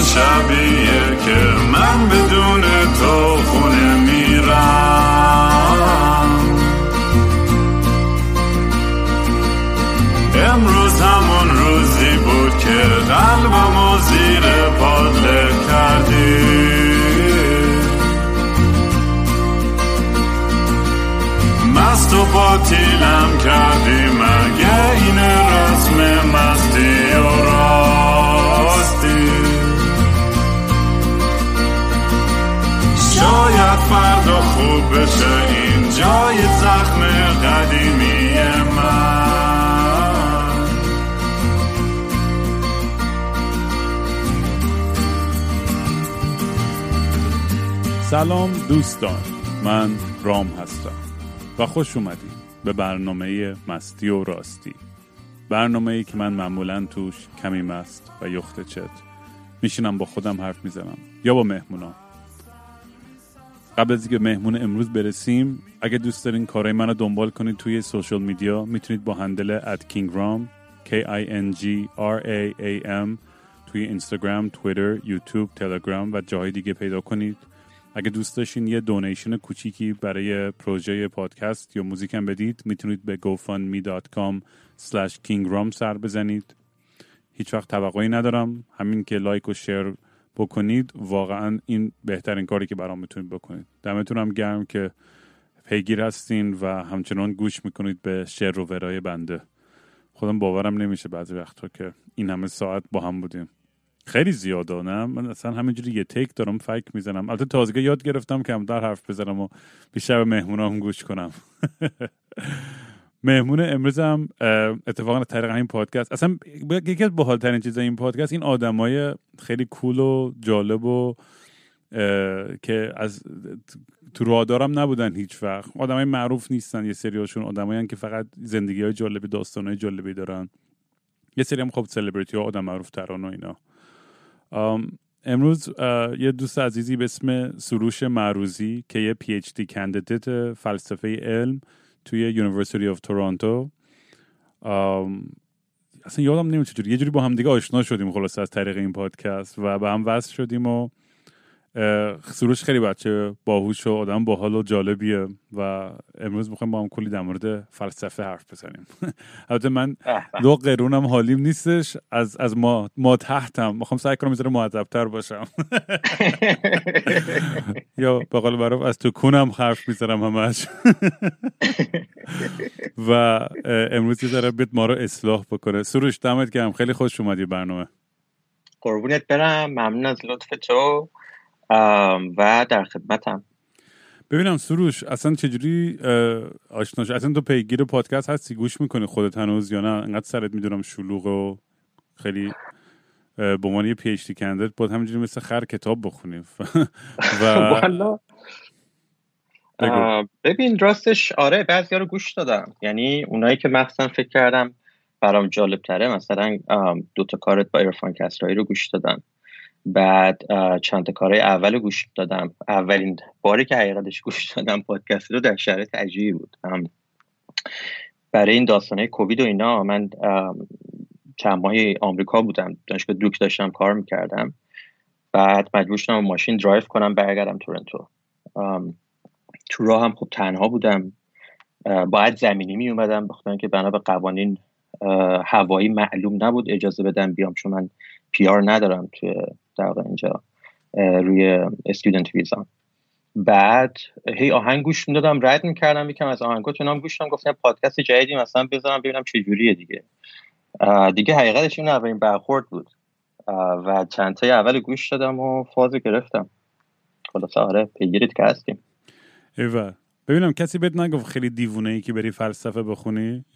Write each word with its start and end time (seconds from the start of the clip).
شبیه 0.00 1.16
که 1.24 1.36
من 1.72 2.08
بدون 2.08 2.60
تو 3.00 3.27
سلام 48.18 48.52
دوستان 48.68 49.20
من 49.64 49.90
رام 50.24 50.46
هستم 50.46 50.92
و 51.58 51.66
خوش 51.66 51.96
اومدید 51.96 52.32
به 52.64 52.72
برنامه 52.72 53.56
مستی 53.68 54.08
و 54.08 54.24
راستی. 54.24 54.74
برنامه 55.48 55.92
ای 55.92 56.04
که 56.04 56.16
من 56.16 56.32
معمولا 56.32 56.86
توش 56.86 57.14
کمی 57.42 57.62
مست 57.62 58.12
و 58.22 58.28
یخت 58.28 58.66
چت 58.66 58.90
میشینم 59.62 59.98
با 59.98 60.06
خودم 60.06 60.40
حرف 60.40 60.64
می‌زنم 60.64 60.98
یا 61.24 61.34
با 61.34 61.42
مهمونا. 61.42 61.94
قبل 63.78 63.92
از 63.92 64.02
اینکه 64.02 64.24
مهمون 64.24 64.62
امروز 64.62 64.88
برسیم 64.88 65.62
اگه 65.80 65.98
دوست 65.98 66.24
دارین 66.24 66.46
کارهای 66.46 66.72
منو 66.72 66.94
دنبال 66.94 67.30
کنید 67.30 67.56
توی 67.56 67.82
سوشال 67.82 68.22
میدیا 68.22 68.64
می‌تونید 68.64 69.04
با 69.04 69.14
هندل 69.14 69.60
at 69.60 69.80
kingram 69.80 70.40
k 70.88 70.90
i 71.06 71.30
n 71.30 71.56
g 71.60 71.64
r 71.96 72.22
a 72.24 72.60
a 72.60 72.86
m 72.86 73.08
توی 73.66 73.82
اینستاگرام، 73.82 74.48
تویتر، 74.48 74.98
یوتیوب، 75.04 75.50
تلگرام 75.56 76.12
و 76.12 76.20
جاهای 76.20 76.50
دیگه 76.50 76.72
پیدا 76.72 77.00
کنید. 77.00 77.47
اگه 77.98 78.10
دوست 78.10 78.36
داشتین 78.36 78.66
یه 78.66 78.80
دونیشن 78.80 79.36
کوچیکی 79.36 79.92
برای 79.92 80.50
پروژه 80.50 81.08
پادکست 81.08 81.76
یا 81.76 81.82
موزیکم 81.82 82.24
بدید 82.24 82.62
می‌تونید 82.64 83.04
به 83.04 83.16
gofundme.com 83.16 84.40
kingram 85.28 85.70
سر 85.74 85.98
بزنید. 85.98 86.54
هیچ 87.32 87.54
وقت 87.54 87.68
توقعی 87.68 88.08
ندارم. 88.08 88.64
همین 88.76 89.04
که 89.04 89.18
لایک 89.18 89.48
و 89.48 89.54
شیر 89.54 89.94
بکنید 90.36 90.92
واقعا 90.94 91.58
این 91.66 91.92
بهترین 92.04 92.46
کاری 92.46 92.66
که 92.66 92.74
برام 92.74 92.98
می‌تونید 92.98 93.30
بکنید. 93.30 93.66
دمتون 93.82 94.18
هم 94.18 94.28
گرم 94.28 94.64
که 94.64 94.90
پیگیر 95.64 96.00
هستین 96.00 96.52
و 96.52 96.66
همچنان 96.66 97.32
گوش 97.32 97.64
می‌کنید 97.64 98.02
به 98.02 98.24
شعر 98.24 98.58
و 98.58 98.64
ورای 98.64 99.00
بنده. 99.00 99.42
خودم 100.12 100.38
باورم 100.38 100.82
نمیشه 100.82 101.08
بعضی 101.08 101.34
وقتا 101.34 101.68
که 101.68 101.94
این 102.14 102.30
همه 102.30 102.46
ساعت 102.46 102.82
با 102.92 103.00
هم 103.00 103.20
بودیم. 103.20 103.48
خیلی 104.08 104.32
زیاده 104.32 104.82
نه 104.82 105.06
من 105.06 105.26
اصلا 105.26 105.52
همینجوری 105.52 105.92
یه 105.92 106.04
تیک 106.04 106.34
دارم 106.36 106.58
فکر 106.58 106.90
می‌زنم. 106.94 107.30
البته 107.30 107.44
تازگی 107.44 107.80
یاد 107.80 108.02
گرفتم 108.02 108.42
که 108.42 108.58
در 108.68 108.80
حرف 108.80 109.10
بزنم 109.10 109.40
و 109.40 109.48
بیشتر 109.92 110.18
به 110.18 110.24
مهمونام 110.24 110.78
گوش 110.78 111.04
کنم. 111.04 111.30
مهمون 113.24 113.60
امروز 113.60 113.98
هم 113.98 114.28
اتفاقا 114.86 115.24
طریق 115.24 115.50
این 115.50 115.66
پادکست. 115.66 116.12
اصلا 116.12 116.36
یکی 116.86 117.04
از 117.04 117.16
باحالترین 117.16 117.60
چیزای 117.60 117.84
این 117.84 117.96
پادکست 117.96 118.32
این 118.32 118.42
آدمای 118.42 119.14
خیلی 119.38 119.64
کول 119.64 119.98
و 119.98 120.32
جالب 120.40 120.84
و 120.84 121.14
که 122.62 122.92
از 122.96 123.22
تو 124.14 124.24
رادارم 124.24 124.78
نبودن 124.78 125.16
هیچ 125.16 125.42
وقت. 125.42 125.76
آدمای 125.76 126.04
معروف 126.04 126.50
نیستن 126.50 126.86
یه 126.86 126.92
سریاشون. 126.92 127.42
آدمایی 127.42 127.86
که 127.86 127.96
فقط 127.96 128.26
زندگی 128.42 128.82
های 128.82 128.92
جالبی 128.92 129.28
داستان 129.28 129.66
های 129.66 129.76
جالبی 129.76 130.14
دارن. 130.14 130.48
یه 131.36 131.44
سری 131.44 131.60
هم 131.60 131.70
خب 131.70 131.86
سلبریتی 131.88 132.36
ها 132.36 132.42
آدم 132.42 132.64
معروف 132.64 132.90
تران 132.90 133.24
و 133.24 133.28
اینا. 133.28 133.56
امروز 135.24 135.68
یه 136.18 136.32
دوست 136.32 136.58
عزیزی 136.58 136.96
به 136.96 137.04
اسم 137.04 137.58
سروش 137.58 138.02
معروزی 138.02 138.84
که 138.88 138.98
یه 138.98 139.14
PhD 139.14 139.66
candidate 139.66 140.52
فلسفه 140.52 141.16
علم 141.16 141.60
توی 142.04 142.20
University 142.20 142.88
of 142.88 143.00
Toronto 143.00 143.70
اصلا 146.04 146.24
یادم 146.24 146.46
نمیاد 146.46 146.66
چجوری 146.66 146.90
یه 146.90 146.96
جوری 146.96 147.10
با 147.10 147.20
هم 147.20 147.34
دیگه 147.34 147.48
آشنا 147.48 147.82
شدیم 147.82 148.12
خلاصه 148.12 148.38
از 148.38 148.50
طریق 148.50 148.76
این 148.76 148.92
پادکست 148.92 149.58
و 149.58 149.78
به 149.78 149.88
هم 149.88 150.06
وصل 150.06 150.32
شدیم 150.32 150.66
و 150.66 150.88
سروش 152.24 152.64
خیلی 152.64 152.80
بچه 152.80 153.34
باهوش 153.44 153.86
و 153.86 153.92
آدم 153.92 154.24
باحال 154.24 154.54
و 154.54 154.62
جالبیه 154.62 155.26
و 155.52 155.90
امروز 156.18 156.50
می‌خوایم 156.50 156.70
با 156.70 156.80
هم 156.80 156.88
کلی 156.88 157.10
در 157.10 157.20
مورد 157.20 157.68
فلسفه 157.70 158.22
حرف 158.22 158.44
بزنیم. 158.52 158.86
البته 159.48 159.68
من 159.68 159.96
دو 160.42 160.56
قرونم 160.56 161.06
حالیم 161.06 161.40
نیستش 161.40 161.96
از 162.10 162.36
از 162.36 162.56
ما 162.56 162.90
ما 162.96 163.16
تحتم. 163.16 163.76
می‌خوام 163.76 163.98
سعی 163.98 164.16
کنم 164.16 164.30
می‌ذاره 164.30 164.50
معذبتر 164.50 165.04
باشم. 165.04 165.44
یا 167.98 168.18
به 168.18 168.40
قول 168.40 168.56
معروف 168.56 168.82
از 168.82 168.98
تو 168.98 169.10
کونم 169.10 169.50
حرف 169.50 169.88
می‌ذارم 169.88 170.24
همش. 170.24 170.66
و 173.08 173.12
امروز 173.64 174.24
یه 174.24 174.30
ذره 174.30 174.50
بیت 174.50 174.68
ما 174.72 174.86
رو 174.86 174.94
اصلاح 174.94 175.44
بکنه. 175.50 175.82
سروش 175.82 176.18
دمت 176.22 176.50
گرم. 176.50 176.72
خیلی 176.72 176.92
خوش 176.92 177.20
اومدی 177.20 177.46
برنامه. 177.46 177.86
قربونت 178.80 179.26
برم. 179.26 179.70
ممنون 179.70 180.06
از 180.06 180.18
لطف 180.24 180.48
تو. 180.62 181.08
و 181.70 182.66
در 182.70 182.84
خدمتم. 182.84 183.44
ببینم 184.30 184.56
سروش 184.56 185.04
اصلا 185.04 185.34
چجوری 185.34 185.98
آشناش 186.70 187.10
اصلا 187.10 187.32
تو 187.32 187.40
پیگیر 187.40 187.84
پادکست 187.84 188.30
هستی؟ 188.30 188.54
گوش 188.54 188.80
می‌کنی 188.80 189.06
خودت 189.06 189.38
هنوز 189.38 189.72
یا 189.72 189.80
نه؟ 189.80 189.88
انقدر 189.88 190.24
سرت 190.24 190.54
می‌دونم 190.54 190.82
شلوغ 190.82 191.26
و 191.26 191.56
خیلی 192.14 192.52
به 193.36 193.58
عنوان 193.64 193.86
یه 193.86 193.94
پی 193.94 194.10
اچ 194.10 194.30
دی 194.30 194.44
همینجوری 194.78 195.18
مثل 195.20 195.40
خر 195.40 195.64
کتاب 195.64 195.98
بخونیم. 196.02 196.44
و 197.42 197.80
ببین 200.44 200.78
راستش 200.78 201.32
آره 201.32 201.64
بعضی 201.64 201.96
رو 201.96 202.06
گوش 202.06 202.32
دادم. 202.32 202.74
یعنی 202.82 203.24
اونایی 203.24 203.56
که 203.56 203.68
مخصوصا 203.68 204.08
فکر 204.08 204.28
کردم 204.28 204.74
برام 205.20 205.48
جالب 205.48 205.82
تره 205.82 206.14
مثلا 206.14 206.58
دوتا 207.14 207.36
کارت 207.36 207.70
با 207.70 207.80
ایرفان 207.80 208.12
کسرایی 208.12 208.54
رو 208.54 208.64
گوش 208.64 208.88
دادم 208.88 209.22
بعد 209.92 210.42
چند 210.82 211.06
تا 211.06 211.12
کارهای 211.12 211.40
اول 211.40 211.78
گوش 211.78 212.08
دادم. 212.14 212.54
اولین 212.68 213.16
باری 213.42 213.64
که 213.64 213.76
حقیقتش 213.76 214.20
گوش 214.20 214.52
دادم 214.52 214.82
پادکست 214.82 215.30
رو 215.30 215.40
در 215.40 215.56
شرایط 215.56 215.94
عجیبی 215.94 216.32
بود. 216.32 216.56
برای 218.32 218.54
این 218.54 218.64
داستانه 218.64 219.06
کووید 219.06 219.40
و 219.40 219.44
اینا 219.44 219.82
من 219.82 220.10
چند 221.36 221.58
ماهی 221.58 221.94
آمریکا 222.00 222.42
بودم 222.42 222.76
دانشگاه 222.86 223.16
دوک 223.16 223.40
داشتم 223.40 223.70
کار 223.70 223.94
می‌کردم. 223.94 224.54
بعد 225.32 225.68
مجبور 225.74 225.96
شدم 225.96 226.20
ماشین 226.20 226.56
درایو 226.56 226.80
کنم 226.80 227.14
برگردم 227.14 227.58
تورنتو. 227.58 228.06
تو 229.70 229.84
راه 229.84 230.04
هم 230.04 230.14
خب 230.14 230.28
تنها 230.30 230.68
بودم. 230.68 231.12
باید 232.10 232.36
زمینی 232.36 232.76
می 232.76 232.90
اومدم 232.90 233.26
بخاطر 233.26 233.56
که 233.56 233.68
بنا 233.68 233.90
به 233.90 233.98
قوانین 233.98 234.58
هوایی 235.44 235.88
معلوم 235.88 236.44
نبود 236.44 236.70
اجازه 236.70 237.02
بدم 237.02 237.32
بیام 237.32 237.54
چون 237.54 237.72
من 237.72 237.90
پیار 238.32 238.70
ندارم 238.70 239.08
توی 239.12 239.34
در 239.84 240.02
اینجا 240.06 240.42
روی 240.94 241.66
استودنت 241.86 242.34
ویزا 242.34 242.66
بعد 243.36 243.96
هی 244.36 244.50
آهنگ 244.50 244.84
گوش 244.84 245.08
می‌دادم 245.08 245.46
رد 245.46 245.64
می‌کردم 245.64 246.10
یکم 246.10 246.26
از 246.26 246.42
آهنگاتون 246.42 246.88
هم 246.88 247.00
گوش 247.00 247.18
گفتم 247.30 247.52
پادکست 247.52 248.00
جدیدی 248.00 248.36
مثلا 248.36 248.68
بذارم 248.72 249.00
ببینم 249.00 249.24
چه 249.24 249.42
جوریه 249.42 249.74
دیگه. 249.74 250.02
دیگه 251.14 251.34
حقیقتش 251.34 251.78
این 251.78 251.88
اولین 251.88 252.18
برخورد 252.18 252.66
بود. 252.66 252.90
و 253.86 254.06
چند 254.10 254.36
تای 254.36 254.50
اول 254.50 254.80
گوش 254.80 255.08
دادم 255.08 255.40
و 255.40 255.64
فاز 255.64 255.94
گرفتم. 255.94 256.50
خلاص 257.32 257.56
آره 257.56 257.84
پیگیرید 257.84 258.32
که 258.32 258.42
هستیم. 258.42 258.78
ایوه 259.58 259.92
ببینم 260.28 260.52
کسی 260.52 260.78
بهت 260.78 260.96
نگفت 260.96 261.26
خیلی 261.26 261.50
دیوونه 261.50 261.90
ای 261.90 262.00
که 262.00 262.12
بری 262.12 262.30
فلسفه 262.30 262.82
بخونی؟ 262.82 263.44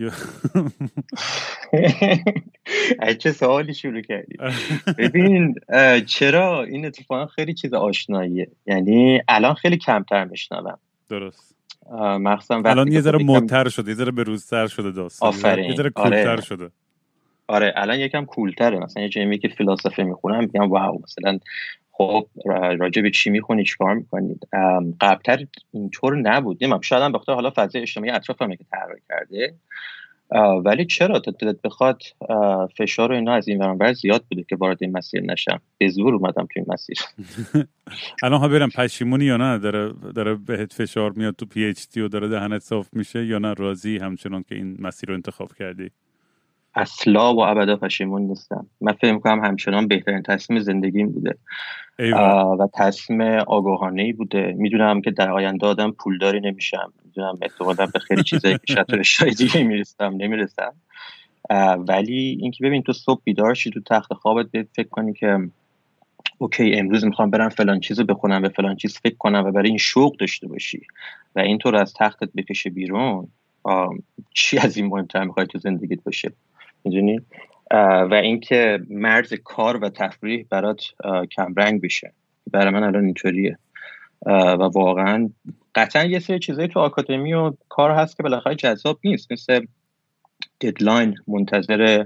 چه 3.18 3.32
سوالی 3.32 3.74
شروع 3.74 4.00
کردی. 4.00 4.36
ببین 4.98 5.54
چرا 6.06 6.64
این 6.64 6.86
اتفاقا 6.86 7.26
خیلی 7.26 7.54
چیز 7.54 7.74
آشناییه؟ 7.74 8.48
یعنی 8.66 9.20
الان 9.28 9.54
خیلی 9.54 9.76
کمتر 9.76 10.24
میشنوم. 10.24 10.78
درست. 11.08 11.54
مخصوصا 12.20 12.62
الان 12.64 12.92
یه 12.92 13.00
ذره 13.00 13.24
مدتر 13.24 13.68
شده 13.68 13.90
یه 13.90 13.96
ذره 13.96 14.10
به 14.10 14.22
روزتر 14.22 14.66
شده 14.66 14.90
داستان. 14.90 15.28
آفرین 15.28 15.70
یه 15.70 15.76
ذره 15.76 15.92
آره. 15.94 16.24
کولتر 16.24 16.40
شده. 16.40 16.70
آره 17.46 17.72
الان 17.76 17.98
یکم 17.98 18.24
کولتره. 18.24 18.78
مثلا 18.78 19.02
یه 19.02 19.08
جایی 19.08 19.38
که 19.38 19.48
فلسفه 19.48 20.02
می‌خونم 20.02 20.40
میگم 20.40 20.70
واو 20.70 21.02
مثلا 21.02 21.38
خب 21.92 22.26
راجع 22.78 23.02
به 23.02 23.10
چی 23.10 23.30
می‌خونی؟ 23.30 23.64
چیکار 23.64 23.94
می‌کنید 23.94 24.48
قبلتر 25.00 25.46
اینطور 25.72 26.16
نبود. 26.16 26.64
نمیم 26.64 26.80
شاید 26.80 27.02
هم 27.02 27.12
بخاطر 27.12 27.32
حالا 27.32 27.52
فضای 27.56 27.82
اجتماعی 27.82 28.10
اطرافم 28.10 28.54
که 28.54 28.64
تغییر 28.72 29.02
کرده. 29.08 29.54
ولی 30.64 30.84
چرا؟ 30.86 31.18
تا 31.18 31.30
دلت 31.30 31.62
بخواد 31.62 32.02
فشار 32.78 33.12
و 33.12 33.14
اینا 33.14 33.32
از 33.34 33.48
این 33.48 33.58
ورانور 33.58 33.92
زیاد 33.92 34.24
بوده 34.30 34.44
که 34.48 34.56
وارد 34.56 34.78
این 34.80 34.92
مسیر 34.96 35.22
نشم. 35.22 35.60
به 35.78 35.88
زور 35.88 36.14
اومدم 36.14 36.46
تو 36.46 36.52
این 36.56 36.66
مسیر. 36.68 36.98
الان 38.22 38.40
ها 38.40 38.48
برم 38.48 38.68
پشیمونی 38.68 39.24
یا 39.24 39.36
نه؟ 39.36 39.58
داره, 39.58 39.92
داره 40.14 40.34
بهت 40.34 40.72
فشار 40.72 41.12
میاد 41.12 41.34
تو 41.36 41.46
پی 41.46 41.64
اچ 41.64 41.84
دی 41.92 42.00
و 42.00 42.08
داره 42.08 42.28
دهنت 42.28 42.62
صاف 42.62 42.88
میشه 42.92 43.26
یا 43.26 43.38
نه؟ 43.38 43.54
راضی 43.54 43.98
همچنان 43.98 44.42
که 44.42 44.54
این 44.54 44.76
مسیر 44.80 45.08
رو 45.08 45.14
انتخاب 45.14 45.52
کردی؟ 45.54 45.90
اصلا 46.74 47.34
و 47.34 47.40
ابدا 47.40 47.76
پشیمون 47.76 48.22
نیستم. 48.22 48.66
من 48.80 48.92
فکر 48.92 49.12
می‌کنم 49.12 49.44
همچنان 49.44 49.88
بهترین 49.88 50.22
تصمیم 50.22 50.60
زندگیم 50.60 51.12
بوده. 51.12 51.38
و 52.58 52.68
تصمیم 52.74 53.20
آگاهانه 53.46 54.02
ای 54.02 54.12
بوده. 54.12 54.54
می‌دونم 54.58 55.00
که 55.00 55.10
در 55.10 55.30
آینده 55.30 55.66
آدم 55.66 55.90
پولداری 55.90 56.40
نمیشم. 56.40 56.92
می‌دونم 57.04 57.38
احتمالا 57.42 57.86
به 57.86 57.98
خیلی 57.98 58.22
چیزایی 58.22 58.58
که 58.66 59.02
شاید 59.02 59.36
دیگه 59.36 59.62
می‌رسم 59.62 60.14
نمی‌رسم. 60.16 60.74
ولی 61.88 62.38
اینکه 62.40 62.64
ببین 62.64 62.82
تو 62.82 62.92
صبح 62.92 63.20
بیدار 63.24 63.54
شی 63.54 63.70
تو 63.70 63.80
تخت 63.80 64.12
خوابت 64.12 64.46
فکر 64.52 64.88
کنی 64.88 65.12
که 65.12 65.38
اوکی 66.38 66.74
امروز 66.74 67.04
می‌خوام 67.04 67.30
برم 67.30 67.48
فلان 67.48 67.80
چیز 67.80 67.98
رو 67.98 68.06
بخونم 68.06 68.42
به 68.42 68.48
فلان 68.48 68.76
چیز 68.76 68.98
فکر 68.98 69.16
کنم 69.16 69.44
و 69.44 69.50
برای 69.50 69.68
این 69.68 69.78
شوق 69.78 70.16
داشته 70.16 70.48
باشی 70.48 70.80
و 71.36 71.40
اینطور 71.40 71.76
از 71.76 71.94
تختت 71.94 72.28
بکشه 72.36 72.70
بیرون 72.70 73.28
چی 74.34 74.58
از 74.58 74.76
این 74.76 74.86
مهمتر 74.86 75.24
می‌خوای 75.24 75.46
تو 75.46 75.58
زندگیت 75.58 76.04
باشه؟ 76.04 76.32
می‌دونی؟ 76.84 77.20
و 78.10 78.20
اینکه 78.22 78.80
مرز 78.90 79.34
کار 79.34 79.76
و 79.76 79.88
تفریح 79.88 80.46
برات 80.50 80.82
کمرنگ 81.36 81.80
بشه. 81.80 82.12
برای 82.52 82.74
من 82.74 82.82
الان 82.82 83.04
اینطوریه. 83.04 83.58
و 84.26 84.62
واقعا 84.62 85.30
قطعا 85.74 86.04
یه 86.04 86.18
سری 86.18 86.38
چیزایی 86.38 86.68
تو 86.68 86.80
آکادمی 86.80 87.32
و 87.32 87.52
کار 87.68 87.90
هست 87.90 88.16
که 88.16 88.22
بالاخره 88.22 88.54
جذاب 88.54 88.98
نیست. 89.04 89.32
مثل 89.32 89.66
deadline 90.60 91.14
منتظر 91.28 92.04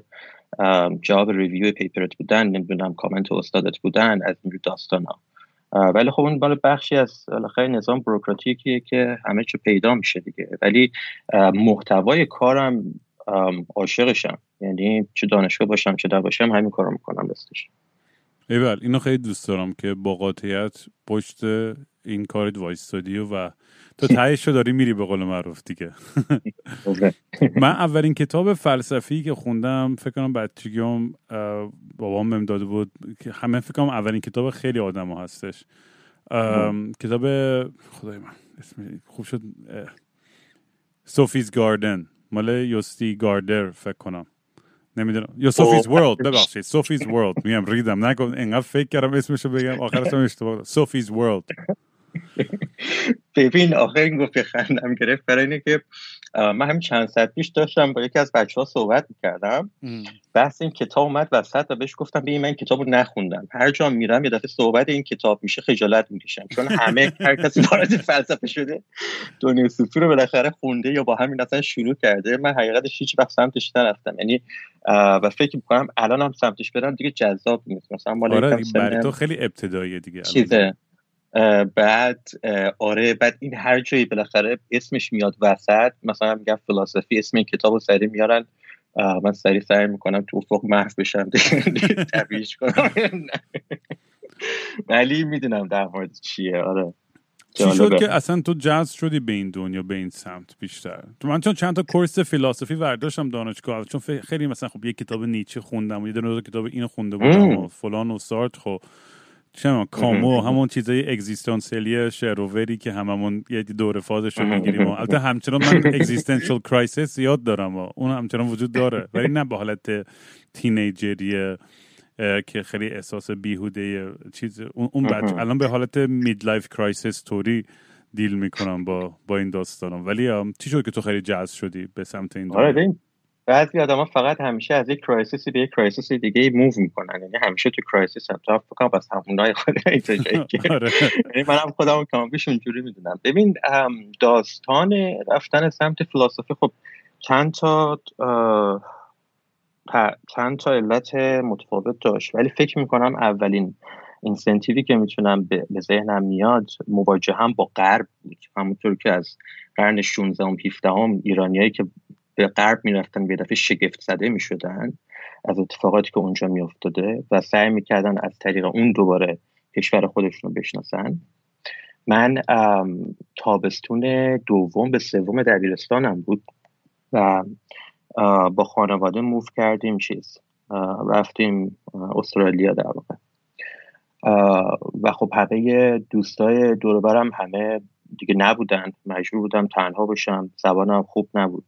جواب 1.02 1.30
review 1.30 1.72
paper 1.72 2.09
ت 2.09 2.16
بودن 2.16 2.46
نمی‌دونم 2.46 2.94
کامنت 2.94 3.32
استادت 3.32 3.78
بودن 3.78 4.22
از 4.22 4.36
این 4.44 4.60
داستان 4.62 5.04
ها 5.04 5.20
ولی 5.72 6.10
خب 6.10 6.20
اون 6.20 6.38
بالا 6.38 6.56
بخشی 6.64 6.96
از 6.96 7.24
بالاخره 7.28 7.68
نظام 7.68 8.00
بروکراتیکیه 8.00 8.80
که 8.80 9.18
همه 9.26 9.44
چی 9.44 9.58
پیدا 9.58 9.94
میشه 9.94 10.20
دیگه. 10.20 10.48
ولی 10.62 10.92
محتوای 11.54 12.26
کارم 12.26 13.00
عاشقشم. 13.76 14.38
یعنی 14.60 15.08
چه 15.14 15.26
دانشگاه 15.26 15.68
باشم 15.68 15.96
چه 15.96 16.08
در 16.08 16.20
باشم 16.20 16.52
همین 16.52 16.70
کارو 16.70 16.90
می‌کنم 16.90 17.28
دستش 17.28 17.68
ایول 18.50 18.78
اینو 18.82 18.98
خیلی 18.98 19.18
دوست 19.18 19.48
دارم 19.48 19.72
که 19.72 19.94
با 19.94 20.14
قاطعیت 20.14 20.84
پشت 21.06 21.44
این 22.04 22.24
کارت 22.24 22.58
وایستادی 22.58 23.18
و 23.18 23.50
تو 23.98 24.06
تهش 24.16 24.48
داری 24.48 24.72
میری 24.72 24.94
به 24.94 25.04
قول 25.04 25.24
معروف 25.24 25.62
دیگه. 25.66 25.92
من 27.62 27.70
اولین 27.70 28.14
کتاب 28.14 28.54
فلسفی 28.54 29.22
که 29.22 29.34
خوندم 29.34 29.96
فکر 29.98 30.10
کنم 30.10 30.32
بچگیام 30.32 31.14
بابام 31.96 32.30
بهم 32.30 32.44
داده 32.44 32.64
بود 32.64 32.90
که 33.20 33.32
همه 33.32 33.60
فکر 33.60 33.72
کنم 33.72 33.88
اولین 33.88 34.20
کتاب 34.20 34.50
خیلی 34.50 34.78
آدما 34.78 35.12
هستش. 35.12 35.64
کتاب 37.00 37.22
خدای 37.90 38.18
من 38.18 38.32
اسم 38.58 39.00
خوب 39.06 39.24
شد 39.24 39.42
Sophie's 41.04 41.50
Garden. 41.50 42.06
مال 42.36 42.48
یوستین 42.48 43.16
گاردر 43.16 43.70
فکر 43.70 43.92
کنم. 43.92 44.26
نمی‌دونم. 44.96 45.28
یا 45.38 45.50
Sophie's 45.50 45.86
World 45.86 46.18
ببخشید. 46.18 46.62
Sophie's 46.62 47.06
World. 47.06 47.36
میگم 47.44 47.64
ریدم. 47.64 48.04
نگم 48.04 48.32
انقدر 48.34 48.60
فکر 48.60 48.88
کردم 48.88 49.12
اسمشو 49.12 49.48
بگم. 49.48 49.80
آخرش 49.80 50.14
هم 50.14 50.24
اشتباه 50.24 50.64
Sophie's 50.64 51.10
World. 51.10 51.44
ببین 53.36 53.74
آخه 53.74 54.00
این 54.00 54.16
گفت 54.16 54.42
خندم 54.42 54.94
گرفت. 54.94 55.22
برای 55.26 55.44
اینه 55.44 55.60
که 55.60 55.82
من 56.34 56.68
همین 56.68 56.80
چند 56.80 57.08
ساعت 57.08 57.34
پیش 57.34 57.48
داشتم 57.48 57.92
با 57.92 58.02
یکی 58.02 58.18
از 58.18 58.32
بچه 58.32 58.60
ها 58.60 58.64
صحبت 58.64 59.06
می‌کردم. 59.08 59.70
بحث 60.34 60.62
این 60.62 60.70
کتاب 60.70 61.04
اومد 61.04 61.28
وسط 61.32 61.66
و 61.70 61.76
بهش 61.76 61.94
گفتم 61.96 62.20
ببین 62.20 62.40
من 62.40 62.52
کتاب 62.52 62.78
رو 62.82 62.90
نخوندم. 62.90 63.48
هر 63.52 63.70
جا 63.70 63.90
میرم 63.90 64.24
یه 64.24 64.30
دفعه 64.30 64.48
صحبت 64.48 64.88
این 64.88 65.02
کتاب 65.02 65.38
میشه 65.42 65.62
خجالت 65.62 66.06
می‌کشم. 66.10 66.46
چون 66.54 66.68
همه 66.68 67.12
هر 67.20 67.36
کسی 67.36 67.60
وارد 67.60 67.96
فلسفه 67.96 68.46
شده 68.46 68.82
دنیا 69.40 69.68
صوفی 69.68 70.00
رو 70.00 70.08
بالاخره 70.08 70.50
خونده 70.50 70.92
یا 70.92 71.04
با 71.04 71.14
همین 71.14 71.40
اصلا 71.40 71.62
شروع 71.62 71.94
کرده. 71.94 72.36
من 72.36 72.54
حقیقتش 72.54 72.98
هیچ 72.98 73.18
وقت 73.18 73.30
سمتش 73.30 73.72
نرفتم. 73.76 74.16
یعنی 74.18 74.42
و 75.22 75.30
فکر 75.38 75.56
می‌کنم 75.56 75.86
الان 75.96 76.22
هم 76.22 76.32
سمتش 76.32 76.72
برم 76.72 76.94
دیگه 76.94 77.10
جذاب 77.10 77.62
نیست. 77.66 77.92
مثلا 77.92 78.14
مال 78.14 78.34
آره 78.34 78.62
برای 78.74 79.02
تو 79.02 79.10
خیلی 79.10 79.36
ابتدایی 79.40 80.00
دیگه. 80.00 80.22
چیزه. 80.22 80.74
بعد 81.74 82.28
آره 82.78 83.14
بعد 83.14 83.36
این 83.40 83.54
هر 83.54 83.80
جایی 83.80 84.04
بالاخره 84.04 84.58
اسمش 84.70 85.12
میاد 85.12 85.36
وسط 85.40 85.92
مثلا 86.02 86.34
میگم 86.34 86.58
فلسفی 86.66 87.18
اسم 87.18 87.36
این 87.36 87.46
کتاب 87.46 87.72
رو 87.72 87.78
سریع 87.78 88.08
میارن. 88.08 88.44
من 89.24 89.32
سریع 89.32 89.60
سعی 89.60 89.86
می‌کنم 89.86 90.24
تو 90.28 90.36
افق 90.36 90.64
محو 90.64 90.90
بشم. 90.98 91.30
تبیش 92.14 92.56
کنم. 92.56 92.90
ولی 94.88 95.24
می‌دونم 95.24 95.68
در 95.68 95.86
مورد 95.86 96.20
چیه. 96.20 96.58
آره. 96.58 96.94
چی 97.54 97.72
شد 97.76 97.98
که 97.98 98.12
اصلا 98.12 98.40
تو 98.40 98.54
جذب 98.54 98.94
شدی 98.94 99.20
به 99.20 99.32
این 99.32 99.50
دنیا 99.50 99.82
به 99.82 99.94
این 99.94 100.10
سمت 100.10 100.56
بیشتر؟ 100.58 101.04
تو 101.20 101.28
من 101.28 101.40
چون 101.40 101.54
چند 101.54 101.76
تا 101.76 101.82
کورس 101.82 102.18
فلسفی 102.18 102.74
برداشتم 102.74 103.28
دانشگاه 103.28 103.84
چون 103.84 104.00
خیلی 104.00 104.46
مثلا 104.46 104.68
خب 104.68 104.84
یه 104.84 104.92
کتاب 104.92 105.24
نیچه 105.24 105.60
خوندم 105.60 106.02
و 106.02 106.06
یه 106.06 106.12
دونه 106.12 106.40
کتاب 106.40 106.64
اینو 106.64 106.88
خونده 106.88 107.16
بودم 107.16 107.56
و 107.56 107.68
فلان 107.68 108.10
و 108.10 108.18
سارت 108.18 108.56
خب. 108.56 108.82
چه 109.56 109.86
کامو 109.90 110.40
همون 110.40 110.68
چیزای 110.68 111.12
existential 111.12 112.10
ی 112.10 112.18
شر 112.19 112.43
و 112.43 112.51
وری 112.52 112.76
که 112.76 112.92
هممون 112.92 113.44
یه 113.50 113.62
دور 113.62 114.00
فازش 114.00 114.38
رو 114.38 114.46
می‌گیریم 114.46 114.86
البته 114.86 115.18
همچنان 115.18 115.64
من 115.64 115.94
existential 115.94 116.58
crisis 116.58 117.18
زیاد 117.18 117.42
دارم 117.42 117.76
و 117.76 117.88
اون 117.94 118.10
همچنان 118.10 118.48
وجود 118.48 118.72
داره. 118.72 119.08
ولی 119.14 119.28
نه 119.28 119.44
به 119.44 119.56
حالت 119.56 120.06
teenager 120.54 121.45
ی 121.45 121.56
که 122.46 122.62
خیلی 122.62 122.88
احساس 122.88 123.30
بیهوده 123.30 124.12
چیز. 124.32 124.60
اون 124.74 125.06
بچه. 125.06 125.36
الان 125.36 125.58
به 125.58 125.68
حالت 125.68 125.96
midlife 125.96 126.68
crisis 126.68 127.22
طوری 127.22 127.62
deal 128.14 128.38
می‌کنم 128.38 128.84
با 128.84 129.16
با 129.28 129.38
این 129.38 129.50
داستانم. 129.50 130.06
ولی 130.06 130.52
چی 130.58 130.70
شد 130.70 130.84
که 130.84 130.90
تو 130.90 131.00
خیلی 131.00 131.20
جذب 131.20 131.54
شدی 131.54 131.88
به 131.94 132.04
سمت 132.04 132.36
این 132.36 132.56
آره 132.56 132.94
بعضی 133.46 133.78
آدم 133.80 134.04
فقط 134.04 134.40
همیشه 134.40 134.74
از 134.74 134.88
یک 134.88 135.00
crisis 135.00 135.43
ی 135.43 135.50
به 135.50 135.60
یک 135.60 135.70
crisis 135.70 136.12
دیگه 136.12 136.50
move 136.50 136.72
می‌کنن. 136.76 137.20
یعنی 137.20 137.32
همیشه 137.42 137.70
تو 137.70 137.82
crisis 137.92 138.30
هم. 138.30 138.40
تو 138.46 138.58
فکر 138.58 138.88
بس 138.88 139.08
همونای 139.12 139.52
خود 139.52 139.74
آره. 140.70 140.90
یعنی 141.34 141.48
منم 141.48 141.72
خودم 141.76 142.04
کامبیش 142.04 142.48
اونجوری 142.48 142.80
می‌دونم. 142.82 143.20
ببین 143.24 143.54
داستان 144.20 144.92
رفتن 145.32 145.70
سمت 145.70 146.02
فلسفی 146.02 146.54
خب 146.60 146.72
چند 147.18 147.54
تا 147.54 148.00
چند 150.28 150.58
تا 150.58 150.72
علت 150.72 151.14
متفاوت 151.14 151.96
داشت. 152.00 152.34
ولی 152.34 152.48
فکر 152.48 152.78
می‌کنم 152.78 153.16
اولین 153.16 153.74
اینسنتیوی 154.22 154.82
که 154.82 154.96
می‌تونم 154.96 155.44
به 155.44 155.80
ذهنم 155.80 156.22
میاد 156.22 156.70
مواجه 156.88 157.34
هم 157.34 157.52
با 157.52 157.70
غرب 157.76 158.06
بود. 158.22 158.38
همونطور 158.56 158.94
که 158.94 159.12
از 159.12 159.36
قرن 159.76 160.02
16 160.02 160.44
و 160.44 160.56
17 160.66 160.88
هم 160.88 161.20
ایرانیایی 161.24 161.70
که 161.70 161.84
به 162.36 162.46
غرب 162.46 162.80
می‌رفتن 162.84 163.26
به 163.26 163.36
دفعه 163.36 163.54
شگفت 163.54 164.00
زده 164.00 164.28
می‌شدن 164.28 164.92
از 165.44 165.58
اتفاقاتی 165.58 166.10
که 166.10 166.18
اونجا 166.18 166.46
میافتاده 166.46 167.24
و 167.30 167.40
سعی 167.40 167.70
می‌کردن 167.70 168.18
از 168.22 168.38
طریق 168.38 168.64
اون 168.64 168.92
دوباره 168.92 169.38
کشور 169.76 170.06
خودشون 170.06 170.50
رو 170.50 170.60
بشناسن. 170.60 171.20
من 172.06 172.34
تابستون 173.36 174.36
دوم 174.46 174.90
به 174.90 174.98
سوم 174.98 175.42
دبیرستانم 175.42 176.20
بود 176.20 176.42
و 177.12 177.44
با 178.50 178.64
خانواده 178.64 179.20
موف 179.20 179.46
کردیم 179.56 179.98
چیز 179.98 180.38
رفتیم 181.08 181.76
استرالیا 181.94 182.72
در 182.72 182.86
واقع. 182.86 183.14
و 185.02 185.12
خب 185.12 185.32
همه 185.34 185.98
دوستای 185.98 186.74
دوربرم 186.74 187.30
همه 187.34 187.80
دیگه 188.18 188.34
نبودن 188.38 188.92
مجبور 189.06 189.40
بودم 189.40 189.66
تنها 189.66 190.06
باشم 190.06 190.50
زبانم 190.56 191.02
خوب 191.02 191.28
نبود. 191.34 191.64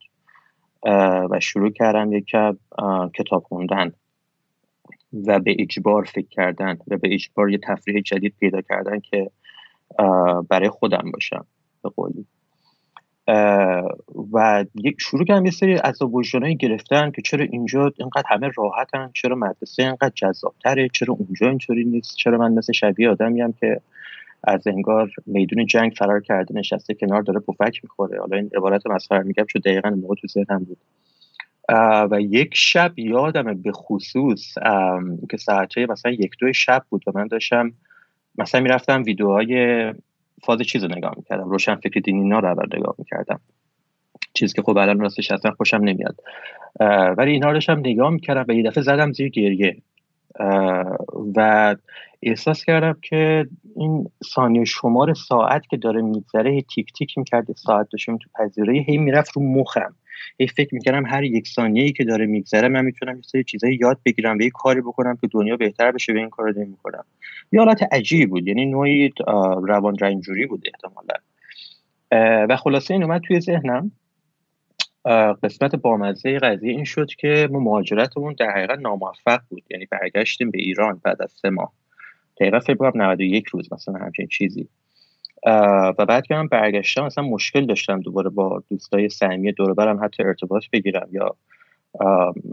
و 1.30 1.40
شروع 1.40 1.70
کردم 1.70 2.12
یک 2.12 2.30
کتاب 3.14 3.42
خوندن 3.42 3.92
و 5.26 5.38
به 5.38 5.56
اجبار 5.58 6.04
فکر 6.04 6.28
کردن 6.30 6.78
و 6.88 6.96
به 6.96 7.14
اجبار 7.14 7.50
یه 7.50 7.58
تفریح 7.58 8.02
جدید 8.02 8.34
پیدا 8.40 8.60
کردن 8.60 9.00
که 9.00 9.30
برای 10.48 10.68
خودم 10.68 11.10
باشم 11.12 11.46
به 11.82 11.88
قولی. 11.88 12.26
و 14.32 14.64
یک 14.74 14.96
شروع 14.98 15.24
کردم 15.24 15.44
یه 15.44 15.50
سری 15.50 15.78
از 15.84 16.02
وجدانایی 16.02 16.56
گرفتن 16.56 17.10
که 17.10 17.22
چرا 17.22 17.44
اینجا 17.44 17.92
اینقدر 17.96 18.24
همه 18.26 18.50
راحتن 18.56 19.10
چرا 19.14 19.36
مدرسه 19.36 19.82
اینقدر 19.82 20.12
جذابتره 20.14 20.88
چرا 20.88 21.14
اونجا 21.14 21.48
اینطوری 21.48 21.84
نیست 21.84 22.16
چرا 22.16 22.38
من 22.38 22.52
مثل 22.52 22.72
شبیه 22.72 23.10
آدمیم 23.10 23.52
که 23.52 23.80
از 24.44 24.66
انگار 24.66 25.10
میدون 25.26 25.66
جنگ 25.66 25.92
فرار 25.98 26.20
کرده 26.20 26.54
نشسته 26.54 26.94
کنار 26.94 27.22
داره 27.22 27.40
پفک 27.40 27.80
می‌خوره. 27.82 28.20
حالا 28.20 28.36
این 28.36 28.50
عبارت 28.56 28.86
مسخره 28.86 29.22
میگم 29.22 29.44
چون 29.44 29.62
دقیقا 29.64 29.90
موقع 29.90 30.14
تو 30.14 30.28
ذهنم 30.28 30.64
بود. 30.64 30.78
و 32.10 32.20
یک 32.20 32.50
شب 32.54 32.98
یادمه 32.98 33.54
به 33.54 33.72
خصوص 33.72 34.54
که 35.30 35.36
ساعته 35.36 35.86
مثلا 35.86 36.12
یک 36.12 36.30
دو 36.40 36.52
شب 36.52 36.82
بود 36.88 37.02
و 37.06 37.12
من 37.14 37.26
داشتم 37.26 37.72
مثلا 38.38 38.60
می‌رفتم 38.60 39.02
ویدیوهای 39.02 39.92
فاز 40.42 40.60
چیز 40.60 40.84
رو 40.84 40.96
نگاه 40.96 41.14
می‌کردم. 41.16 41.48
روشن 41.48 41.74
فکر 41.74 42.00
دینی 42.00 42.28
نا 42.28 42.38
رو 42.38 42.66
نگاه 42.76 42.94
می‌کردم. 42.98 43.40
چیزی 44.34 44.54
که 44.54 44.62
خب 44.62 44.78
الان 44.78 45.00
راستش 45.00 45.30
اصلا 45.30 45.50
خوشم 45.50 45.76
نمیاد. 45.76 46.20
ولی 47.16 47.30
اینا 47.30 47.46
رو 47.46 47.52
داشتم 47.52 47.78
نگاه 47.78 48.10
می‌کردم 48.10 48.44
و 48.48 48.52
یه 48.52 48.62
دفعه 48.62 48.82
زدم 48.82 49.12
زیر 49.12 49.28
گریه. 49.28 49.76
و 51.36 51.76
احساس 52.22 52.64
کردم 52.64 52.96
که 53.02 53.46
این 53.76 54.10
ثانیه 54.34 54.64
شمار 54.64 55.14
ساعت 55.14 55.66
که 55.66 55.76
داره 55.76 56.02
میگذره 56.02 56.62
تیک 56.62 56.92
تیک 56.92 57.18
می‌کرد 57.18 57.52
ساعت 57.56 57.88
داشتیم 57.92 58.16
تو 58.16 58.28
پذیرایی 58.34 58.82
هی 58.82 58.98
می‌رفت 58.98 59.32
رو 59.36 59.42
مخم. 59.42 59.94
هی 60.40 60.46
فکر 60.46 60.74
می‌کردم 60.74 61.06
هر 61.06 61.24
یک 61.24 61.48
ثانیه 61.48 61.82
ای 61.82 61.92
که 61.92 62.04
داره 62.04 62.26
میگذره 62.26 62.68
من 62.68 62.84
می‌تونم 62.84 63.16
یه 63.16 63.22
سری 63.22 63.44
چیزایی 63.44 63.78
یاد 63.80 63.98
بگیرم 64.04 64.38
و 64.38 64.42
یه 64.42 64.50
کاری 64.50 64.80
بکنم 64.80 65.16
که 65.20 65.26
دنیا 65.32 65.56
بهتر 65.56 65.92
بشه 65.92 66.12
به 66.12 66.18
این 66.18 66.30
کار 66.30 66.50
رو 66.50 66.60
نمی‌کنم 66.60 67.04
یه 67.52 67.60
حالت 67.60 67.92
عجیبی 67.92 68.26
بود 68.26 68.48
یعنی 68.48 68.66
نوعی 68.66 69.10
روان 69.62 69.96
رنجوری 70.00 70.46
بود 70.46 70.64
احتمالا. 70.66 71.14
و 72.48 72.56
خلاصه 72.56 72.94
این 72.94 73.02
اومد 73.02 73.20
توی 73.20 73.40
ذهنم. 73.40 73.92
قسمت 75.42 75.76
بامزه 75.76 76.38
قضیه 76.38 76.70
این 76.70 76.84
شد 76.84 77.06
که 77.06 77.48
ما 77.52 77.58
مهاجرتمون 77.58 78.34
در 78.38 78.50
حقیقت 78.50 78.78
ناموفق 78.78 79.40
بود. 79.48 79.62
یعنی 79.70 79.86
برگشتیم 79.86 80.50
به 80.50 80.58
ایران 80.58 81.00
بعد 81.04 81.22
از 81.22 81.32
سه 81.32 81.50
ماه. 81.50 81.72
دقیقا 82.40 82.60
فکر 82.60 82.74
کنم 82.74 83.02
91 83.02 83.46
روز 83.46 83.72
مثلا 83.72 83.94
همچین 83.94 84.26
چیزی. 84.26 84.68
و 85.98 86.06
بعد 86.08 86.26
که 86.26 86.34
من 86.34 86.46
برگشتم 86.46 87.04
مثلا 87.04 87.24
مشکل 87.24 87.66
داشتم 87.66 88.00
دوباره 88.00 88.30
با 88.30 88.62
دوستای 88.70 89.08
صمیمی 89.08 89.52
دور 89.52 89.74
برم 89.74 90.04
حتی 90.04 90.22
ارتباط 90.22 90.64
بگیرم 90.72 91.08
یا 91.12 91.36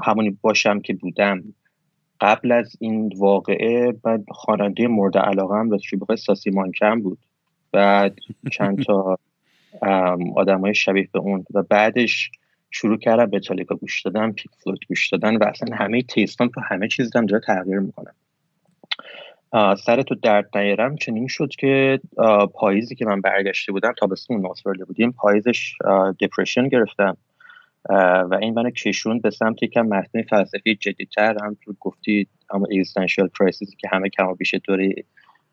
همونی 0.04 0.38
باشم 0.42 0.80
که 0.80 0.94
بودم. 0.94 1.44
قبل 2.22 2.52
از 2.52 2.76
این 2.80 3.14
واقعه 3.18 3.94
من 4.06 4.26
خواننده 4.30 4.88
مورد 4.88 5.18
علاقه 5.18 5.56
هم 5.56 5.72
راستی 5.72 5.98
بخواه 5.98 6.16
ساسی 6.16 6.50
مانکم 6.50 7.02
بود. 7.02 7.20
بعد 7.72 8.18
چند 8.52 8.84
تا 8.84 9.18
آدم 10.36 10.62
های 10.62 10.76
شبیه 10.76 11.10
به 11.12 11.20
اون. 11.20 11.46
و 11.54 11.64
بعدش 11.64 12.32
شروع 12.72 12.98
کردم 12.98 13.26
به 13.26 13.40
تالیکا 13.40 13.76
گوش 13.76 14.02
دادن 14.02 14.32
پیک 14.32 14.52
فلوت 14.64 14.80
گوش 14.90 15.10
دادن 15.10 15.36
و 15.36 15.44
اصلا 15.44 15.76
همه 15.76 16.02
تیستان 16.02 16.50
تو 16.50 16.62
همه 16.62 16.88
چیز 16.88 17.10
دارم 17.10 17.26
داره 17.26 17.44
تغییر 17.48 17.80
می‌کنم 17.80 18.14
سر 19.86 20.02
تو 20.02 20.16
درد 20.16 20.58
نیارم. 20.58 20.96
چنین 20.96 21.28
شد 21.28 21.50
که 21.50 22.00
پاییزی 22.54 22.96
که 22.96 23.06
من 23.06 23.22
برگشته 23.22 23.72
بودم 23.72 23.94
تابستون 23.98 24.46
استرالیا 24.46 24.86
بودیم 24.86 25.12
پاییزش 25.12 25.74
depression 26.20 26.68
گرفتم. 26.68 27.18
و 28.30 28.38
این 28.42 28.54
منو 28.54 28.70
کشوند 28.70 29.20
به 29.20 29.30
سمت 29.30 29.64
یکم 29.64 29.82
متن 29.82 30.22
فلسفی 30.22 30.76
جدیتر. 30.76 31.38
هم 31.44 31.58
تو 31.64 31.76
گفتی 31.80 32.28
اما 32.50 32.66
existential 32.70 33.30
crisis 33.40 33.71
ی 33.71 33.76
که 33.76 33.88
همه 33.92 34.10
کم 34.10 34.28
و 34.28 34.36
بیش 34.36 34.56
دوری 34.64 35.06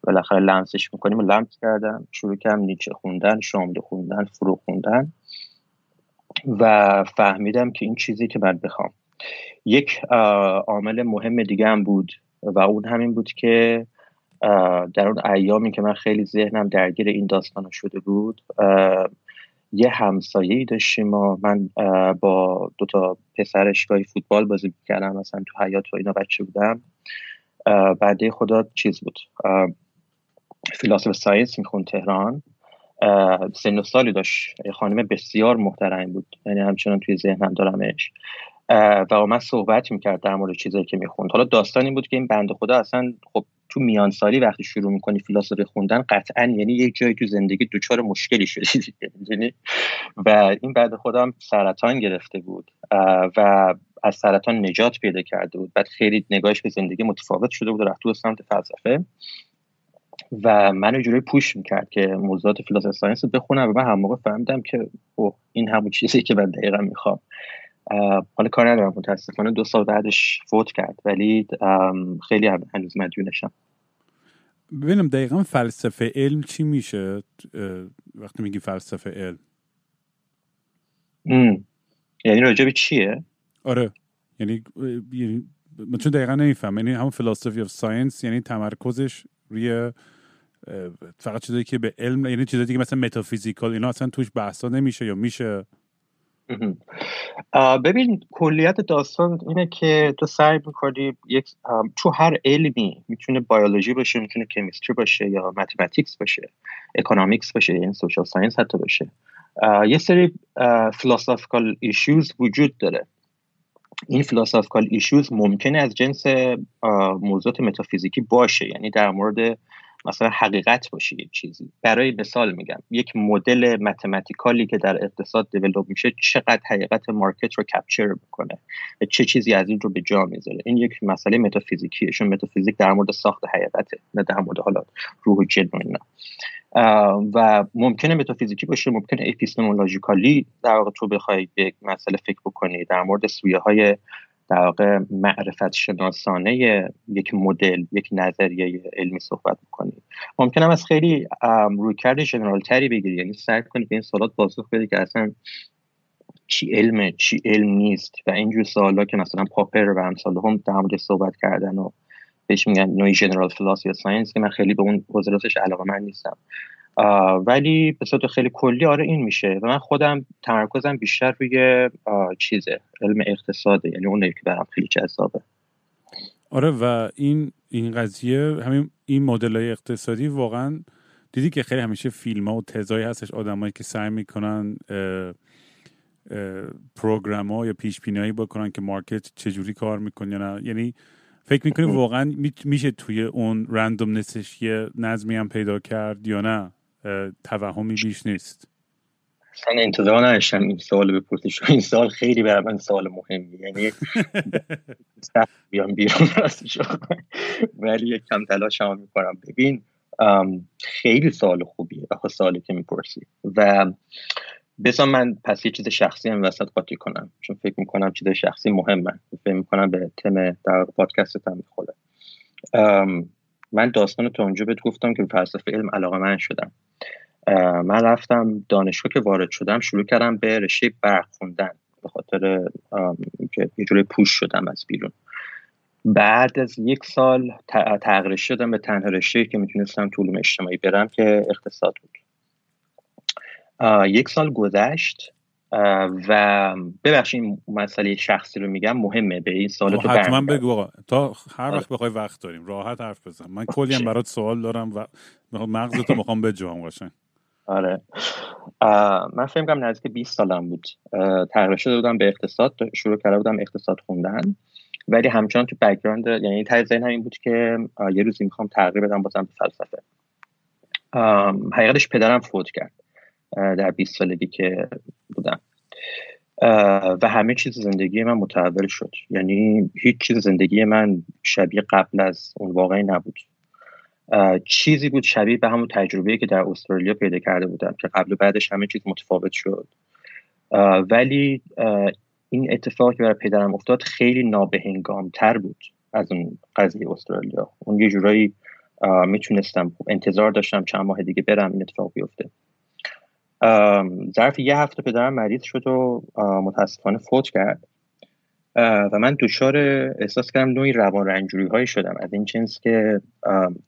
بالاخره 0.03 0.41
لمسش 0.41 0.93
می‌کنیم 0.93 1.19
و 1.19 1.23
لمس 1.23 1.59
کردم 1.63 2.09
شروع 2.11 2.37
کردم 2.37 2.61
نیچه 2.61 2.93
خوندن 2.93 3.41
شاملو 3.41 3.81
خوندن 3.81 4.25
فروغ 4.25 4.61
خوندن 4.65 5.13
و 6.47 7.05
فهمیدم 7.17 7.71
که 7.71 7.85
این 7.85 7.95
چیزی 7.95 8.29
که 8.29 8.39
من 8.39 8.59
بخوام. 8.59 8.91
یک 9.65 10.05
عامل 10.67 11.03
مهم 11.03 11.43
دیگه 11.43 11.67
هم 11.67 11.85
بود 11.85 12.13
و 12.43 12.59
اون 12.59 12.85
همین 12.85 13.15
بود 13.15 13.33
که 13.33 13.87
در 14.95 15.09
اون 15.09 15.27
ایامی 15.27 15.73
که 15.73 15.83
من 15.83 15.95
خیلی 15.95 16.25
ذهنم 16.25 16.69
درگیر 16.69 17.09
این 17.09 17.27
داستان 17.27 17.69
شده 17.73 18.01
بود 18.01 18.43
یه 19.73 19.89
همسایه 19.89 20.65
داشتیم 20.65 21.15
و 21.15 21.37
من 21.43 21.71
با 22.21 22.71
دو 22.79 22.87
تا 22.87 23.17
پسرش 23.39 23.87
گاهی 23.87 24.05
فوتبال 24.05 24.45
بازی 24.45 24.75
کردم 24.87 25.17
مثلا 25.17 25.45
تو 25.47 25.65
حیات 25.65 25.85
و 25.93 25.97
اینا 25.97 26.13
بچه 26.13 26.45
بودم. 26.45 26.83
بعده 28.01 28.31
خدا 28.31 28.65
چیز 28.75 29.01
بود. 29.01 29.19
فیلاسوف 30.81 31.16
ساینس 31.16 31.59
میخون 31.59 31.85
تهران 31.85 32.42
سن 33.54 33.78
و 33.78 33.83
سالی 33.83 34.12
داشت. 34.12 34.54
خانم 34.73 35.07
بسیار 35.07 35.57
محترم 35.57 36.12
بود. 36.12 36.26
یعنی 36.47 36.61
همچنان 36.61 37.00
توی 37.00 37.16
ذهنم 37.16 37.54
دارمش. 37.54 38.11
و 39.11 39.26
من 39.26 39.38
صحبت 39.38 39.92
می‌کرد 39.92 40.21
در 40.21 40.35
مورد 40.35 40.57
چیزایی 40.57 40.85
که 40.85 40.97
می‌خوند. 40.97 41.31
حالا 41.33 41.45
داستان 41.45 41.85
این 41.85 41.95
بود 41.95 42.07
که 42.07 42.16
این 42.16 42.26
بند 42.26 42.52
خدا 42.52 42.78
اصلا 42.78 43.12
خب 43.33 43.45
تو 43.69 43.81
میان 43.81 44.11
سالی 44.11 44.40
وقتی 44.40 44.64
شروع 44.64 44.92
می‌کنی 44.92 45.19
فیلاسوفی 45.19 45.64
خوندن 45.64 46.04
قطعا 46.09 46.45
یعنی 46.45 46.73
یک 46.73 46.95
جایی 46.95 47.14
تو 47.14 47.26
زندگی 47.26 47.69
دچار 47.73 48.00
مشکلی 48.00 48.47
شدی. 48.47 48.95
یعنی 49.31 49.52
و 50.16 50.57
این 50.62 50.73
بعد 50.73 50.95
خودم 50.95 51.35
سرطان 51.38 52.00
گرفته 52.00 52.38
بود. 52.38 52.71
و 53.37 53.75
از 54.04 54.16
سرطان 54.16 54.66
نجات 54.66 54.99
پیدا 54.99 55.23
کرده 55.23 55.59
بود. 55.59 55.73
بعد 55.75 55.88
خیلی 55.88 56.25
نگاهش 56.31 56.62
به 56.62 56.69
زندگی 56.69 57.02
متفاوت 57.02 57.50
شده 57.50 57.71
بود 57.71 57.81
و 57.81 57.85
رفت 57.85 58.00
تو 58.02 58.14
سمت 58.14 58.42
فلسفه. 58.42 59.04
و 60.45 60.73
منو 60.73 61.01
جوری 61.01 61.21
پوش 61.21 61.57
می‌کرد 61.57 61.91
که 61.91 62.07
موضوعات 62.07 62.62
فیلسوفی 62.62 62.99
ساینس 62.99 63.25
رو 63.25 63.31
بخونم 63.31 63.69
و 63.69 63.73
من 63.73 63.85
هم 63.85 64.01
موقع 64.01 64.17
فهمیدم 64.17 64.62
که 64.62 64.91
اوه 65.15 65.37
این 65.53 65.69
همون 65.69 65.91
چیزی 65.91 66.23
که 66.23 66.35
من 66.35 66.51
دقیقا 66.51 66.79
می‌خوام. 66.79 67.19
حالا 68.35 68.49
کار 68.53 68.69
ندارم 68.71 68.93
متاسفانه 68.97 69.51
دو 69.51 69.65
سال 69.65 69.85
بعدش 69.85 70.41
فوت 70.47 70.73
کرد 70.73 70.99
ولی 71.05 71.47
خیلی 72.29 72.47
هنوز 72.75 72.97
مدیونشم 72.97 73.53
ببینم 74.83 75.09
دقیقا 75.09 75.43
فلسفه 75.43 76.12
علم 76.15 76.43
چی 76.43 76.62
میشه؟ 76.62 77.23
وقتی 78.15 78.43
میگی 78.43 78.59
فلسفه 78.59 79.11
علم. 79.11 79.39
یعنی 82.25 82.41
راجع 82.41 82.65
به 82.65 82.73
چیه؟ 82.73 83.25
آره 83.65 83.91
یعنی 84.39 84.62
یعنی 85.12 85.45
من 85.79 85.99
چون 85.99 86.12
دقیقا 86.12 86.35
نمیفهمم 86.35 86.77
یعنی 86.79 86.93
همون 86.93 87.11
philosophy 87.11 87.61
of 87.61 87.69
science 87.69 88.25
یعنی 88.25 88.41
تمرکزش 88.41 89.25
روی 89.49 89.93
فقط 91.19 91.42
چیزایی 91.42 91.64
که 91.64 91.78
به 91.78 91.95
علم 91.99 92.26
یعنی 92.26 92.45
چیزایی 92.45 92.66
که 92.66 92.78
مثلا 92.78 92.99
metaphysical 92.99 93.73
اینا 93.73 93.88
اصلا 93.88 94.09
توش 94.09 94.31
بحثا 94.35 94.69
نمیشه 94.69 95.07
یا 95.07 95.14
میشه؟ 95.14 95.64
ببین 97.85 98.21
کلیت 98.31 98.81
داستان 98.81 99.38
اینه 99.49 99.66
که 99.66 100.14
تو 100.19 100.26
سعی 100.26 100.59
می‌کنی 100.66 101.16
یک 101.28 101.50
تو 101.97 102.11
هر 102.11 102.37
علمی 102.45 103.04
می‌تونه 103.09 103.40
بیولوژی 103.40 103.95
باشه 103.95 104.21
می‌تونه 104.21 104.47
chemistry 104.47 104.95
باشه 104.95 105.31
یا 105.31 105.52
mathematics 105.57 106.17
باشه 106.16 106.42
economics 106.95 107.53
باشه 107.52 107.75
یعنی 107.75 107.92
social 107.93 108.25
science 108.25 108.59
حتی 108.59 108.78
باشه. 108.78 109.11
یه 109.88 109.99
سری 109.99 110.33
philosophical 110.95 111.77
issues 111.81 112.33
وجود 112.38 112.76
داره. 112.78 113.07
این 114.09 114.23
philosophical 114.23 114.89
issues 114.91 115.33
ممکنه 115.33 115.78
از 115.78 115.95
جنس 115.95 116.23
موضوعات 117.21 117.61
متافیزیکی 117.61 118.21
باشه 118.21 118.69
یعنی 118.69 118.90
در 118.90 119.11
مورد 119.11 119.59
مثلا 120.05 120.31
حقیقت 120.33 120.91
باشه 120.91 121.17
یک 121.21 121.31
چیزی. 121.31 121.73
برای 121.83 122.11
مثال 122.19 122.53
میگم 122.53 122.83
یک 122.91 123.17
مدل 123.17 123.77
mathematical 123.81 124.60
ی 124.60 124.67
که 124.67 124.79
در 124.79 125.05
اقتصاد 125.05 125.49
develop 125.51 125.89
میشه 125.89 126.13
چقدر 126.23 126.61
حقیقت 126.71 127.09
market 127.09 127.55
رو 127.55 127.65
capture 127.65 128.07
می‌کنه 128.07 128.59
چه 129.11 129.25
چیزی 129.25 129.55
از 129.55 129.69
این 129.69 129.81
رو 129.81 129.91
به 129.91 130.01
جا 130.01 130.25
می‌ذاره. 130.25 130.59
این 130.65 130.77
یک 130.77 130.93
مسئله 131.03 131.39
متافیزیکیه 131.39 132.11
چون 132.11 132.29
متافیزیک 132.29 132.77
در 132.77 132.93
مورد 132.93 133.11
ساخت 133.11 133.45
حقیقته 133.55 133.99
نه 134.15 134.23
در 134.23 134.41
مورد 134.41 134.59
حالا 134.59 134.83
روح 135.25 135.45
جن 135.45 135.69
و 135.73 135.79
اینا. 135.85 135.99
و 137.35 137.65
ممکنه 137.75 138.15
متافیزیکی 138.15 138.67
باشه 138.67 138.91
ممکنه 138.91 139.25
اپیستمولوژیکالی 139.27 140.47
در 140.63 140.75
واقع 140.75 140.91
تو 140.91 141.09
بخوای 141.09 141.49
به 141.55 141.73
مسئله 141.83 142.19
فکر 142.27 142.39
بکنی 142.45 142.85
در 142.85 143.03
مورد 143.03 143.27
سویه 143.27 143.59
های 143.59 143.97
در 144.49 144.59
واقع 144.59 144.99
معرفت 145.11 145.73
شناسانه 145.73 146.55
یک 147.09 147.35
مدل 147.35 147.85
یک 147.93 148.09
نظریه 148.13 148.83
علمی 148.97 149.21
صحبت 149.21 149.59
بکنی 149.67 149.93
ممکنه 150.39 150.73
از 150.73 150.85
خیلی 150.85 151.27
رویکرد 151.79 152.23
جنرال 152.23 152.61
تری 152.61 152.89
بگیری. 152.89 153.17
یعنی 153.17 153.33
سعی 153.33 153.63
کنی 153.63 153.85
به 153.85 153.95
این 153.95 154.03
سوالات 154.03 154.35
پاسخ 154.37 154.69
بدی 154.73 154.87
که 154.87 155.01
اصلا 155.01 155.33
چی 156.47 156.75
علمه 156.75 157.13
چی 157.13 157.41
علم 157.45 157.69
نیست. 157.69 158.15
و 158.27 158.31
اینجور 158.31 158.65
سوالا 158.65 159.05
که 159.05 159.17
مثلا 159.17 159.45
پاپر 159.45 159.89
و 159.89 159.99
امثال 159.99 160.35
هم 160.45 160.57
در 160.67 160.73
مورد 160.73 160.97
صحبت 160.97 161.37
کردن 161.43 161.79
و 161.79 161.91
بهش 162.47 162.69
میگن 162.69 162.91
نوعی 162.91 163.13
جنرال 163.13 163.49
فلسفی 163.49 163.93
ساینس 163.93 164.33
که 164.33 164.41
من 164.41 164.49
خیلی 164.49 164.75
به 164.75 164.83
اون 164.83 165.05
حوزلاتش 165.09 165.57
علاقه 165.57 165.85
من 165.87 165.99
نیستم. 165.99 166.37
ولی 167.47 167.93
به 167.93 168.05
صورت 168.07 168.27
خیلی 168.27 168.51
کلی 168.53 168.87
آره 168.87 169.05
این 169.05 169.23
میشه. 169.23 169.61
و 169.63 169.67
من 169.67 169.79
خودم 169.79 170.27
تمرکزم 170.43 170.97
بیشتر 170.97 171.37
روی 171.41 171.91
چیزه 172.39 172.81
علم 173.01 173.25
اقتصاده. 173.27 173.91
یعنی 173.91 174.07
اون 174.07 174.21
که 174.21 174.41
برام 174.45 174.67
خیلی 174.71 174.89
جذابه. 174.89 175.41
آره 176.51 176.71
و 176.71 177.09
این 177.15 177.53
این 177.69 177.91
قضیه 177.91 178.57
همین 178.65 178.91
این 179.05 179.23
مدل 179.23 179.57
های 179.57 179.71
اقتصادی 179.71 180.29
واقعا 180.29 180.81
دیدی 181.33 181.51
که 181.51 181.63
خیلی 181.63 181.81
همیشه 181.81 182.11
فیلم 182.11 182.49
ها 182.49 182.57
و 182.57 182.63
تزایی 182.63 183.05
هستش. 183.05 183.31
آدمایی 183.31 183.73
که 183.73 183.85
سعی 183.85 184.11
می‌کنن 184.11 184.77
پروگرام 186.97 187.53
ها 187.53 187.67
یا 187.67 187.73
پیش 187.73 188.01
بینایی 188.01 188.33
بکنن 188.33 188.71
که 188.71 188.81
مارکت 188.81 189.31
چجوری 189.35 189.73
کار 189.73 189.99
می‌کنه 189.99 190.39
نه. 190.39 190.61
یعنی 190.65 190.95
فکر 191.45 191.63
می‌کنی 191.65 191.87
واقعا 191.87 192.33
میشه 192.65 192.91
توی 192.91 193.23
اون 193.23 193.67
رندومنسش 193.71 194.63
یه 194.63 194.89
نظمی 194.95 195.37
هم 195.37 195.49
پیدا 195.49 195.79
کرد 195.79 196.27
یا 196.27 196.41
نه؟ 196.41 196.71
توهمی 197.45 197.95
بیش 197.95 198.27
نیست. 198.27 198.69
اصلا 199.55 199.83
انتظار 199.83 200.27
نداشتم 200.27 200.63
این 200.63 200.79
سوال 200.79 201.21
بپرسی 201.21 201.49
این 201.69 201.81
سوال 201.81 202.09
خیلی 202.09 202.43
برای 202.43 202.65
من 202.65 202.79
سوال 202.79 203.09
مهمی 203.09 203.59
یعنی 203.59 203.93
بیام 205.71 205.95
بیرون 205.95 206.29
ولی 207.79 208.09
یک 208.09 208.23
کم 208.31 208.45
تلاش 208.45 208.81
هم 208.81 208.99
می‌کنم. 208.99 209.33
ببین 209.49 209.83
خیلی 210.81 211.31
سوال 211.31 211.65
خوبیه. 211.65 212.07
آخه 212.11 212.29
سوالی 212.29 212.61
که 212.61 212.73
می‌پرسی. 212.73 213.21
و 213.45 213.87
بذار 214.85 215.07
من 215.07 215.35
پس 215.45 215.67
یه 215.67 215.73
چیز 215.73 215.89
شخصی 215.89 216.29
هم 216.29 216.43
وسط 216.43 216.69
قاطی 216.75 216.97
کنم. 216.97 217.31
چون 217.41 217.57
فکر 217.63 217.75
می‌کنم 217.79 218.13
چیز 218.13 218.29
شخصی 218.29 218.71
مهمه. 218.71 219.21
فکر 219.45 219.55
می‌کنم 219.55 219.91
به 219.91 220.11
تم 220.17 220.51
در 220.51 220.85
پادکست 220.97 221.49
هم 221.49 221.57
می‌خوره. 221.57 221.95
من 223.73 223.91
داستان 223.91 224.29
تو 224.29 224.43
اونجا 224.43 224.64
بهت 224.64 224.81
گفتم 224.81 225.14
که 225.14 225.23
به 225.23 225.29
فلسفه 225.29 225.73
علم 225.73 225.91
علاقه 225.93 226.19
من 226.19 226.38
شدم. 226.38 226.73
من 227.85 228.00
رفتم 228.05 228.64
دانشگاه 228.69 229.12
که 229.12 229.21
وارد 229.21 229.50
شدم 229.50 229.81
شروع 229.81 230.05
کردم 230.05 230.37
به 230.37 230.59
رشته 230.59 230.93
برق 231.02 231.26
خوندن 231.38 231.71
به 232.02 232.09
خاطر 232.09 232.69
که 233.52 233.71
یه 233.79 233.85
جوری 233.85 234.02
پوش 234.02 234.31
شدم 234.31 234.69
از 234.69 234.85
بیرون. 234.88 235.12
بعد 236.05 236.59
از 236.59 236.79
یک 236.79 237.05
سال 237.05 237.52
تغییر 238.02 238.37
شدم 238.37 238.71
به 238.71 238.79
تنها 238.79 239.09
رشته 239.09 239.45
که 239.45 239.59
می‌تونستم 239.59 240.09
تو 240.09 240.23
علوم 240.23 240.37
اجتماعی 240.37 240.76
برم 240.76 241.09
که 241.09 241.47
اقتصاد 241.50 241.95
بود. 242.02 242.11
یک 244.07 244.29
سال 244.29 244.50
گذشت 244.50 245.33
و 246.29 246.75
ببخشید 247.05 247.43
این 247.43 247.62
مسئله 247.69 248.14
شخصی 248.14 248.61
رو 248.61 248.69
میگم 248.69 248.97
مهمه. 248.97 249.41
به 249.41 249.50
این 249.50 249.69
سال 249.69 249.97
تو 249.97 250.09
حتما 250.09 250.41
بگو 250.41 250.71
آقا. 250.71 250.88
تا 251.07 251.33
هر 251.57 251.71
وقت 251.71 251.88
بخوای 251.88 252.11
وقت 252.11 252.43
داریم 252.43 252.67
راحت 252.67 253.00
حرف 253.00 253.26
بزن. 253.26 253.47
من 253.49 253.64
کلی 253.64 253.95
هم 253.95 254.05
برات 254.05 254.26
سوال 254.26 254.62
دارم 254.62 254.95
و 254.95 255.07
مغزتو 255.67 256.14
می‌خوام 256.14 256.41
بجوام 256.41 256.83
قشنگ. 256.88 257.11
آره. 257.67 258.00
من 259.33 259.47
فکر 259.47 259.64
کنم 259.67 259.85
نزدیک 259.85 260.12
20 260.12 260.37
سالم 260.37 260.69
بود. 260.69 260.87
تغییر 261.55 261.76
شده 261.76 261.97
بودم 261.97 262.19
به 262.19 262.29
اقتصاد 262.29 262.75
شروع 262.95 263.17
کرده 263.17 263.37
بودم 263.37 263.61
اقتصاد 263.61 263.97
خوندن. 264.07 264.57
ولی 265.09 265.29
همچنان 265.29 265.67
تو 265.67 265.76
background 265.81 266.27
یعنی 266.26 266.64
ته 266.64 266.85
ذهن 266.85 267.02
همین 267.02 267.23
بود 267.23 267.37
که 267.43 267.79
یه 268.14 268.23
روزی 268.23 268.45
می‌خوام 268.45 268.69
تغییر 268.69 269.07
بدم 269.07 269.23
بازم 269.23 269.43
به 269.43 269.52
فلسفه. 269.59 270.02
حقیقتش 271.73 272.09
پدرم 272.09 272.41
فوت 272.41 272.71
کرد. 272.71 272.93
در 273.57 273.91
20 273.91 274.17
سالگی 274.17 274.47
که 274.47 274.89
بودم. 275.35 275.61
و 277.23 277.29
همه 277.29 277.55
چیز 277.55 277.79
زندگی 277.79 278.23
من 278.23 278.33
متحول 278.33 278.87
شد. 278.87 279.11
یعنی 279.31 279.91
هیچ 279.95 280.19
چیز 280.21 280.39
زندگی 280.39 280.85
من 280.85 281.23
شبیه 281.43 281.83
قبل 281.91 282.21
از 282.21 282.53
اون 282.57 282.73
واقعی 282.73 283.03
نبود. 283.03 283.39
چیزی 284.65 285.09
بود 285.09 285.23
شبیه 285.23 285.57
به 285.57 285.69
همون 285.69 285.89
تجربه 285.91 286.37
که 286.37 286.47
در 286.47 286.61
استرالیا 286.61 287.15
پیدا 287.15 287.39
کرده 287.39 287.67
بودم 287.67 287.95
که 288.01 288.09
قبل 288.15 288.33
و 288.33 288.37
بعدش 288.37 288.73
همه 288.73 288.87
چیز 288.87 289.03
متفاوت 289.07 289.53
شد. 289.53 289.89
ولی 291.11 291.63
این 292.49 292.73
اتفاقی 292.73 293.17
که 293.17 293.23
برای 293.23 293.35
پدرم 293.35 293.75
افتاد 293.75 294.03
خیلی 294.03 294.43
نابهنگام 294.43 295.31
تر 295.35 295.59
بود 295.59 295.77
از 296.13 296.33
اون 296.33 296.59
قضیه 296.77 297.11
استرالیا. 297.11 297.71
اون 297.79 298.01
یه 298.01 298.09
جورایی 298.09 298.53
می‌تونستم 299.27 299.93
انتظار 300.09 300.51
داشتم 300.51 300.85
چند 300.85 301.07
ماه 301.07 301.23
دیگه 301.23 301.43
برم 301.43 301.73
این 301.73 301.83
اتفاق 301.83 302.13
بیفته. 302.15 302.51
ظرف 304.35 304.59
یه 304.59 304.78
هفته 304.78 305.02
پدرم 305.02 305.35
مریض 305.35 305.62
شد 305.62 305.87
و 305.87 306.23
متاسفانه 306.38 307.19
فوت 307.19 307.50
کرد. 307.50 307.87
و 308.76 309.19
من 309.19 309.37
دچار 309.40 309.76
احساس 310.19 310.50
کردم 310.50 310.71
نوعی 310.71 310.92
روان 310.92 311.26
رنجوری 311.26 311.66
هایی 311.66 311.87
شدم. 311.87 312.14
از 312.21 312.33
این 312.33 312.45
جنس 312.45 312.81
که 312.81 313.21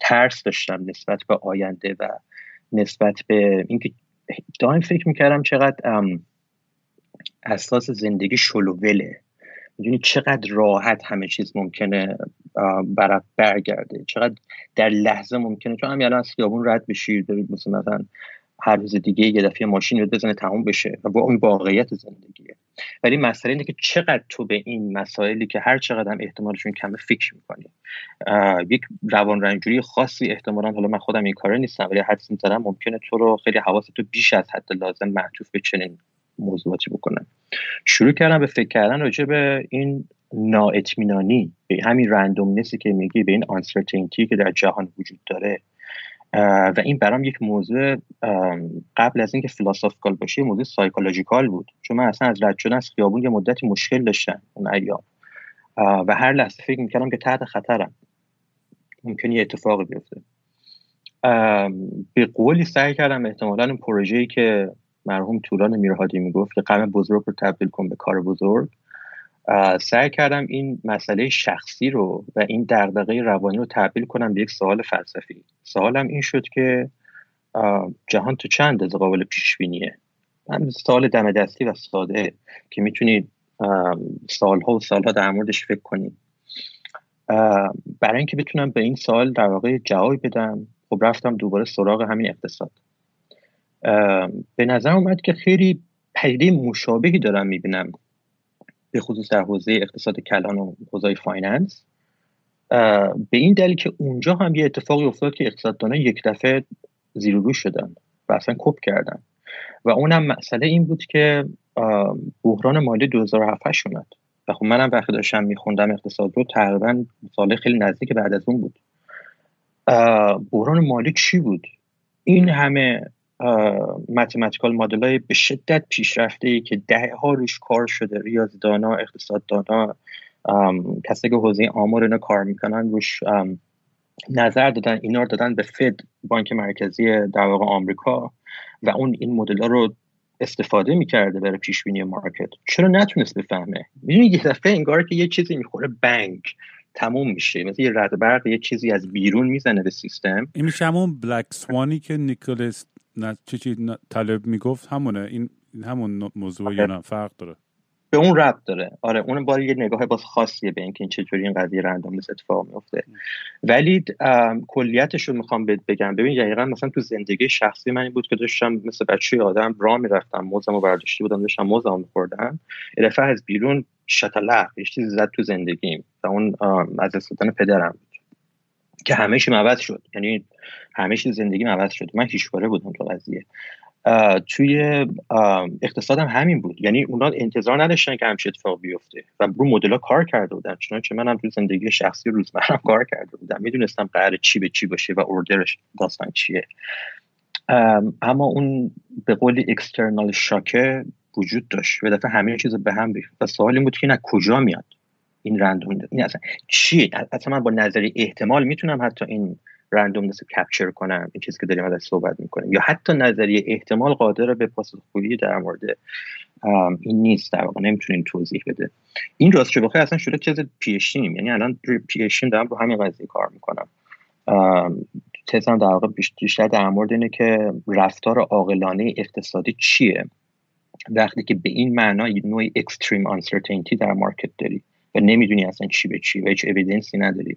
ترس 0.01 0.43
داشتم 0.43 0.85
نسبت 0.87 1.21
به 1.29 1.39
آینده 1.43 1.97
و 2.01 2.09
نسبت 2.73 3.15
به 3.27 3.65
اینکه 3.69 3.91
دائم 4.61 4.81
فکر 4.81 5.09
می‌کردم 5.09 5.43
چقدر 5.43 6.03
اساس 7.47 7.91
زندگی 7.91 8.37
شلووله 8.37 9.21
می‌دونی 9.79 9.99
چقدر 9.99 10.51
راحت 10.51 11.03
همه 11.05 11.29
چیز 11.29 11.53
ممکنه 11.57 12.17
برات 12.85 13.23
برگرده. 13.37 14.05
چقدر 14.07 14.35
در 14.77 14.89
لحظه 14.89 15.39
ممکنه. 15.39 15.77
چون 15.77 15.91
همین 15.91 16.07
الان 16.07 16.19
از 16.19 16.31
خیابون 16.37 16.69
رد 16.69 16.87
بشی 16.87 17.23
دارید 17.23 17.53
مثلا 17.53 17.83
هر 18.63 18.77
روز 18.77 18.97
دیگه 18.97 19.27
یه 19.27 19.43
دفعه 19.43 19.67
ماشین 19.67 20.01
رو 20.01 20.07
بزنه 20.07 20.35
تموم 20.35 20.65
بشه 20.65 20.99
و 21.05 21.11
با 21.11 21.21
اون 21.21 21.37
واقعیت 21.37 21.95
زندگیه. 21.95 22.57
ولی 23.03 23.17
مسئله 23.17 23.53
اینه 23.53 23.65
که 23.65 23.75
چقدر 23.83 24.23
تو 24.29 24.45
به 24.45 24.63
این 24.67 24.99
مسائلی 24.99 25.47
که 25.47 25.61
هر 25.61 25.79
چقدر 25.79 26.13
هم 26.13 26.19
احتمالشون 26.21 26.73
کمه 26.73 26.97
فکر 26.97 27.35
می‌کنی. 27.35 27.65
یک 28.71 28.81
روان 29.11 29.41
رنجوری 29.41 29.81
خاصی 29.81 30.27
احتمالا 30.27 30.71
حالا 30.71 30.89
من 30.89 30.99
خودم 30.99 31.25
این 31.25 31.35
کاره 31.35 31.59
نیستم 31.59 31.89
ولی 31.91 32.01
حدس 32.01 32.31
می‌زنم 32.31 32.63
ممکنه 32.63 32.99
تو 33.09 33.19
رو 33.19 33.37
خیلی 33.45 33.59
حواست 33.59 33.91
تو 33.95 34.03
بیش 34.11 34.33
از 34.33 34.51
حد 34.51 34.73
لازم 34.81 35.09
معطوف 35.09 35.51
به 35.51 35.61
چنین 35.61 35.99
موضوعاتی 36.39 36.91
بکنن 36.91 37.27
شروع 37.85 38.13
کردم 38.13 38.39
به 38.39 38.47
فکر 38.47 38.69
کردن 38.69 39.01
راجع 39.01 39.25
به 39.25 39.67
این 39.71 40.09
نااطمینانی 40.33 41.53
به 41.67 41.79
همین 41.85 42.11
randomness 42.11 42.72
ی 42.72 42.79
که 42.79 42.93
میگی 42.93 43.23
به 43.23 43.33
این 43.33 43.45
uncertainty 43.49 44.20
ی 44.20 44.27
که 44.27 44.37
در 44.37 44.51
جهان 44.51 44.93
وجود 44.99 45.19
داره. 45.27 45.61
و 46.37 46.83
این 46.85 46.99
برام 46.99 47.25
یک 47.25 47.43
موضوع 47.43 47.97
قبل 48.97 49.21
از 49.21 49.35
اینکه 49.35 49.49
philosophical 49.49 50.15
باشه 50.15 50.43
موضوع 50.43 50.65
psychological 50.65 51.49
بود. 51.49 51.71
چون 51.83 51.97
من 51.97 52.05
اصلا 52.05 52.29
از 52.29 52.43
رد 52.43 52.59
شدن 52.59 52.77
از 52.77 52.91
خیابون 52.97 53.23
یه 53.23 53.29
مدتی 53.29 53.67
مشکل 53.67 54.05
داشتم 54.05 54.43
اون 54.55 54.75
ایام. 54.75 55.03
و 55.77 56.15
هر 56.15 56.33
لحظه 56.33 56.63
فکر 56.67 56.81
می‌کردم 56.81 57.11
که 57.11 57.17
تحت 57.17 57.45
خطرم. 57.45 57.95
ممکنه 59.05 59.33
یه 59.33 59.41
اتفاقی 59.41 59.85
بیفته. 59.85 60.21
به 62.15 62.27
قولی 62.35 62.65
سعی 62.65 62.95
کردم 62.95 63.27
احتمالا 63.27 63.65
اون 63.65 63.77
پروژه‌ای 63.77 64.27
که 64.27 64.71
مرحوم 65.07 65.39
طولان 65.39 65.77
میرهادی 65.77 66.19
می‌گفت 66.19 66.53
که 66.55 66.61
غم 66.61 66.87
بزرگ 66.87 67.23
رو 67.27 67.33
تبدیل 67.41 67.69
کن 67.69 67.89
به 67.89 67.97
کار 67.97 68.23
بزرگ. 68.23 68.69
سعی 69.81 70.11
کردم 70.11 70.47
این 70.49 70.81
مسئله 70.85 71.29
شخصی 71.29 71.91
رو 71.91 72.25
و 72.37 72.45
این 72.49 72.67
دغدغه 72.69 73.23
روانی 73.23 73.57
رو 73.57 73.67
تبدیل 73.71 74.05
کنم 74.05 74.35
به 74.35 74.41
یک 74.41 74.51
سوال 74.51 74.83
فلسفی. 74.83 75.45
سوالم 75.63 76.09
این 76.09 76.21
شد 76.21 76.43
که 76.55 76.91
جهان 78.07 78.37
تو 78.37 78.49
چند 78.49 78.83
از 78.83 78.91
قابل 78.91 79.25
پیش 79.25 79.57
بینیه 79.59 79.99
من 80.49 80.71
سوال 80.71 81.09
دم 81.09 81.33
دستی 81.33 81.65
و 81.65 81.75
ساده 81.75 82.33
که 82.71 82.83
می‌تونید 82.83 83.29
سالها 84.31 84.73
و 84.73 84.81
سالها 84.81 85.13
در 85.13 85.31
موردش 85.31 85.67
فکر 85.67 85.81
کنید. 85.81 86.17
برای 88.01 88.17
اینکه 88.17 88.37
بتونم 88.37 88.71
به 88.71 88.81
این 88.81 88.95
سوال 88.95 89.33
در 89.33 89.47
واقع 89.47 89.79
جواب 89.79 90.27
بدم 90.27 90.67
خب 90.89 90.99
رفتم 91.03 91.37
دوباره 91.37 91.65
سراغ 91.65 92.03
همین 92.03 92.29
اقتصاد. 92.29 92.71
به 94.57 94.65
نظر 94.65 94.91
اومد 94.91 95.21
که 95.21 95.33
خیلی 95.33 95.81
پدیده 96.15 96.51
مشابهی 96.51 97.19
دارم 97.19 97.47
می‌بینم. 97.47 97.93
به 98.95 99.01
خصوص 99.01 99.33
در 99.33 99.43
حوزه 99.43 99.73
اقتصاد 99.83 100.21
کلان 100.21 100.59
و 100.59 100.75
حوزه 100.93 101.15
finance 101.15 101.85
به 103.31 103.39
این 103.39 103.55
دلیل 103.55 103.77
که 103.77 103.93
اونجا 103.99 104.35
هم 104.35 104.55
یه 104.55 104.65
اتفاقی 104.65 105.05
افتاد 105.05 105.35
که 105.35 105.47
اقتصاددانان 105.47 105.97
یک 105.97 106.21
دفعه 106.25 106.65
زیر 107.15 107.35
رو 107.35 107.53
شدن 107.53 107.95
و 108.29 108.33
اصلا 108.33 108.55
کپ 108.59 108.81
کردن. 108.83 109.19
و 109.85 109.91
اونم 109.91 110.27
مسئله 110.27 110.67
این 110.67 110.85
بود 110.85 111.05
که 111.05 111.45
بحران 112.43 112.79
مالی 112.79 113.07
2007 113.07 113.63
اومد. 113.87 114.07
و 114.49 114.53
خب 114.53 114.65
منم 114.65 114.91
وقتی 114.93 115.13
داشتم 115.13 115.45
میخوندم 115.45 115.91
اقتصاد 115.91 116.33
رو 116.35 116.45
تقریبا 116.55 117.05
سال 117.37 117.57
خیلی 117.57 117.79
نزدیک 117.79 118.13
بعد 118.13 118.35
از 118.35 118.43
اون 118.47 118.61
بود. 118.61 118.79
بحران 120.53 120.87
مالی 120.87 121.13
چی 121.17 121.39
بود؟ 121.39 121.67
این 122.25 122.49
همه 122.49 123.01
متمتیکال 124.09 124.75
مدل 124.75 125.05
های 125.05 125.19
به 125.19 125.35
شدت 125.35 125.85
پیشرفته 125.89 126.49
ای 126.49 126.61
که 126.61 126.83
ده 126.89 127.13
ها 127.23 127.33
روش 127.33 127.59
کار 127.59 127.87
شده 127.87 128.19
ریاضیدانا 128.19 128.97
اقتصاددانا 128.97 129.97
کسی 131.05 131.29
که 131.29 131.37
حوزه 131.37 131.69
آمار 131.75 132.03
اینا 132.03 132.19
کار 132.19 132.45
می‌کنن 132.45 132.91
روش 132.91 133.21
نظر 134.31 134.71
دادن 134.71 134.99
اینا 135.03 135.21
رو 135.21 135.27
دادن 135.27 135.55
به 135.55 135.63
فد 135.63 135.95
بانک 136.25 136.53
مرکزی 136.53 137.05
در 137.35 137.47
واقع 137.47 137.65
آمریکا 137.67 138.33
و 138.83 138.91
اون 138.91 139.17
این 139.21 139.37
مدل 139.37 139.59
ها 139.59 139.67
رو 139.67 139.95
استفاده 140.41 140.95
می‌کرده 140.95 141.41
برای 141.41 141.59
پیش 141.59 141.85
بینی 141.85 142.03
مارکت. 142.03 142.49
چرا 142.69 142.89
نتونست 142.89 143.39
بفهمه؟ 143.39 143.87
می‌دونی 144.03 144.27
یه 144.27 144.43
دفعه 144.43 144.73
انگار 144.73 145.03
که 145.03 145.15
یه 145.15 145.29
چیزی 145.29 145.57
می‌خوره 145.57 145.89
بنک 146.01 146.43
تموم 146.95 147.31
میشه. 147.31 147.65
مثل 147.65 147.83
یه 147.83 147.93
رد 147.95 148.19
برق 148.19 148.47
یه 148.47 148.59
چیزی 148.59 148.91
از 148.91 149.13
بیرون 149.13 149.47
می‌زنه 149.47 149.83
به 149.83 149.91
سیستم. 149.91 150.47
این 150.55 150.65
میشه 150.65 150.85
همون 150.87 151.21
بلک 151.21 151.47
سوانی 151.51 151.99
که 151.99 152.17
نیکولس 152.17 152.87
نه 153.17 153.37
چی 153.47 153.59
چی 153.59 153.77
طالب 154.11 154.47
می‌گفت 154.47 154.87
همونه. 154.87 155.29
این 155.31 155.51
همون 155.85 156.31
موضوع 156.37 156.75
یا 156.75 156.87
نه 156.87 157.01
فرق 157.01 157.31
داره؟ 157.39 157.57
به 158.11 158.19
اون 158.21 158.37
ربط 158.37 158.65
داره. 158.65 158.99
آره 159.03 159.21
اون 159.21 159.45
بار 159.45 159.63
یه 159.63 159.75
نگاه 159.75 160.07
باز 160.07 160.21
خاصیه 160.21 160.73
به 160.73 160.83
اینکه 160.83 161.03
این 161.03 161.09
چجوری 161.09 161.43
این 161.43 161.53
قضیه 161.53 161.83
رندوم 161.83 162.19
اتفاق 162.19 162.67
میفته 162.67 163.03
ولی 163.63 164.05
کلیتش 164.69 165.29
رو 165.29 165.35
می‌خوام 165.35 165.67
بگم. 165.67 166.17
ببین 166.17 166.45
دقیقا 166.45 166.65
مثلا 166.65 166.89
تو 166.89 167.01
زندگی 167.01 167.49
شخصی 167.49 167.91
من 167.91 168.03
این 168.03 168.13
بود 168.13 168.27
که 168.27 168.37
داشتم 168.37 168.81
مثل 168.85 169.05
بچه 169.09 169.43
آدم 169.43 169.75
را 169.79 169.99
می‌رفتم. 169.99 170.41
موزم 170.41 170.73
رو 170.73 170.81
برداشتی 170.81 171.25
بودم 171.25 171.43
داشتم 171.43 171.63
موزم 171.63 171.99
میخوردم 171.99 172.61
دفعه 172.99 173.25
از 173.25 173.45
بیرون 173.47 173.85
شتلق 174.09 174.69
یه 174.77 174.85
چیزی 174.85 175.11
زد 175.11 175.31
تو 175.35 175.43
زندگیم. 175.43 176.05
و 176.25 176.27
اون 176.27 176.55
از 176.99 177.17
استادان 177.17 177.51
پدرم 177.51 177.91
بود. 177.91 178.14
که 179.05 179.15
همه 179.15 179.39
چی 179.39 179.51
عوض 179.51 179.81
شد. 179.81 180.03
یعنی 180.15 180.45
همه 180.95 181.17
چیز 181.17 181.37
زندگی 181.37 181.65
عوض 181.65 181.93
شد. 181.93 182.11
من 182.15 182.27
هیچباره 182.27 182.69
بودم 182.69 182.93
تو 182.93 183.05
قضیه. 183.05 183.45
توی 184.49 185.07
اقتصادم 185.83 186.27
همین 186.27 186.61
بود. 186.61 186.77
یعنی 186.81 187.05
اونا 187.05 187.31
انتظار 187.35 187.83
نداشتن 187.83 188.17
که 188.17 188.27
همچین 188.27 188.53
اتفاق 188.55 188.81
بیفته 188.81 189.25
و 189.41 189.49
رو 189.59 189.69
مدل 189.69 189.99
کار 189.99 190.25
کرده 190.25 190.55
بودن. 190.55 190.77
چنانچه 190.81 191.15
منم 191.15 191.37
تو 191.37 191.51
زندگی 191.51 191.91
شخصی 191.91 192.31
روزمرم 192.31 192.81
کار 192.85 193.05
کرده 193.11 193.37
بودم. 193.37 193.59
می‌دونستم 193.61 194.11
قرار 194.13 194.37
چی 194.37 194.59
به 194.59 194.69
چی 194.69 194.87
باشه 194.87 195.13
و 195.17 195.21
اوردرش 195.21 195.79
داستان 196.01 196.31
چیه. 196.35 196.67
اما 198.23 198.45
اون 198.45 198.91
به 199.27 199.35
قولی 199.35 199.67
اکسترنال 199.69 200.33
شاکه 200.33 201.05
وجود 201.37 201.69
داشت. 201.69 202.05
و 202.05 202.11
دفعه 202.11 202.31
همه 202.31 202.57
چیز 202.57 202.75
به 202.75 202.93
هم 202.93 203.13
ریخت. 203.13 203.35
و 203.41 203.47
سوال 203.47 203.75
این 203.75 203.85
بود 203.85 203.97
که 203.99 204.07
نه 204.07 204.19
کجا 204.23 204.61
میاد؟ 204.61 204.85
این 205.45 205.59
رندوم 205.59 205.99
این 206.11 206.25
اصلا 206.25 206.41
چیه؟ 206.69 207.11
اصلا 207.33 207.57
من 207.57 207.63
با 207.63 207.71
نظری 207.71 208.13
احتمال 208.17 208.65
می‌تونم 208.65 209.03
حتی 209.03 209.25
این 209.29 209.59
رندوم 209.93 210.25
رو 210.25 210.33
کپچر 210.57 210.91
کنم 210.91 211.31
این 211.33 211.41
چیزی 211.41 211.59
که 211.61 211.67
داریم 211.67 211.85
ازش 211.85 212.07
صحبت 212.07 212.41
می‌کنیم. 212.41 212.73
یا 212.73 212.81
حتی 212.85 213.13
نظریه 213.13 213.65
احتمال 213.67 214.15
قادر 214.15 214.55
به 214.55 214.67
پاسخگویی 214.67 215.37
در 215.37 215.59
مورد 215.59 215.81
این 217.01 217.23
نیست 217.23 217.53
در 217.53 217.65
واقع 217.65 217.81
نمی‌تونیم 217.81 218.25
توضیح 218.27 218.63
بده. 218.67 218.91
این 219.37 219.53
راست 219.53 219.71
چه 219.71 219.81
بخیر 219.81 220.03
اصلا 220.03 220.19
شده 220.19 220.39
چیز 220.39 220.57
پیشیم 220.79 221.37
یعنی 221.37 221.51
الان 221.51 221.79
پی 222.09 222.29
دارم 222.53 222.67
رو 222.67 222.77
همین 222.77 222.97
قضیه 222.97 223.27
کار 223.27 223.49
می‌کنم. 223.53 223.89
تزم 225.47 225.79
در 225.79 225.87
واقع 225.87 226.09
بیشتر 226.41 226.69
در 226.69 226.89
مورد 226.89 227.13
اینه 227.13 227.29
که 227.29 227.73
رفتار 227.89 228.41
عاقلانه 228.41 229.15
اقتصادی 229.17 229.77
چیه؟ 229.79 230.25
وقتی 231.11 231.43
که 231.43 231.55
به 231.55 231.71
این 231.71 231.95
معنا 231.95 232.27
نوعی 232.45 232.73
اکستریم 232.77 233.41
uncertainty 233.41 233.97
در 234.01 234.13
مارکت 234.13 234.51
داری. 234.59 234.83
و 235.15 235.21
نمی‌دونی 235.21 235.65
اصلا 235.65 235.89
چی 235.89 236.09
به 236.09 236.19
چی 236.19 236.41
و 236.41 236.49
هیچ 236.49 236.65
اویدنسی 236.65 237.19
نداری. 237.19 237.57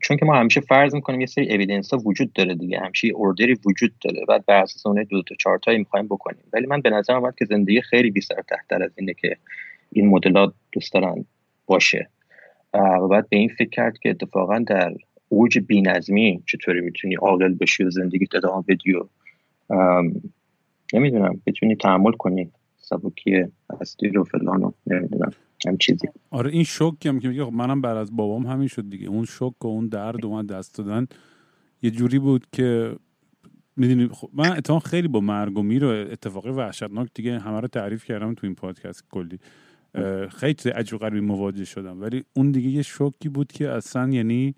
چون 0.00 0.16
که 0.16 0.24
ما 0.24 0.34
همیشه 0.34 0.60
فرض 0.60 0.94
می‌کنیم 0.94 1.20
یه 1.20 1.26
سری 1.26 1.54
اویدنس 1.54 1.94
ها 1.94 1.98
وجود 1.98 2.32
داره 2.32 2.54
دیگه 2.54 2.80
همیشه 2.80 3.08
اوردری 3.08 3.56
وجود 3.66 3.92
داره 4.04 4.24
بعد 4.28 4.46
بر 4.46 4.62
اساس 4.62 4.86
اون 4.86 5.06
دو 5.10 5.22
تا 5.22 5.34
چهار 5.34 5.58
تایی 5.58 5.78
می‌خوایم 5.78 6.06
بکنیم. 6.06 6.44
ولی 6.52 6.66
من 6.66 6.80
به 6.80 6.90
نظر 6.90 7.14
اومد 7.14 7.34
که 7.38 7.44
زندگی 7.44 7.80
خیلی 7.80 8.10
بی 8.10 8.20
سر 8.20 8.42
تحتر 8.48 8.82
از 8.82 8.90
اینه 8.96 9.14
که 9.14 9.36
این 9.92 10.08
مدلات 10.08 10.52
دوست 10.72 10.92
دارن 10.92 11.24
باشه. 11.66 12.08
و 12.74 13.08
بعد 13.08 13.28
به 13.28 13.36
این 13.36 13.48
فکر 13.48 13.68
کرد 13.68 13.98
که 13.98 14.10
اتفاقا 14.10 14.58
در 14.58 14.94
اوج 15.28 15.58
بینظمی 15.58 16.42
چطوری 16.46 16.80
می‌تونی 16.80 17.14
عاقل 17.14 17.54
بشی 17.54 17.84
و 17.84 17.90
زندگی 17.90 18.26
ادامه 18.34 18.64
بدی 18.68 18.92
و 18.92 19.04
نمی‌دونم 20.94 21.42
بتونی 21.46 21.76
تحمل 21.76 22.12
کنی 22.12 22.50
سبکی 22.76 23.44
هستی 23.80 24.08
رو 24.08 24.24
فلان 24.24 24.74
نمی‌دونم. 24.86 25.32
هم 25.66 25.76
چیزی. 25.76 26.08
آره 26.30 26.50
این 26.50 26.64
شوک 26.64 27.06
هم 27.06 27.20
که 27.20 27.28
میگه 27.28 27.44
خب 27.44 27.52
منم 27.52 27.80
بر 27.80 27.96
از 27.96 28.16
بابام 28.16 28.46
همین 28.46 28.68
شد 28.68 28.90
دیگه. 28.90 29.06
اون 29.08 29.24
شوک 29.24 29.64
و 29.64 29.68
اون 29.68 29.86
درد 29.86 30.24
و 30.24 30.30
من 30.30 30.46
دست 30.46 30.78
دادن 30.78 31.06
یه 31.82 31.90
جوری 31.90 32.18
بود 32.18 32.46
که 32.52 32.96
می‌دونی 33.76 34.08
خب 34.08 34.30
من 34.32 34.52
اتفاقا 34.52 34.80
خیلی 34.80 35.08
با 35.08 35.20
مرگ 35.20 35.58
و 35.58 35.62
میر 35.62 35.84
و 35.84 35.88
اتفاقی 35.88 36.50
وحشتناک 36.50 37.08
دیگه 37.14 37.38
همه 37.38 37.60
رو 37.60 37.68
تعریف 37.68 38.04
کردم 38.04 38.34
تو 38.34 38.46
این 38.46 38.54
پادکست 38.54 39.04
کلی. 39.10 39.38
خیلی 40.30 40.70
عجب 40.70 40.98
غریبی 40.98 41.20
مواجه 41.20 41.64
شدم. 41.64 42.00
ولی 42.00 42.24
اون 42.32 42.50
دیگه 42.50 42.68
یه 42.68 42.82
شوکی 42.82 43.28
بود 43.28 43.52
که 43.52 43.70
اصلا 43.70 44.08
یعنی 44.08 44.54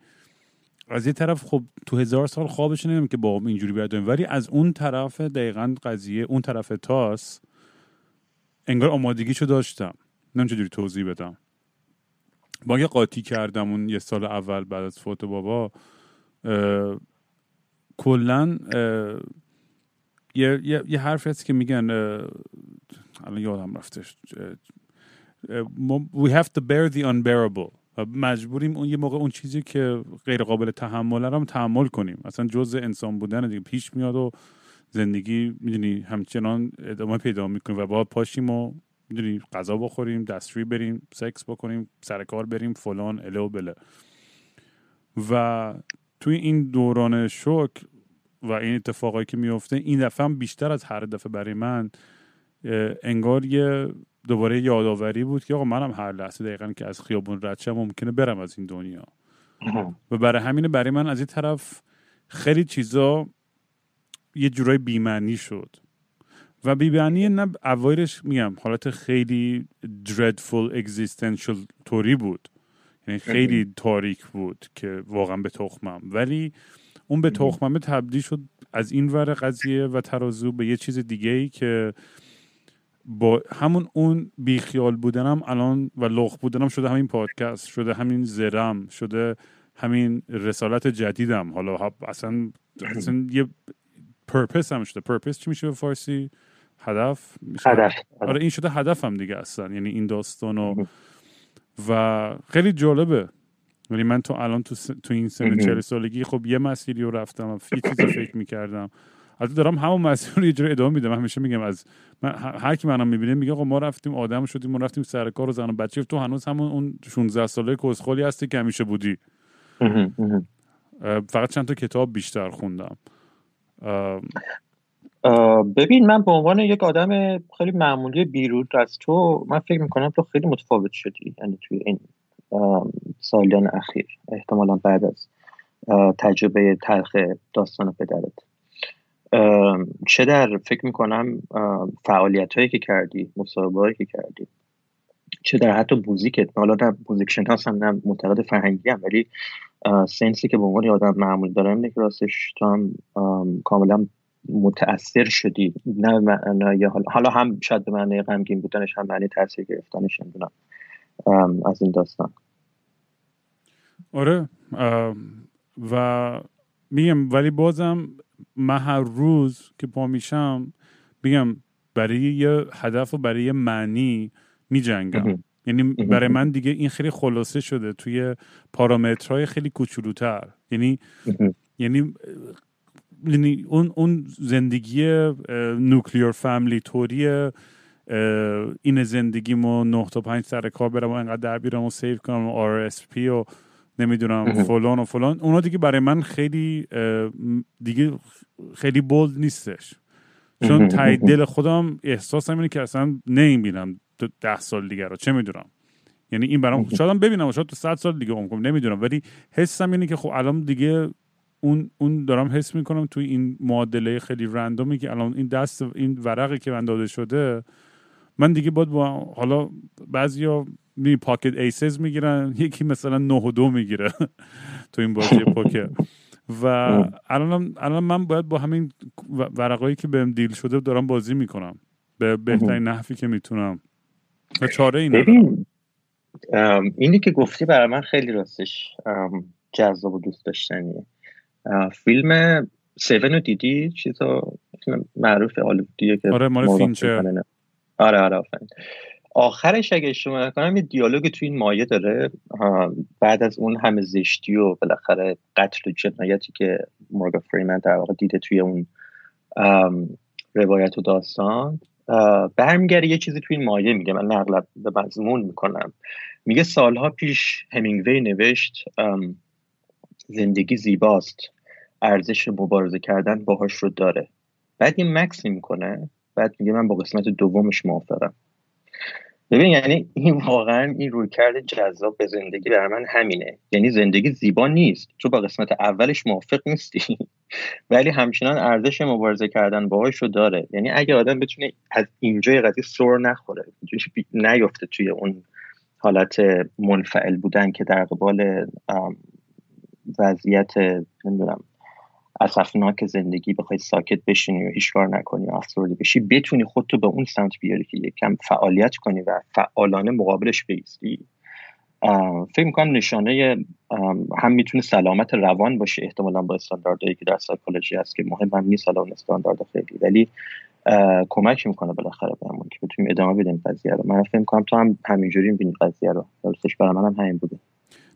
از 0.89 1.07
یه 1.07 1.13
طرف 1.13 1.45
خب 1.45 1.63
تو 1.87 1.97
هزار 1.97 2.27
سال 2.27 2.47
خوابش 2.47 2.87
نمیم 2.87 3.07
که 3.07 3.17
بابام 3.17 3.47
اینجوری 3.47 3.73
بیاد 3.73 3.95
ولی 3.95 4.25
از 4.25 4.49
اون 4.49 4.73
طرف 4.73 5.21
دقیقا 5.21 5.75
قضیه 5.83 6.25
اون 6.25 6.43
طرف 6.43 6.73
تاس 6.83 7.41
انگار 8.67 8.91
آمادگیشو 8.91 9.47
داشتم. 9.47 9.95
نم 10.35 10.47
چجوری 10.47 10.69
توضیح 10.69 11.05
بدم. 11.05 11.37
با 12.67 12.79
یه 12.79 12.87
قاطی 12.87 13.23
کردم 13.23 13.71
اون 13.71 13.89
یه 13.89 13.99
سال 13.99 14.25
اول 14.25 14.65
بعد 14.65 14.85
از 14.85 14.99
فوت 14.99 15.25
بابا 15.25 15.73
کلا 17.97 18.59
یه, 20.35 20.61
یه،, 20.63 20.83
یه 20.87 21.01
حرفی 21.01 21.31
هست 21.31 21.45
که 21.45 21.53
میگن 21.53 21.91
الان 23.25 23.39
یادم 23.39 23.75
رفتش 23.75 24.17
we 26.13 26.31
have 26.31 26.49
to 26.59 26.61
bear 26.61 26.89
the 26.93 27.03
unbearable. 27.03 27.71
مجبوریم 28.15 28.77
اون 28.77 28.89
یه 28.89 28.97
موقع 28.97 29.17
اون 29.17 29.31
چیزی 29.31 29.63
که 29.63 30.05
غیر 30.25 30.43
قابل 30.43 30.71
تحمل 30.71 31.35
هم 31.35 31.45
تحمل 31.45 31.87
کنیم. 31.87 32.21
اصلا 32.25 32.47
جزء 32.47 32.79
انسان 32.79 33.19
بودن 33.19 33.49
دیگه 33.49 33.61
پیش 33.61 33.95
میاد 33.95 34.17
و 34.17 34.31
زندگی 34.91 35.57
می‌دونی 35.61 36.01
همچنان 36.01 36.73
ادامه 36.79 37.19
پیدا 37.19 37.49
می‌کنیم 37.49 37.79
و 37.79 37.87
باید 37.87 38.07
پاشیم 38.07 38.51
و 38.51 38.73
می‌دونی 39.11 39.41
غذا 39.53 39.77
بخوریم 39.77 40.25
دستشویی 40.25 40.65
بریم 40.65 41.09
سکس 41.15 41.45
بکنیم 41.45 41.91
سر 42.01 42.25
کار 42.25 42.47
بریم 42.47 42.73
فلان 42.73 43.19
اله 43.19 43.41
و 43.41 43.49
بله. 43.49 43.75
و 45.31 45.75
توی 46.21 46.37
این 46.37 46.71
دوران 46.71 47.29
شوک 47.29 47.71
و 48.43 48.53
این 48.53 48.75
اتفاقایی 48.75 49.27
که 49.27 49.37
میفته 49.37 49.77
این 49.77 50.01
دفعه 50.01 50.25
هم 50.25 50.39
بیشتر 50.39 50.73
از 50.73 50.85
هر 50.85 51.01
دفعه 51.01 51.33
برای 51.33 51.55
من 51.55 51.91
انگار 53.03 53.45
یه 53.45 53.89
دوباره 54.29 54.61
یادآوری 54.61 55.25
بود 55.25 55.45
که 55.45 55.55
آقا 55.55 55.65
منم 55.65 55.91
هر 55.91 56.13
لحظه 56.13 56.45
دقیقا 56.45 56.73
که 56.73 56.87
از 56.87 57.01
خیابون 57.01 57.41
رد 57.43 57.69
ممکنه 57.69 58.13
برم 58.13 58.39
از 58.39 58.59
این 58.59 58.67
دنیا. 58.67 59.05
و 60.11 60.19
برای 60.19 60.43
همینه 60.43 60.69
برای 60.69 60.91
من 60.91 61.07
از 61.07 61.19
این 61.19 61.27
طرف 61.27 61.83
خیلی 62.29 62.65
چیزا 62.65 63.27
یه 64.35 64.51
جورای 64.51 64.79
بیمعنی 64.79 65.37
شد. 65.37 65.77
و 66.65 66.75
بیبانی 66.75 67.29
نه 67.29 67.47
اوایرش 67.65 68.25
میگم 68.25 68.57
حالت 68.63 68.91
خیلی 68.91 69.69
dreadful 70.09 70.75
existential 70.75 71.57
توری 71.85 72.17
بود. 72.17 72.49
یعنی 73.09 73.21
خیلی 73.21 73.73
تاریک 73.77 74.27
بود 74.27 74.67
که 74.75 75.03
واقعا 75.07 75.37
به 75.37 75.51
تخمم. 75.51 76.01
ولی 76.05 76.53
اون 77.07 77.21
به 77.21 77.31
تخممه 77.31 77.79
تبدیل 77.79 78.21
شد 78.21 78.41
از 78.73 78.93
این 78.93 79.09
ور 79.09 79.35
قضیه 79.35 79.87
و 79.87 80.01
ترازو 80.01 80.53
به 80.53 80.67
یه 80.67 80.77
چیز 80.77 80.99
دیگه 80.99 81.31
ای 81.31 81.49
که 81.49 81.95
با 83.05 83.43
همون 83.53 83.89
اون 83.93 84.33
بیخیال 84.39 84.97
بودنم 84.97 85.43
الان 85.47 85.91
و 85.97 86.05
لخ 86.05 86.37
بودنم 86.37 86.69
شده 86.69 86.89
همین 86.89 87.09
پادکست 87.09 87.67
شده 87.67 87.95
همین 87.95 88.25
زرم 88.25 88.89
شده 88.89 89.37
همین 89.75 90.23
رسالت 90.29 90.87
جدیدم. 90.87 91.53
حالا 91.53 91.91
اصلا 92.09 92.51
اصلا 92.97 93.27
یه 93.31 93.47
پرپس 94.29 94.73
هم 94.73 94.85
شده. 94.85 95.01
پرپس 95.01 95.39
چی 95.39 95.51
میشه 95.51 95.67
به 95.67 95.75
فارسی؟ 95.75 96.31
هدف؟ 96.81 97.37
هدف 97.67 97.95
آره 98.21 98.41
این 98.41 98.51
شده 98.51 98.71
هدفم 98.71 99.17
دیگه 99.17 99.37
اصلا. 99.37 99.75
یعنی 99.75 99.89
این 99.89 100.07
داستان 100.07 100.59
و 100.59 100.85
و 101.89 102.35
خیلی 102.49 102.73
جالبه. 102.73 103.29
ولی 103.91 104.03
من 104.03 104.23
تو 104.23 104.35
الان 104.35 104.63
تو, 104.63 104.75
تو 105.03 105.15
این 105.15 105.29
سن 105.29 105.59
چهل 105.59 105.81
سالگی 105.81 106.25
خب 106.25 106.47
یه 106.47 106.59
مسیری 106.59 107.03
رو 107.03 107.11
رفتم 107.11 107.49
و 107.49 107.59
یه 107.73 107.81
چیزی 107.81 108.07
فکر 108.07 108.37
می‌کردم. 108.37 108.91
از 109.39 109.55
دارم 109.55 109.79
همون 109.79 110.03
مسیر 110.03 110.35
رو 110.37 110.45
یه 110.45 110.53
جوری 110.53 110.73
ادامه 110.73 110.95
میدم. 110.95 111.13
همیشه 111.13 111.41
میگم 111.41 111.61
از 111.61 111.85
من 112.23 112.35
هر 112.35 112.77
کی 112.77 112.89
منم 112.89 113.09
می‌بینه 113.09 113.35
میگه 113.35 113.53
آقا 113.53 113.65
ما 113.65 113.79
رفتیم 113.79 114.15
آدم 114.15 114.45
شدیم 114.45 114.71
ما 114.71 114.79
رفتیم 114.79 115.03
سر 115.03 115.31
کار 115.31 115.49
و 115.49 115.53
زن 115.53 115.71
و 115.71 115.73
بچه. 115.73 116.05
تو 116.05 116.19
هنوز 116.19 116.45
همون 116.45 116.73
اون 116.73 116.99
16 117.05 117.47
ساله 117.47 117.77
کسخلی 117.77 118.23
هستی 118.23 118.47
که 118.47 118.59
همیشه 118.59 118.85
بودی. 118.85 119.17
فقط 121.29 121.51
چند 121.51 121.69
تا 121.69 121.75
کتاب 121.75 122.13
بیشتر 122.13 122.51
خوندم. 122.51 122.97
ببین 125.77 126.07
من 126.07 126.23
به 126.23 126.33
عنوان 126.33 126.59
یک 126.59 126.83
آدم 126.83 127.39
خیلی 127.59 127.71
معمولی 127.71 128.25
بیرون 128.25 128.67
از 128.75 128.99
تو 129.01 129.45
من 129.49 129.59
فکر 129.59 129.83
می‌کنم 129.83 130.11
تو 130.11 130.23
خیلی 130.23 130.47
متفاوت 130.47 130.93
شدی 130.93 131.35
یعنی 131.39 131.59
توی 131.69 131.81
این 131.87 132.01
سالیان 133.21 133.71
اخیر 133.73 134.07
احتمالا 134.33 134.77
بعد 134.77 135.05
از 135.05 135.29
تجربه 136.19 136.79
تلخ 136.83 137.17
داستان 137.55 137.93
پدرت. 137.93 138.33
چه 140.09 140.25
در 140.25 140.57
فکر 140.57 140.87
می‌کنم 140.87 141.43
فعالیت 142.05 142.55
هایی 142.55 142.69
که 142.69 142.79
کردی 142.79 143.33
مصاحبه 143.37 143.81
هایی 143.81 143.95
که 143.95 144.05
کردی 144.05 144.47
چه 145.43 145.59
در 145.59 145.77
حتی 145.77 146.03
موزیکت 146.07 146.59
حالا 146.59 146.75
در 146.75 146.95
موزیک 147.09 147.31
شناس 147.31 147.69
هم 147.69 147.85
نه 147.85 148.01
معتقد 148.05 148.43
فرهنگی 148.43 148.91
هم 148.91 149.01
ولی 149.05 149.27
سنسی 150.09 150.49
که 150.49 150.57
به 150.57 150.65
عنوان 150.65 150.89
آدم 150.89 151.15
معمول 151.17 151.53
دارم 151.53 151.77
اینه 151.77 151.93
راستش 151.97 152.55
هم 152.61 152.93
کاملا 153.65 154.07
متاثر 154.49 155.25
شدی. 155.25 155.75
نه 155.87 156.19
معنای 156.19 156.85
حالا, 156.85 157.05
حالا 157.13 157.31
هم 157.31 157.61
شاید 157.61 157.85
به 157.85 157.93
معنی 157.93 158.23
غمگین 158.23 158.61
بودنش 158.61 158.99
هم 158.99 159.07
معنی 159.07 159.29
تاثیر 159.29 159.65
گرفتنش 159.65 160.21
نمی‌دونم. 160.21 160.51
از 161.67 161.83
این 161.83 161.91
داستان. 161.91 162.33
آره 164.13 164.49
و 165.91 166.41
میگم 166.91 167.33
ولی 167.33 167.51
بازم 167.51 168.09
من 168.57 168.79
هر 168.79 169.01
روز 169.01 169.71
که 169.79 169.87
پا 169.87 170.07
میشم 170.07 170.73
میگم 171.23 171.57
برای 171.95 172.21
یه 172.21 172.65
هدف 172.73 173.15
و 173.15 173.19
برای 173.19 173.43
یه 173.45 173.53
معنی 173.53 174.33
میجنگم. 174.71 175.39
یعنی 175.67 175.83
برای 175.83 176.29
من 176.29 176.51
دیگه 176.51 176.71
این 176.71 176.89
خیلی 176.89 177.11
خلاصه 177.11 177.61
شده 177.61 177.93
توی 177.93 178.35
پارامترهای 178.73 179.47
خیلی 179.47 179.71
کوچولوتر. 179.71 180.49
یعنی 180.71 180.99
یعنی 181.79 182.15
اون 183.67 183.93
اون 183.95 184.25
زندگی 184.39 185.33
نوکلیر 185.79 186.31
فامیلی 186.31 186.81
توری 186.81 187.51
این 188.83 189.03
زندگیمو 189.03 189.85
نه 189.85 190.07
تا 190.13 190.21
پنج 190.21 190.45
سر 190.45 190.69
کار 190.69 190.89
برم 190.89 191.11
و 191.11 191.13
انقدر 191.13 191.37
در 191.37 191.59
بیارم 191.59 191.83
و 191.83 191.91
save 191.91 192.17
کنم 192.17 192.47
و 192.47 192.51
RRSP 192.51 193.29
و 193.29 193.45
نمی‌دونم 193.99 194.53
فلان 194.53 194.99
و 194.99 195.05
فلان. 195.05 195.41
اونا 195.41 195.61
دیگه 195.61 195.79
برای 195.79 196.01
من 196.01 196.21
خیلی 196.21 196.87
دیگه 197.83 198.13
خیلی 198.75 199.01
bold 199.01 199.39
نیستش. 199.39 199.95
چون 200.65 200.89
تای 200.89 201.17
دل 201.17 201.45
خودم 201.45 201.99
احساسم 202.03 202.57
اینه 202.57 202.69
که 202.69 202.81
اصلا 202.81 203.19
نمی‌بینم 203.27 204.01
ده 204.41 204.61
سال 204.61 204.89
دیگه 204.89 205.09
رو. 205.09 205.17
چه 205.17 205.33
می‌دونم؟ 205.33 205.65
یعنی 206.33 206.47
این 206.47 206.61
برام 206.61 206.89
شاید 206.89 207.21
ببینم 207.21 207.51
شاید 207.51 207.67
تو 207.67 207.77
صد 207.77 207.95
سال 207.95 208.19
دیگه 208.19 208.33
عمر 208.33 208.57
نمی‌دونم. 208.57 209.01
ولی 209.01 209.23
حسم 209.53 209.93
اینه 209.93 210.07
که 210.07 210.17
خب 210.17 210.29
الان 210.29 210.61
دیگه 210.61 211.11
اون 211.61 211.91
اون 211.99 212.25
دارم 212.25 212.49
حس 212.49 212.75
می‌کنم 212.75 213.07
توی 213.07 213.25
این 213.25 213.57
معادله 213.61 214.19
خیلی 214.19 214.47
random 214.47 214.91
ی 214.91 214.99
که 214.99 215.11
الان 215.11 215.35
این 215.37 215.47
دست 215.47 215.83
این 215.83 216.19
ورقی 216.25 216.59
که 216.59 216.71
من 216.71 216.85
داده 216.85 217.07
شده 217.07 217.63
من 218.39 218.53
دیگه 218.53 218.71
باید 218.71 218.89
با 218.89 219.09
حالا 219.37 219.71
بعضیا 220.09 220.67
می 220.97 221.17
pocket 221.17 221.57
aces 221.57 222.01
می‌گیرن 222.01 222.55
یکی 222.59 222.85
مثلا 222.85 223.19
9 223.19 223.35
و 223.35 223.53
2 223.53 223.71
می‌گیره 223.71 224.11
تو 224.93 225.03
این 225.03 225.15
بازی 225.15 225.39
پوکر. 225.55 225.91
و 226.63 226.67
الان 227.29 227.75
الان 227.77 228.05
من 228.05 228.25
باید 228.25 228.49
با 228.49 228.59
همین 228.59 228.93
ورقایی 229.31 229.95
که 229.97 230.09
بهم 230.09 230.33
deal 230.33 230.53
شده 230.53 230.81
دارم 230.81 231.07
بازی 231.07 231.35
می‌کنم. 231.35 231.79
به 232.19 232.37
بهترین 232.37 232.83
نحوی 232.83 233.17
که 233.17 233.27
می‌تونم. 233.27 233.81
و 234.63 234.67
چاره 234.67 235.01
اینه. 235.01 235.23
ببین 235.23 235.67
اینی 236.99 237.19
که 237.19 237.31
گفتی 237.31 237.65
برای 237.65 237.87
من 237.87 238.01
خیلی 238.01 238.33
راستش 238.33 238.97
جذاب 239.73 240.15
و 240.15 240.21
دوست 240.21 240.47
داشتنیه. 240.47 241.07
فیلم 242.05 242.71
Seven 243.01 243.33
رو 243.33 243.41
دیدی؟ 243.41 243.91
چیزا 243.91 244.53
معروف 245.17 245.59
آلودیه 245.59 246.17
که 246.17 246.29
آره 246.29 246.49
مال 246.49 246.79
فینچر. 246.79 247.43
آره 247.99 248.19
آره 248.19 248.43
آخرش 249.35 249.93
اگه 249.93 250.13
شما 250.13 250.51
کنم 250.51 250.77
یه 250.77 250.83
دیالوگ 250.83 251.29
تو 251.29 251.39
این 251.45 251.59
مایه 251.59 251.85
داره. 251.85 252.31
بعد 253.21 253.43
از 253.43 253.59
اون 253.59 253.77
همه 253.85 254.03
زشتی 254.03 254.57
و 254.57 254.75
بالاخره 254.75 255.37
قتل 255.57 255.91
و 255.91 255.93
جنایتی 255.93 256.53
که 256.57 256.79
مورگا 257.11 257.39
فریمن 257.51 257.79
در 257.79 257.95
واقع 257.95 258.15
دیده 258.15 258.39
توی 258.39 258.61
اون 258.61 258.87
روایت 260.55 260.99
و 260.99 261.03
داستان 261.03 261.81
برمیگرده 262.57 263.07
یه 263.07 263.19
چیزی 263.19 263.41
توی 263.41 263.57
این 263.57 263.67
مایه 263.67 263.93
میگه. 263.93 264.13
من 264.13 264.37
نقل 264.37 264.61
به 264.77 265.01
مضمون 265.01 265.41
می‌کنم. 265.41 265.93
میگه 266.47 266.63
سالها 266.63 267.11
پیش 267.11 267.65
همینگوی 267.73 268.21
نوشت 268.21 268.85
زندگی 270.27 270.77
زیباست. 270.77 271.39
ارزش 272.03 272.49
مبارزه 272.49 272.99
کردن 272.99 273.45
باهاش 273.45 273.73
رو 273.73 273.89
داره. 273.89 274.29
بعد 274.79 274.95
این 274.97 275.19
مکس 275.19 275.45
می‌کنه 275.45 276.11
بعد 276.35 276.55
میگه 276.59 276.73
من 276.73 276.89
با 276.89 276.95
قسمت 276.95 277.25
دومش 277.25 277.87
موافقم. 277.87 278.35
ببین 279.51 279.67
یعنی 279.67 280.11
این 280.15 280.37
واقعا 280.37 280.95
این 280.99 281.13
روی 281.13 281.29
کرد 281.29 281.61
جذاب 281.67 282.17
به 282.17 282.27
زندگی 282.27 282.71
برای 282.71 282.89
من 282.89 283.05
همینه. 283.09 283.59
یعنی 283.73 283.91
زندگی 283.91 284.31
زیبا 284.31 284.69
نیست. 284.69 285.09
تو 285.19 285.29
با 285.29 285.41
قسمت 285.41 285.69
اولش 285.81 286.27
موافق 286.27 286.61
نیستی. 286.67 287.19
ولی 287.91 288.11
همچنان 288.11 288.59
ارزش 288.59 289.01
مبارزه 289.01 289.49
کردن 289.49 289.89
باهاش 289.89 290.17
رو 290.17 290.29
داره. 290.29 290.69
یعنی 290.71 290.91
اگه 290.91 291.15
آدم 291.15 291.39
بتونه 291.39 291.73
از 291.91 292.07
اینجای 292.21 292.61
قضیه 292.61 292.85
سر 292.85 293.19
نخوره 293.19 293.65
نیفته 294.33 294.87
توی 294.87 295.11
اون 295.11 295.43
حالت 295.99 296.37
منفعل 296.79 297.37
بودن 297.37 297.73
که 297.73 297.85
در 297.85 298.05
قبال 298.05 298.67
وضعیت 300.19 300.77
نمی‌دونم 301.25 301.65
اسفناک 302.41 303.07
زندگی 303.07 303.55
بخوای 303.55 303.79
ساکت 303.79 304.19
بشینی 304.27 304.67
و 304.67 304.71
هیچ 304.71 304.93
کار 304.93 305.07
نکنی 305.19 305.47
و 305.47 305.55
افسرده 305.55 305.95
بشی 305.95 306.21
بتونی 306.21 306.65
خودتو 306.65 306.99
به 306.99 307.07
اون 307.07 307.25
سمت 307.25 307.53
بیاری 307.61 307.85
که 307.85 307.99
یکم 308.05 308.37
فعالیت 308.49 308.97
کنی 308.97 309.21
و 309.21 309.41
فعالانه 309.55 310.11
مقابلش 310.11 310.65
بیستی 310.65 311.19
فکر 312.57 312.65
می‌کنم 312.65 312.97
نشانه 312.97 313.57
هم 314.39 314.53
می‌تونه 314.53 314.83
سلامت 314.83 315.35
روان 315.35 315.79
باشه. 315.79 316.05
احتمالا 316.05 316.43
با 316.43 316.55
استانداردهایی 316.55 317.15
که 317.15 317.25
در 317.25 317.39
سایکولوژی 317.39 317.97
هست 317.97 318.17
که 318.17 318.25
مهم 318.27 318.51
هم 318.53 318.65
نیست 318.65 318.89
حالا 318.89 319.01
اون 319.01 319.13
استاندارد 319.13 319.59
خیلی. 319.73 319.99
ولی 320.03 320.29
کمک 321.29 321.67
می‌کنه 321.67 321.93
بالاخره 321.93 322.33
بهمون 322.43 322.69
که 322.71 322.79
بتونیم 322.83 323.11
ادامه 323.11 323.43
بدیم 323.43 323.63
قضیه 323.67 323.93
رو. 323.93 324.03
من 324.07 324.23
فکر 324.23 324.39
می‌کنم 324.39 324.63
تو 324.63 324.77
هم 324.77 324.99
همینجوری 325.05 325.51
می‌بینی 325.51 325.73
قضیه 325.81 326.13
رو. 326.13 326.25
درستش 326.45 326.77
برای 326.77 326.93
منم 326.93 327.15
همین 327.19 327.37
بوده. 327.39 327.57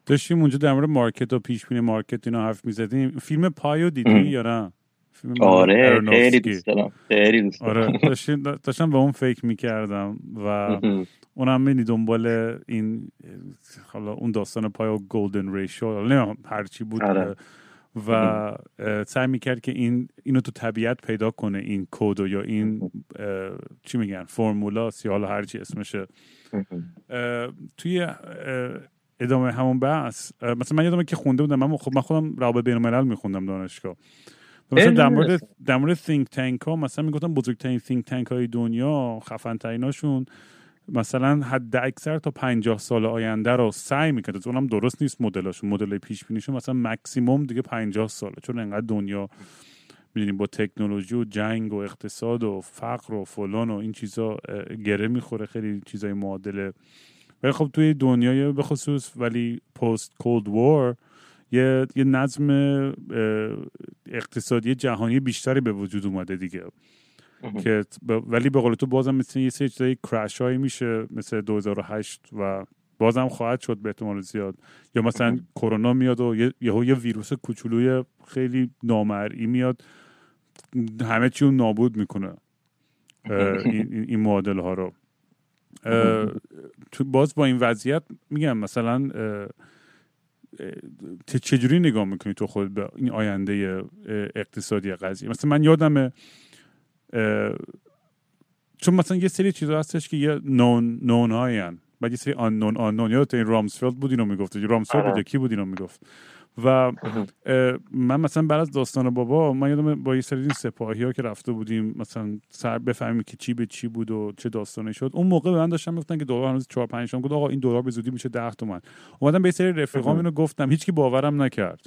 داشتیم 0.06 0.40
اونجا 0.40 0.58
در 0.58 0.72
مورد 0.72 0.88
market 0.88 1.32
و 1.32 1.38
پیش 1.38 1.66
بینی 1.66 1.80
market 1.80 2.26
اینا 2.26 2.44
حرف 2.46 2.64
می‌زدیم. 2.64 3.10
فیلم 3.10 3.48
Pi 3.48 3.76
و 3.76 3.90
دیدی 3.90 4.10
یا 4.10 4.42
نه؟ 4.42 4.72
آره 5.40 6.00
خیلی 6.00 6.40
دوست 6.40 6.66
دارم 6.66 6.92
خیلی 7.08 7.42
دوست 7.42 7.62
آره 7.62 7.98
داشتم 8.62 8.90
به 8.90 8.96
اون 8.96 9.12
فکر 9.12 9.46
می‌کردم 9.46 10.16
و 10.36 10.78
اونم 11.34 11.60
میدی 11.60 11.84
دنبال 11.84 12.56
این 12.68 13.08
حالا 13.86 14.12
اون 14.12 14.30
داستان 14.30 14.68
Pi 14.68 14.98
و 15.08 15.15
golden 15.15 15.54
ratio 15.54 16.02
نه 16.02 16.36
هرچی 16.44 16.84
بود. 16.84 17.02
آره. 17.02 17.34
و 18.08 18.52
سعی 19.06 19.26
می‌کرد 19.26 19.60
که 19.60 19.72
این 19.72 20.08
اینو 20.22 20.40
تو 20.40 20.50
طبیعت 20.50 21.06
پیدا 21.06 21.30
کنه 21.30 21.58
این 21.58 21.86
کد 21.90 22.20
یا 22.20 22.40
این 22.40 22.90
چی 23.82 23.98
میگن 23.98 24.24
فرمولا 24.24 24.90
سی 24.90 25.08
حالا 25.08 25.28
هرچی 25.28 25.58
اسمشه. 25.58 26.06
توی 27.76 28.06
ادامه 29.20 29.52
همون 29.52 29.78
بحث. 29.78 30.32
مثلا 30.42 30.76
من 30.76 30.84
یادمه 30.84 31.04
که 31.04 31.16
خونده 31.16 31.42
بودم 31.42 31.58
من 31.58 31.76
خب 31.76 31.94
من 31.94 32.00
خودم 32.00 32.36
رابطه 32.36 32.62
بین 32.62 32.74
الملل 32.74 33.04
میخوندم 33.04 33.46
دانشگاه. 33.46 33.96
مثلا 34.72 34.90
در 34.90 35.08
مورد 35.08 35.40
در 35.64 35.76
مورد 35.76 35.96
think 35.96 36.28
تانک 36.30 36.60
ها 36.60 36.76
مثلا 36.76 37.04
می‌گفتم 37.04 37.34
بزرگترین 37.34 37.78
think 37.78 38.04
تانک 38.06 38.26
های 38.26 38.46
دنیا 38.46 39.20
خفن 39.28 39.56
تریناشون 39.56 40.26
مثلا 40.88 41.40
حد 41.40 41.76
اکثر 41.76 42.18
تا 42.18 42.30
50 42.30 42.78
سال 42.78 43.06
آینده 43.06 43.50
رو 43.50 43.70
سعی 43.72 44.12
می‌کنه 44.12 44.40
اونم 44.46 44.66
درست 44.66 45.02
نیست 45.02 45.20
مدلاشون. 45.20 45.70
مدل 45.70 45.98
پیش 45.98 46.24
بینیشون 46.24 46.54
مثلا 46.54 46.74
مکسیموم 46.74 47.44
دیگه 47.44 47.62
50 47.62 48.08
ساله. 48.08 48.34
چون 48.42 48.58
انقدر 48.58 48.86
دنیا 48.86 49.28
می‌دونیم 50.14 50.36
با 50.36 50.46
تکنولوژی 50.46 51.14
و 51.14 51.24
جنگ 51.24 51.72
و 51.72 51.76
اقتصاد 51.76 52.44
و 52.44 52.60
فقر 52.60 53.14
و 53.14 53.24
فلان 53.24 53.70
و 53.70 53.74
این 53.76 53.92
چیزا 53.92 54.36
گره 54.84 55.08
می‌خوره. 55.08 55.46
خیلی 55.46 55.82
چیزای 55.86 56.12
معادله 56.12 56.72
ولی 57.44 57.52
خب 57.52 57.70
توی 57.72 57.94
دنیای 57.94 58.52
به 58.52 58.62
خصوص 58.62 59.12
ولی 59.16 59.60
پست 59.74 60.12
کولد 60.18 60.48
وار 60.48 60.96
یه, 61.52 61.86
یه 61.96 62.04
نظم 62.04 62.50
اقتصادی 64.06 64.74
جهانی 64.74 65.20
بیشتری 65.20 65.60
به 65.60 65.72
وجود 65.72 66.06
اومده 66.06 66.36
دیگه. 66.36 66.64
که 67.62 67.84
ولی 68.08 68.50
به 68.50 68.60
قول 68.60 68.74
تو 68.74 68.86
بازم 68.86 69.14
مثل 69.14 69.40
یه 69.40 69.50
سری 69.50 69.68
چیزای 69.68 69.96
کرش 70.10 70.40
هایی 70.40 70.58
میشه 70.58 71.06
مثل 71.10 71.40
2008 71.40 72.20
و 72.38 72.64
بازم 72.98 73.28
خواهد 73.28 73.60
شد 73.60 73.78
به 73.78 73.88
احتمال 73.88 74.20
زیاد. 74.20 74.54
یا 74.94 75.02
مثلا 75.02 75.38
کرونا 75.56 75.92
میاد 75.92 76.20
و 76.20 76.36
یه 76.36 76.52
یه 76.60 76.94
ویروس 76.94 77.32
کوچولوی 77.32 78.04
خیلی 78.26 78.70
نامرئی 78.82 79.46
میاد. 79.46 79.84
همه 81.00 81.30
چی 81.30 81.50
نابود 81.50 81.96
می‌کنه. 81.96 82.34
این, 83.64 84.04
این 84.08 84.20
معادل 84.20 84.58
ها 84.58 84.74
رو. 84.74 84.92
تو 86.92 87.04
باز 87.04 87.34
با 87.34 87.44
این 87.44 87.56
وضعیت 87.56 88.02
میگم 88.30 88.58
مثلا 88.58 89.10
چجوری 91.26 91.80
نگاه 91.80 92.04
می‌کنی 92.04 92.34
تو 92.34 92.46
خود 92.46 92.74
به 92.74 92.88
این 92.96 93.10
آینده 93.10 93.84
اقتصادی 94.34 94.92
قضیه؟ 94.92 95.28
مثلا 95.28 95.50
من 95.50 95.62
یادم 95.62 96.12
چون 98.78 98.94
مثلا 98.94 99.16
یه 99.16 99.28
سری 99.28 99.52
چیزا 99.52 99.78
هستش 99.78 100.08
که 100.08 100.16
یه 100.16 100.40
نون 100.44 100.98
نون 101.02 101.30
هاین 101.30 101.78
بعد 102.00 102.10
یه 102.10 102.16
سری 102.16 102.34
آن 102.34 102.58
نون 102.58 102.76
آن 102.76 102.96
نون 102.96 103.10
یادت 103.10 103.34
این 103.34 103.46
رامسفیلد 103.46 103.94
بود 103.94 104.10
اینو 104.10 104.24
می‌گفت. 104.24 104.56
رامسفیلد 104.56 105.14
بود 105.14 105.24
کی 105.24 105.38
بود 105.38 105.50
اینو 105.50 105.64
می‌گفت؟ 105.64 106.06
و 106.64 106.92
من 107.90 108.20
مثلا 108.20 108.42
بعد 108.42 108.60
از 108.60 108.70
داستان 108.70 109.10
بابا 109.10 109.52
من 109.52 109.68
یادم 109.68 110.02
با 110.02 110.14
یه 110.14 110.20
سری 110.20 110.40
این 110.40 110.52
سپاهی 110.52 111.02
ها 111.02 111.12
که 111.12 111.22
رفته 111.22 111.52
بودیم 111.52 111.94
مثلا 111.96 112.38
سر 112.48 112.78
بفهمیم 112.78 113.22
که 113.22 113.36
چی 113.36 113.54
به 113.54 113.66
چی 113.66 113.88
بود 113.88 114.10
و 114.10 114.32
چه 114.36 114.48
داستانی 114.48 114.94
شد. 114.94 115.10
اون 115.14 115.26
موقع 115.26 115.50
به 115.50 115.56
من 115.56 115.68
داشتن 115.68 115.90
می‌گفتن 115.90 116.18
که 116.18 116.24
دلار 116.24 116.48
هنوز 116.48 116.66
4 116.68 116.86
5 116.86 117.14
گفت 117.14 117.32
آقا 117.32 117.48
این 117.48 117.60
دلار 117.60 117.82
به 117.82 117.90
زودی 117.90 118.10
میشه 118.10 118.28
10 118.28 118.50
تومن. 118.50 118.80
اومدم 119.18 119.42
به 119.42 119.50
سری 119.50 119.72
رفیقام 119.72 120.16
اینو 120.16 120.30
گفتم. 120.30 120.70
هیچکی 120.70 120.92
باورم 120.92 121.42
نکرد. 121.42 121.86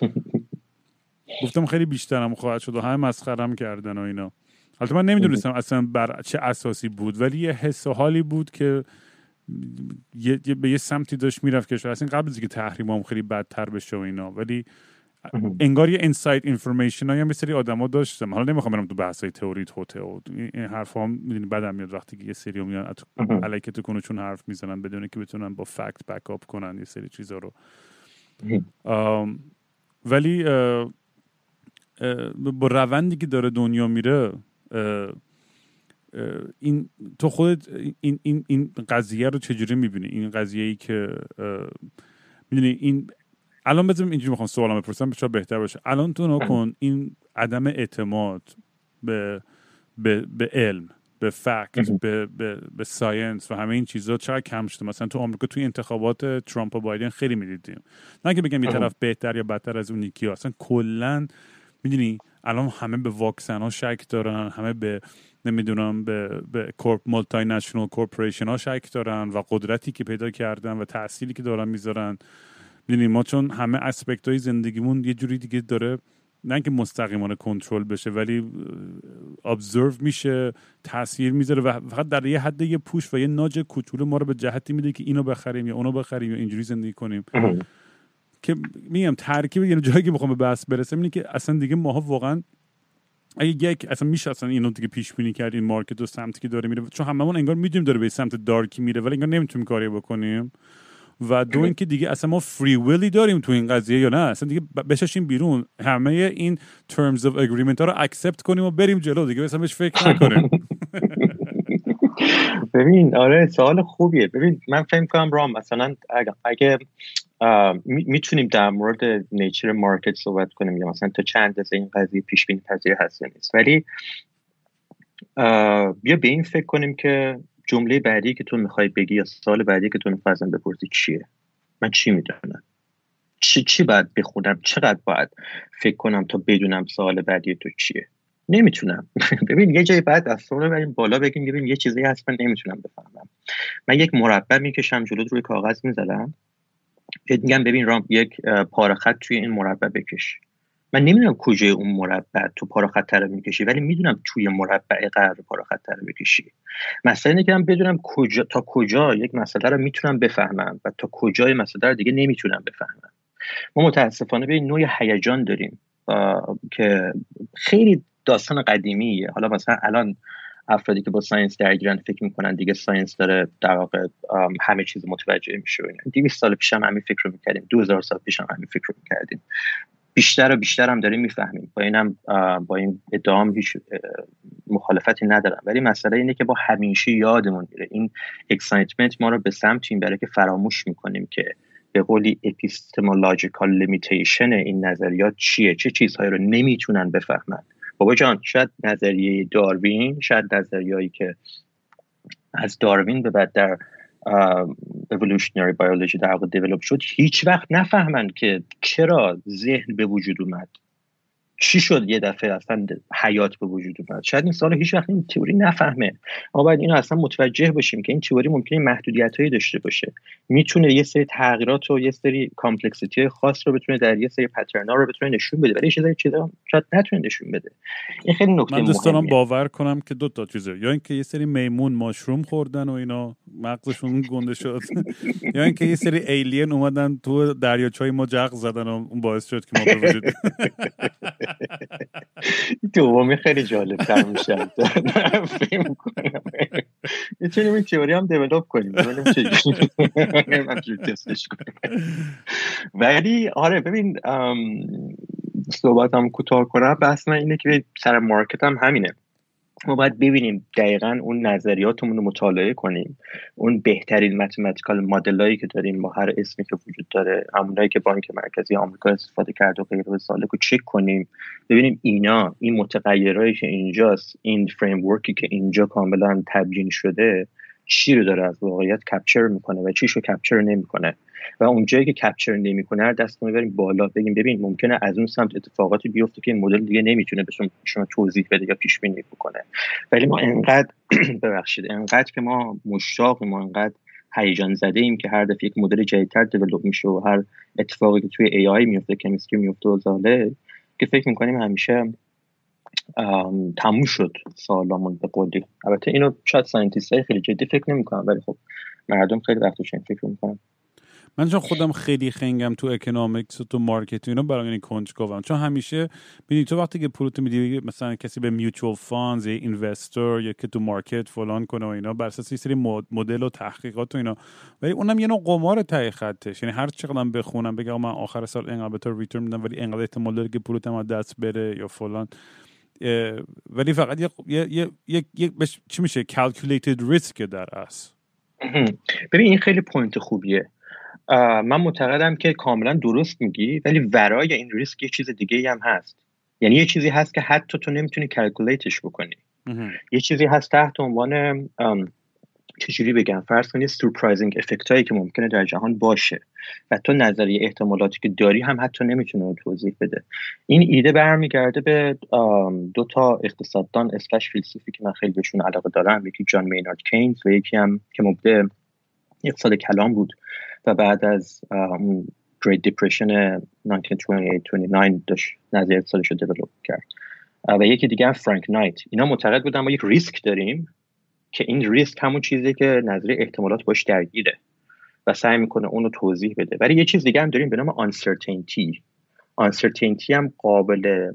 گفتم 1.42 1.66
خیلی 1.66 1.86
بیشترم 1.86 2.34
خواهد 2.34 2.60
شد 2.60 2.76
و 2.76 2.80
همه 2.80 2.96
مسخرم 2.96 3.54
کردن 3.54 3.98
و 3.98 4.00
اینا. 4.00 4.32
البته 4.80 4.94
من 4.94 5.04
نمی‌دونستم 5.04 5.52
اصلا 5.52 5.88
بر 5.92 6.22
چه 6.24 6.38
اساسی 6.38 6.88
بود 6.88 7.20
ولی 7.20 7.38
یه 7.38 7.52
حس 7.52 7.86
و 7.86 7.92
حالی 7.92 8.22
بود 8.22 8.50
که 8.50 8.84
یه, 10.14 10.36
به 10.36 10.70
یه 10.70 10.76
سمتی 10.76 11.16
داشت 11.16 11.44
می‌رفت 11.44 11.68
کشور. 11.72 11.90
اصلا 11.90 12.08
قبل 12.08 12.28
از 12.28 12.34
اینکه 12.34 12.48
تحریم 12.48 12.90
هم 12.90 13.02
خیلی 13.02 13.22
بدتر 13.22 13.70
بشه 13.70 13.96
و 13.96 14.00
اینا 14.00 14.30
ولی 14.30 14.64
انگار 15.60 15.88
یه 15.88 15.98
انسایت 16.00 16.44
اینفورمیشن 16.44 17.10
هم 17.10 17.26
یه 17.26 17.32
سری 17.32 17.52
آدما 17.52 17.86
داشتم 17.86 18.34
حالا 18.34 18.52
نمی‌خوام 18.52 18.72
برم 18.72 18.86
تو 18.86 18.94
بحث 18.94 19.24
های 19.24 19.30
تئوری 19.30 19.64
توته 19.64 20.00
و 20.00 20.20
این 20.36 20.64
حرف 20.64 20.96
هم 20.96 21.10
می‌دونی 21.10 21.46
بدم 21.46 21.74
میاد 21.74 21.92
وقتی 21.92 22.16
که 22.16 22.24
یه 22.24 22.32
سری 22.32 22.62
میان 22.62 22.94
علیکت 23.42 23.80
کنه 23.80 24.00
چون 24.00 24.18
حرف 24.18 24.42
می‌زنن 24.46 24.82
بدون 24.82 25.08
که 25.08 25.20
بتونن 25.20 25.54
با 25.54 25.64
فکت 25.64 26.06
بک 26.08 26.30
اپ 26.30 26.44
کنن 26.44 26.78
یه 26.78 26.84
سری 26.84 27.08
چیزا 27.08 27.38
رو. 27.38 27.52
ولی 30.04 30.44
با 32.34 32.66
روندی 32.66 33.16
که 33.16 33.26
داره 33.26 33.50
دنیا 33.50 33.88
میره 33.88 34.32
این 36.58 36.88
تو 37.18 37.28
خودت 37.28 37.68
این, 38.00 38.18
این, 38.22 38.44
این 38.48 38.72
قضیه 38.88 39.28
رو 39.28 39.38
چجوری 39.38 39.74
می‌بینی؟ 39.74 40.06
این 40.06 40.30
قضیه 40.30 40.64
ای 40.64 40.76
که 40.76 41.08
می‌دونی 42.50 42.68
این 42.80 43.10
الان 43.66 43.86
بذارم 43.86 44.10
اینجوری 44.10 44.30
می‌خوام 44.30 44.46
سوالم 44.46 44.80
بپرسم 44.80 45.10
شاید 45.10 45.32
بهتر 45.32 45.58
باشه. 45.58 45.80
الان 45.84 46.12
تو 46.12 46.26
نکن 46.26 46.74
این 46.78 47.16
عدم 47.36 47.66
اعتماد 47.66 48.42
به, 49.02 49.42
به, 49.98 50.26
به 50.38 50.50
علم 50.52 50.88
به 51.20 51.30
فکت 51.30 51.90
به, 52.00 52.26
به, 52.26 52.60
به 52.76 52.84
ساینس 52.84 53.50
و 53.50 53.54
همه 53.54 53.74
این 53.74 53.84
چیزها 53.84 54.16
چقدر 54.16 54.40
کم 54.40 54.66
شده؟ 54.66 54.86
مثلا 54.86 55.08
تو 55.08 55.18
آمریکا 55.18 55.46
توی 55.46 55.64
انتخابات 55.64 56.44
ترامپ 56.44 56.76
و 56.76 56.80
بایدن 56.80 57.08
خیلی 57.08 57.34
می‌دیدیم. 57.34 57.82
نه 58.24 58.34
که 58.34 58.42
بگم 58.42 58.64
یه 58.64 58.70
طرف 58.70 58.94
بهتر 58.98 59.36
یا 59.36 59.42
بدتر 59.42 59.78
از 59.78 59.90
اون 59.90 60.02
یکی 60.02 60.26
اصلا 60.26 60.52
کلا 60.58 61.26
می‌دونی 61.84 62.18
الان 62.44 62.68
همه 62.68 62.96
به 62.96 63.10
واکسن 63.10 63.62
ها 63.62 63.70
شک 63.70 64.04
دارن 64.08 64.48
همه 64.48 64.72
به 64.72 65.00
نمی‌دونم 65.44 66.04
به, 66.04 66.42
به 66.52 66.72
corp 66.78 67.00
multinational 67.06 67.86
corporation 67.86 68.48
ها 68.48 68.56
شک 68.56 68.92
دارن 68.92 69.28
و 69.28 69.42
قدرتی 69.48 69.92
که 69.92 70.04
پیدا 70.04 70.30
کردن 70.30 70.78
و 70.78 70.84
تأثیری 70.84 71.32
که 71.32 71.42
دارن 71.42 71.68
می‌ذارن. 71.68 72.18
می‌دونی 72.88 73.08
ما 73.08 73.22
چون 73.22 73.50
همه 73.50 73.78
aspect 73.78 74.28
های 74.28 74.38
زندگیمون 74.38 75.04
یه 75.04 75.14
جوری 75.14 75.38
دیگه 75.38 75.60
داره 75.60 75.98
نه 76.44 76.54
اینکه 76.54 76.70
مستقیمانه 76.70 77.34
کنترل 77.34 77.84
بشه 77.84 78.10
ولی 78.10 78.44
observe 79.44 79.92
میشه 80.00 80.52
تاثیر 80.84 81.32
می‌ذاره 81.32 81.62
و 81.62 81.80
فقط 81.80 82.08
در 82.08 82.26
یه 82.26 82.40
حد 82.40 82.62
یه 82.62 82.78
push 82.78 83.14
و 83.14 83.18
یه 83.18 83.26
nudge 83.26 83.58
کوچولو 83.58 84.04
ما 84.04 84.16
رو 84.16 84.26
به 84.26 84.34
جهتی 84.34 84.72
میده 84.72 84.92
که 84.92 85.04
اینو 85.06 85.22
بخریم 85.22 85.66
یا 85.66 85.74
اونو 85.74 85.92
بخریم 85.92 86.30
یا 86.30 86.36
اینجوری 86.36 86.62
زندگی 86.62 86.92
کنیم. 86.92 87.24
که 88.42 88.56
میگم 88.90 89.14
ترکیب 89.18 89.64
یعنی 89.64 89.80
جایی 89.80 90.02
که 90.02 90.10
بخوام 90.10 90.30
به 90.30 90.36
بحث 90.36 90.64
برسم 90.68 90.96
اینه 90.96 91.10
که 91.10 91.24
اصلا 91.34 91.58
دیگه 91.58 91.76
ماها 91.76 92.00
واقعا 92.00 92.42
اگه 93.36 93.70
یک 93.70 93.86
اصلا 93.90 94.08
میشه 94.08 94.30
اصلا 94.30 94.48
اینو 94.48 94.70
دیگه 94.70 94.88
پیش 94.88 95.12
بینی 95.12 95.32
کرد 95.32 95.54
این 95.54 95.64
market 95.64 96.00
و 96.00 96.06
سمتی 96.06 96.40
که 96.40 96.48
داره 96.48 96.68
میره. 96.68 96.82
چون 96.90 97.06
هممون 97.06 97.36
انگار 97.36 97.54
می‌دونیم 97.54 97.84
داره 97.84 97.98
به 97.98 98.08
سمت 98.08 98.34
dark 98.34 98.72
ی 98.72 98.82
میره 98.82 99.00
ولی 99.00 99.14
انگار 99.14 99.28
نمی‌تونیم 99.28 99.64
کاری 99.64 99.88
بکنیم. 99.88 100.52
و 101.30 101.44
دو 101.44 101.60
اینکه 101.60 101.84
دیگه 101.84 102.10
اصلا 102.10 102.30
ما 102.30 102.38
free 102.38 102.76
will 102.76 103.03
ی 103.03 103.10
داریم 103.10 103.40
تو 103.40 103.52
این 103.52 103.66
قضیه 103.66 104.00
یا 104.00 104.08
نه؟ 104.08 104.16
اصلا 104.16 104.48
دیگه 104.48 104.60
بکشیم 104.88 105.26
بیرون. 105.26 105.64
همه 105.80 106.10
این 106.10 106.58
terms 106.92 107.20
of 107.20 107.32
agreement 107.32 107.80
ها 107.80 107.84
رو 107.84 107.92
accept 107.96 108.42
کنیم 108.42 108.64
و 108.64 108.70
بریم 108.70 108.98
جلو 108.98 109.26
دیگه. 109.26 109.42
مثلا 109.42 109.60
بهش 109.60 109.74
فکر 109.74 110.08
نکنیم. 110.08 110.50
ببین 112.74 113.16
آره 113.16 113.46
سوال 113.46 113.82
خوبیه. 113.82 114.26
ببین 114.26 114.60
من 114.68 114.82
فکر 114.82 115.06
کنم 115.06 115.30
رام 115.32 115.52
مثلا 115.52 115.94
اگه 116.44 116.78
می‌تونیم 117.84 118.48
در 118.48 118.70
مورد 118.70 119.24
نیچر 119.32 119.72
مارکت 119.72 120.14
صحبت 120.14 120.52
کنیم 120.52 120.76
یا 120.76 120.86
مثلا 120.86 121.08
تا 121.08 121.22
چند 121.22 121.60
از 121.60 121.72
این 121.72 121.90
قضیه 121.94 122.20
پیش 122.20 122.46
بینی 122.46 122.60
پذیر 122.60 122.96
هست 123.00 123.22
نیست. 123.22 123.54
ولی 123.54 123.84
بیا 126.02 126.16
به 126.16 126.28
این 126.28 126.42
فکر 126.42 126.66
کنیم 126.66 126.94
که 126.94 127.38
جمله 127.68 128.00
بعدی 128.00 128.34
که 128.34 128.44
تو 128.44 128.56
می‌خوای 128.56 128.88
بگی 128.88 129.14
یا 129.14 129.24
سال 129.24 129.62
بعدی 129.62 129.88
که 129.88 129.98
تو 129.98 130.10
می‌خوای 130.10 130.34
بپرسی 130.52 130.88
چیه؟ 130.92 131.26
من 131.82 131.90
چی 131.90 132.10
می‌دونم؟ 132.10 132.62
چی 133.40 133.62
چی 133.62 133.82
باید 133.82 134.14
بخونم؟ 134.14 134.60
چقدر 134.62 134.98
باید 135.04 135.28
فکر 135.82 135.96
کنم 135.96 136.24
تا 136.24 136.42
بدونم 136.46 136.86
سال 136.86 137.22
بعدی 137.22 137.54
تو 137.54 137.68
چیه؟ 137.78 138.06
نمی‌تونم. 138.48 139.08
ببین 139.48 139.74
یه 139.74 139.84
جای 139.84 140.00
بعد 140.00 140.28
از 140.28 140.46
رو 140.50 140.70
بریم 140.70 140.92
بالا 140.92 141.18
بگیم 141.18 141.44
ببین 141.44 141.66
یه 141.66 141.76
چیزی 141.76 142.02
هست 142.02 142.28
من 142.28 142.36
نمی‌تونم 142.40 142.80
بفهمم. 142.80 143.28
من 143.88 144.00
یک 144.00 144.14
مربع 144.14 144.58
می‌کشم 144.58 145.04
جلو 145.04 145.24
روی 145.30 145.42
کاغذ 145.42 145.84
می‌زدم 145.84 146.34
میگم 147.30 147.64
ببین 147.64 147.86
رام 147.86 148.04
یک 148.08 148.40
پاره 148.70 148.94
خط 148.94 149.16
توی 149.20 149.36
این 149.36 149.50
مربع 149.50 149.88
بکش 149.88 150.38
من 150.92 151.04
نمی‌دونم 151.04 151.34
کجای 151.34 151.70
اون 151.70 151.92
مربع 151.92 152.48
تو 152.56 152.66
پارا 152.66 152.88
خط 152.88 153.14
می‌کشی 153.14 153.64
ولی 153.64 153.80
می‌دونم 153.80 154.20
توی 154.24 154.48
مربع 154.48 155.08
قرار 155.12 155.36
پارا 155.48 155.64
خط 155.64 155.86
بکشی. 156.08 156.52
مثلا 157.04 157.30
اینه 157.30 157.44
که 157.44 157.52
من 157.52 157.64
بدونم 157.64 157.98
کجا 158.02 158.44
تا 158.44 158.64
کجا 158.66 159.14
یک 159.14 159.34
مسئله 159.34 159.70
رو 159.70 159.78
می‌تونم 159.78 160.18
بفهمم 160.18 160.80
و 160.84 160.90
تا 160.98 161.08
کجای 161.12 161.52
مسئله 161.52 161.88
رو 161.88 161.94
دیگه 161.94 162.12
نمی‌تونم 162.12 162.62
بفهمم. 162.66 163.12
ما 163.76 163.86
متاسفانه 163.86 164.46
به 164.46 164.60
نوع 164.60 164.80
هیجان 164.98 165.44
داریم 165.44 165.78
که 166.70 167.12
خیلی 167.56 168.02
داستان 168.24 168.62
قدیمیه. 168.62 169.30
حالا 169.30 169.48
مثلا 169.48 169.76
الان 169.82 170.16
افرادی 170.68 171.02
که 171.02 171.10
با 171.10 171.20
science 171.20 171.56
درگیرن 171.56 171.96
فکر 172.06 172.24
می‌کنن 172.24 172.54
دیگه 172.54 172.74
science 172.74 173.16
داره 173.16 173.48
در 173.60 173.76
واقع 173.76 174.06
همه 174.60 174.84
چیز 174.84 175.04
متوجه 175.08 175.56
میشه 175.56 175.82
200 176.14 176.40
سال 176.40 176.54
پیش 176.54 176.72
هم 176.72 176.84
همین 176.84 177.00
فکر 177.00 177.22
رو 177.24 177.30
می‌کردیم. 177.30 177.66
2000 177.70 178.02
سال 178.02 178.18
پیش 178.24 178.40
هم 178.40 178.46
همین 178.50 178.66
فکر 178.66 178.84
رو 178.88 178.94
می‌کردیم. 179.02 179.42
بیشتر 180.14 180.52
و 180.52 180.56
بیشتر 180.56 180.90
هم 180.90 181.00
داریم 181.00 181.20
می‌فهمیم. 181.20 181.72
با 181.74 181.82
اینم 181.82 182.16
با 182.66 182.76
این 182.76 183.02
ادام 183.12 183.54
هیچ 183.54 183.76
مخالفتی 184.66 185.26
ندارم. 185.26 185.62
ولی 185.66 185.80
مسئله 185.80 186.16
اینه 186.16 186.34
که 186.34 186.44
با 186.44 186.54
همیشه 186.66 187.12
یادمون 187.12 187.68
میره. 187.70 187.88
این 187.90 188.10
excitement 188.50 189.20
ما 189.20 189.28
رو 189.28 189.38
به 189.38 189.50
سمت 189.50 189.86
این 189.90 190.00
برای 190.00 190.18
که 190.18 190.26
فراموش 190.26 190.86
می‌کنیم 190.86 191.28
که 191.30 191.54
به 191.92 192.02
قولی 192.02 192.38
epistemological 192.44 193.78
limitation 193.78 194.52
این 194.52 194.86
نظریات 194.86 195.34
چیه؟ 195.36 195.74
چه 195.74 195.90
چیزهایی 195.90 196.30
رو 196.30 196.38
نمی‌تونن 196.38 197.10
بفهمن؟ 197.10 197.62
بابا 197.98 198.14
جان 198.14 198.40
شاید 198.42 198.70
نظریه 198.84 199.44
داروین 199.44 200.20
شاید 200.20 200.54
نظریه‌هایی 200.54 201.08
که 201.08 201.34
از 202.54 202.78
داروین 202.78 203.22
به 203.22 203.30
بعد 203.30 203.52
در 203.52 203.78
evolutionary 205.14 205.74
biology 205.80 206.16
در 206.20 206.32
واقع 206.32 206.46
develop 206.46 206.80
شد 206.80 206.98
هیچ 207.04 207.46
وقت 207.46 207.66
نفهمند 207.70 208.34
که 208.34 208.62
چرا 208.80 209.38
ذهن 209.48 209.96
به 209.96 210.06
وجود 210.06 210.42
اومد. 210.42 210.68
چی 211.60 211.80
شد 211.80 212.08
یه 212.08 212.20
دفعه 212.20 212.52
اصلا 212.52 212.86
حیات 213.22 213.56
به 213.56 213.66
وجود 213.66 213.96
اومد؟ 214.08 214.22
شاید 214.24 214.44
این 214.44 214.52
سال 214.52 214.74
هیچ 214.74 214.94
وقت 214.94 215.10
این 215.10 215.26
تئوری 215.26 215.54
نفهمه. 215.54 216.12
ما 216.54 216.62
باید 216.62 216.80
اینو 216.80 216.94
اصلا 216.94 217.18
متوجه 217.18 217.70
باشیم 217.70 218.02
که 218.02 218.12
این 218.12 218.20
تئوری 218.20 218.48
ممکنه 218.48 218.78
محدودیت 218.78 219.36
هایی 219.36 219.50
داشته 219.50 219.78
باشه. 219.78 220.12
می‌تونه 220.48 220.94
یه 220.94 221.02
سری 221.02 221.24
تغییرات 221.24 221.90
و 221.90 221.98
یه 221.98 222.10
سری 222.10 222.50
complexity 222.56 223.28
خاص 223.28 223.66
رو 223.66 223.72
بتونه 223.72 223.98
در 223.98 224.18
یه 224.18 224.28
سری 224.28 224.46
pattern 224.46 224.88
ا 224.88 224.94
رو 224.94 225.06
بتونه 225.06 225.30
نشون 225.30 225.60
بده. 225.60 225.74
ولی 225.80 225.90
چیزای 225.90 226.14
چیزا 226.14 226.50
شاید 226.70 226.84
نتونه 226.92 227.22
نشون 227.24 227.50
بده. 227.50 227.70
این 228.24 228.34
خیلی 228.34 228.52
نکته 228.52 228.76
من 228.76 228.84
دوست 228.84 229.04
دارم 229.04 229.26
باور 229.26 229.68
کنم 229.68 230.00
که 230.00 230.14
دو 230.14 230.28
تا 230.28 230.46
چیزه. 230.46 230.78
یا 230.78 230.90
اینکه 230.90 231.14
یه 231.14 231.22
سری 231.22 231.46
میمون 231.46 231.92
ماشروم 231.92 232.42
خوردن 232.42 232.88
و 232.88 232.92
اینا 232.92 233.36
مغزشون 233.60 234.20
گنده 234.30 234.54
شد. 234.54 234.80
یا 235.54 235.62
اینکه 235.62 235.84
یه 235.84 235.94
سری 235.94 236.18
ایلین 236.18 236.72
اومدن 236.72 237.20
تو 237.22 237.54
دریاچه 237.54 238.10
ما 238.10 238.26
جغ 238.26 238.54
زدن 238.54 238.88
و 238.88 239.06
اون 239.10 239.20
باعث 239.20 239.46
شد 239.46 239.64
که 239.64 239.78
ما 239.78 239.84
به 239.84 240.08
وجود 240.08 240.24
دومی 242.94 243.36
خیلی 243.36 243.62
جالب 243.62 243.96
تر 243.96 244.24
میشه 244.24 244.56
می‌تونیم 247.40 247.74
این 247.74 247.82
تیوری 247.82 248.12
هم 248.12 248.26
دیولوب 248.26 248.64
کنیم. 248.68 248.92
ولی 252.94 253.48
آره 253.48 253.80
ببین 253.80 254.16
صحبت 255.74 256.14
هم 256.14 256.30
کوتاه 256.30 256.68
کنم. 256.68 256.94
بحث 256.94 257.28
من 257.28 257.36
اینه 257.36 257.56
که 257.56 257.84
سر 257.98 258.18
مارکت 258.18 258.64
هم 258.64 258.78
همینه. 258.82 259.08
ما 259.86 259.94
باید 259.94 260.18
ببینیم 260.18 260.66
دقیقا 260.76 261.18
اون 261.22 261.46
نظریاتمون 261.46 262.16
رو 262.16 262.22
مطالعه 262.22 262.74
کنیم. 262.74 263.18
اون 263.54 263.80
بهترین 263.80 264.36
متمتیکال 264.36 265.00
مدلایی 265.00 265.56
که 265.56 265.66
داریم 265.66 266.02
با 266.02 266.08
هر 266.10 266.32
اسمی 266.36 266.64
که 266.64 266.76
وجود 266.88 267.06
داره 267.10 267.46
همونایی 267.54 267.88
که 267.88 267.98
بانک 267.98 268.30
مرکزی 268.34 268.76
آمریکا 268.76 269.10
استفاده 269.10 269.52
کرده 269.52 269.82
و 269.82 269.84
غیره 269.84 270.12
و 270.12 270.18
سالک 270.18 270.48
رو 270.52 270.58
چک 270.60 270.84
کنیم. 270.84 271.28
ببینیم 271.68 271.98
اینا 272.02 272.56
این 272.58 272.76
متغیرهایی 272.76 273.54
که 273.54 273.66
اینجاست 273.66 274.36
این 274.42 274.66
فریم 274.66 275.20
که 275.22 275.48
اینجا 275.50 275.86
کاملا 275.86 276.42
تبیین 276.46 276.90
شده 276.90 277.46
چی 277.88 278.14
رو 278.14 278.24
داره 278.24 278.46
از 278.46 278.58
واقعیت 278.62 279.04
کپچر 279.04 279.46
می‌کنه 279.46 279.80
و 279.80 279.92
چیش 279.92 280.10
رو 280.10 280.22
کپچر 280.22 280.60
نمی‌کنه. 280.60 281.14
و 281.60 281.64
اونجایی 281.64 282.04
که 282.04 282.12
capture 282.12 282.56
نمی‌کنه 282.56 283.02
هم 283.02 283.12
دست 283.12 283.44
ببریم 283.44 283.76
بالا. 283.76 284.06
بگیم 284.06 284.34
ببین 284.34 284.60
ممکنه 284.60 284.98
از 285.02 285.18
اون 285.18 285.26
سمت 285.26 285.56
اتفاقاتی 285.56 286.08
بیفته 286.08 286.40
که 286.40 286.52
این 286.52 286.60
مدل 286.60 286.84
دیگه 286.84 287.02
نمی‌تونه 287.02 287.42
به 287.42 287.68
شما 287.84 288.06
توضیح 288.10 288.46
بده 288.50 288.66
یا 288.68 288.74
پیش 288.74 289.00
بینی 289.00 289.22
بکنه. 289.22 289.58
ولی 290.12 290.26
ما 290.26 290.38
انقدر 290.38 290.88
ببخشید. 291.42 291.92
انقدر 291.92 292.32
که 292.34 292.40
ما 292.40 292.80
مشتاق 292.84 293.44
ما 293.44 293.60
انقدر 293.60 293.94
هیجان 294.34 294.74
زده 294.74 295.00
ایم 295.00 295.16
که 295.16 295.28
هر 295.28 295.44
دفعه 295.44 295.66
یک 295.66 295.78
مدل 295.78 296.02
جدیدتر 296.02 296.44
develop 296.44 296.84
میشه 296.84 297.08
و 297.08 297.20
هر 297.26 297.44
اتفاقی 297.78 298.20
که 298.20 298.28
توی 298.28 298.68
AI 298.68 298.84
میفته 298.84 299.16
chemistry 299.16 299.58
میفته 299.60 299.88
و 299.88 299.98
زاله 299.98 300.50
که 300.98 301.06
فکر 301.06 301.28
می‌کنیم 301.28 301.62
همیشه 301.62 302.12
تموم 303.76 304.04
شد 304.04 304.32
سالامون 304.56 305.16
به 305.16 305.28
قولی. 305.28 305.64
البته 305.84 306.10
اینو 306.10 306.32
شاید 306.44 306.64
scientist 306.64 307.12
های 307.12 307.22
خیلی 307.22 307.40
جدی 307.40 307.66
فکر 307.66 307.84
نمی‌کنم 307.88 308.24
ولی 308.26 308.40
خب 308.46 308.56
مردم 309.08 309.40
خیلی 309.40 309.60
وقتش 309.60 309.94
این 309.94 310.02
فکر 310.08 310.26
می‌کنم 310.26 310.58
من 311.38 311.48
چون 311.48 311.60
خودم 311.60 311.92
خیلی 311.92 312.30
خنگم 312.30 312.74
تو 312.74 312.86
economics 312.86 313.60
و 313.60 313.64
تو 313.64 313.78
market 313.78 314.28
و 314.28 314.30
اینا 314.30 314.42
برای 314.42 314.68
این 314.68 314.80
کنجکاوم. 314.80 315.40
چون 315.40 315.56
همیشه 315.56 316.08
ببین 316.48 316.64
تو 316.64 316.78
وقتی 316.78 316.98
که 316.98 317.08
پولت 317.08 317.40
میدی 317.40 317.80
مثلا 317.84 318.16
کسی 318.16 318.40
به 318.40 318.50
mutual 318.50 318.94
funds 318.94 319.46
یا 319.46 319.52
investor 319.52 320.40
یا 320.40 320.52
که 320.52 320.66
تو 320.66 320.80
market 320.80 321.28
فلان 321.28 321.66
کنه 321.66 321.86
و 321.86 321.88
اینا 321.88 322.12
بر 322.12 322.26
اساس 322.26 322.54
سری 322.54 322.74
مدل 323.10 323.42
و 323.42 323.48
تحقیقات 323.48 324.14
و 324.14 324.18
اینا. 324.18 324.34
ولی 324.82 324.92
اونم 324.92 325.18
یه 325.18 325.26
نوع 325.26 325.42
قمار 325.44 325.82
ته 325.82 326.10
خطش. 326.10 326.62
یعنی 326.62 326.74
هر 326.74 326.86
چقدر 326.86 327.24
بخونم 327.24 327.76
بگم 327.76 328.00
من 328.00 328.10
آخر 328.10 328.46
سال 328.46 328.70
اینقدر 328.70 328.88
به 328.88 328.98
تو 328.98 329.18
return 329.18 329.42
میدم 329.42 329.64
ولی 329.64 329.80
اینقدر 329.80 330.00
احتمال 330.00 330.34
داره 330.34 330.48
که 330.48 330.58
پولت 330.58 330.86
ما 330.86 331.02
دست 331.02 331.34
بره 331.38 331.76
یا 331.78 331.88
فلان. 331.88 332.28
ولی 333.70 333.92
فقط 333.92 334.20
یه 334.20 334.28
یه 334.46 334.88
یه, 335.06 335.24
یه 335.34 335.50
چی 335.88 336.02
میشه؟ 336.02 336.22
calculated 336.22 337.00
risk 337.10 337.42
در 337.42 337.66
است 337.72 338.14
ببین 339.32 339.46
این 339.46 339.58
خیلی 339.58 339.80
point 339.80 340.18
خوبیه. 340.18 340.68
من 341.28 341.80
معتقدم 341.80 342.36
که 342.36 342.52
کاملا 342.52 342.94
درست 342.94 343.40
میگی 343.40 343.80
ولی 343.84 343.98
ورای 343.98 344.54
این 344.54 344.70
ریسک 344.70 345.02
یه 345.02 345.08
چیز 345.08 345.30
دیگه 345.30 345.70
هم 345.70 345.80
هست. 345.82 346.16
یعنی 346.60 346.74
یه 346.74 346.86
چیزی 346.86 347.08
هست 347.08 347.34
که 347.34 347.40
حتی 347.40 347.78
تو 347.78 347.90
نمی‌تونی 347.90 348.28
calculate 348.28 348.87
ش 348.87 349.00
بکنی. 349.00 349.36
یه 350.12 350.20
چیزی 350.20 350.46
هست 350.46 350.70
تحت 350.70 351.00
عنوان 351.00 351.68
چجوری 352.78 353.12
بگم؟ 353.12 353.44
فرض 353.48 353.68
کنید 353.68 353.88
surprising 353.88 354.54
effect 354.58 354.90
هایی 354.90 355.04
که 355.04 355.14
ممکنه 355.14 355.48
در 355.48 355.64
جهان 355.64 355.98
باشه 355.98 356.40
و 356.90 356.98
تو 356.98 357.12
نظریه 357.12 357.60
احتمالاتی 357.62 358.18
که 358.22 358.28
داری 358.28 358.60
هم 358.60 358.80
حتی 358.80 359.04
نمی‌تونه 359.04 359.54
توضیح 359.54 359.94
بده. 360.00 360.22
این 360.66 360.82
ایده 360.82 361.12
برمیگرده 361.12 361.80
به 361.80 362.18
دو 362.94 363.04
تا 363.04 363.40
اقتصاددان 363.44 364.10
اسلش 364.14 364.50
فیلسوفی 364.50 364.92
که 364.92 365.04
من 365.04 365.12
خیلی 365.12 365.32
بهشون 365.32 365.62
علاقه 365.62 365.90
دارم 365.94 366.26
یکی 366.26 366.44
جان 366.48 366.64
مینارد 366.64 366.98
کینز 367.10 367.46
و 367.46 367.50
یکی 367.50 367.76
هم 367.76 368.00
که 368.12 368.22
مبدع 368.22 368.62
اقتصاد 369.44 369.74
کلام 369.74 370.14
بود 370.14 370.32
و 370.86 370.94
بعد 370.94 371.24
از 371.24 371.60
Great 372.64 372.80
Depression 372.88 373.30
1928-29 373.88 375.22
داشت 375.26 375.50
نظریه 375.72 375.98
اقتصادش 375.98 376.30
رو 376.30 376.68
کرد. 376.84 377.02
و 377.80 377.86
یکی 377.86 378.06
دیگه 378.06 378.32
فرانک 378.32 378.64
نایت 378.68 379.00
اینا 379.10 379.26
معتقد 379.26 379.62
بودن 379.62 379.80
ما 379.80 379.90
یک 379.90 380.00
ریسک 380.02 380.44
داریم 380.44 380.88
که 381.52 381.64
این 381.68 381.92
ریسک 381.92 382.18
همون 382.22 382.40
چیزی 382.40 382.74
که 382.74 383.02
نظریه 383.04 383.36
احتمالات 383.40 383.84
باش 383.84 384.02
درگیره 384.02 384.58
و 385.26 385.34
سعی 385.34 385.58
می‌کنه 385.58 385.88
اون 385.88 386.10
توضیح 386.10 386.54
بده. 386.58 386.76
ولی 386.80 386.94
یه 386.94 387.04
چیز 387.04 387.24
دیگه 387.24 387.42
هم 387.42 387.50
داریم 387.50 387.68
به 387.68 387.76
نام 387.76 388.10
uncertainty. 388.10 389.00
Uncertainty 389.60 390.30
هم 390.30 390.52
قابل 390.58 391.32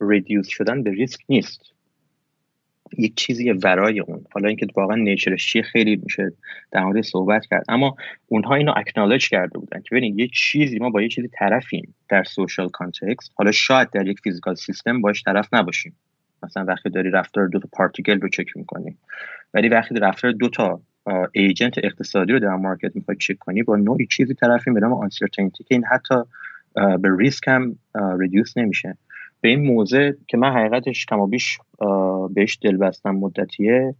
reduce 0.00 0.48
شدن 0.48 0.82
به 0.82 0.90
ریسک 0.90 1.20
نیست. 1.28 1.60
یک 2.98 3.14
چیزی 3.14 3.50
ورای 3.50 4.00
اون. 4.00 4.24
حالا 4.32 4.48
اینکه 4.48 4.66
واقعا 4.76 4.96
nature 4.96 5.34
ش 5.34 5.46
چیه 5.46 5.62
خیلی 5.62 5.96
میشه 5.96 6.32
در 6.72 6.84
مورد 6.84 7.00
صحبت 7.00 7.46
کرد. 7.46 7.64
اما 7.68 7.96
اونها 8.26 8.54
اینو 8.54 8.72
acknowledge 8.76 9.28
کرده 9.28 9.58
بودن 9.58 9.80
که 9.80 9.88
ببینید 9.90 10.18
یه 10.18 10.28
چیزی 10.34 10.78
ما 10.78 10.90
با 10.90 11.02
یه 11.02 11.08
چیزی 11.08 11.28
طرفیم 11.28 11.94
در 12.08 12.24
social 12.24 12.68
context 12.68 13.32
حالا 13.34 13.52
شاید 13.52 13.90
در 13.90 14.06
یک 14.06 14.20
physical 14.20 14.54
system 14.54 15.00
باش 15.00 15.22
طرف 15.22 15.48
نباشیم. 15.52 15.96
مثلا 16.42 16.64
وقتی 16.64 16.90
داری 16.90 17.10
رفتار 17.10 17.48
دو 17.48 17.58
تا 17.58 17.68
particle 17.72 18.20
رو 18.20 18.28
چک 18.28 18.56
می‌کنی. 18.56 18.96
ولی 19.54 19.68
وقتی 19.68 19.94
رفتار 19.94 20.32
دو 20.32 20.48
تا 20.48 20.80
agent 21.32 21.78
اقتصادی 21.84 22.32
رو 22.32 22.38
در 22.38 22.56
market 22.56 22.96
می‌خوای 22.96 23.16
چک 23.16 23.38
کنی 23.38 23.62
با 23.62 23.76
نوعی 23.76 24.06
چیزی 24.06 24.34
طرفی 24.34 24.70
به 24.70 24.80
نام 24.80 24.92
uncertainty 24.92 25.64
که 25.64 25.74
این 25.74 25.84
حتی 25.84 26.14
به 26.74 27.16
ریسک 27.18 27.48
هم 27.48 27.78
ریدیوس 28.18 28.56
نمیشه. 28.56 28.96
به 29.40 29.48
این 29.48 29.66
موضع 29.66 30.12
که 30.28 30.36
من 30.36 30.52
حقیقتش 30.52 31.06
کما 31.06 31.26
بیش 31.26 31.58
بهش 32.34 32.58
دل 32.62 32.76
بستم 32.76 33.10
مدتیه 33.10 33.94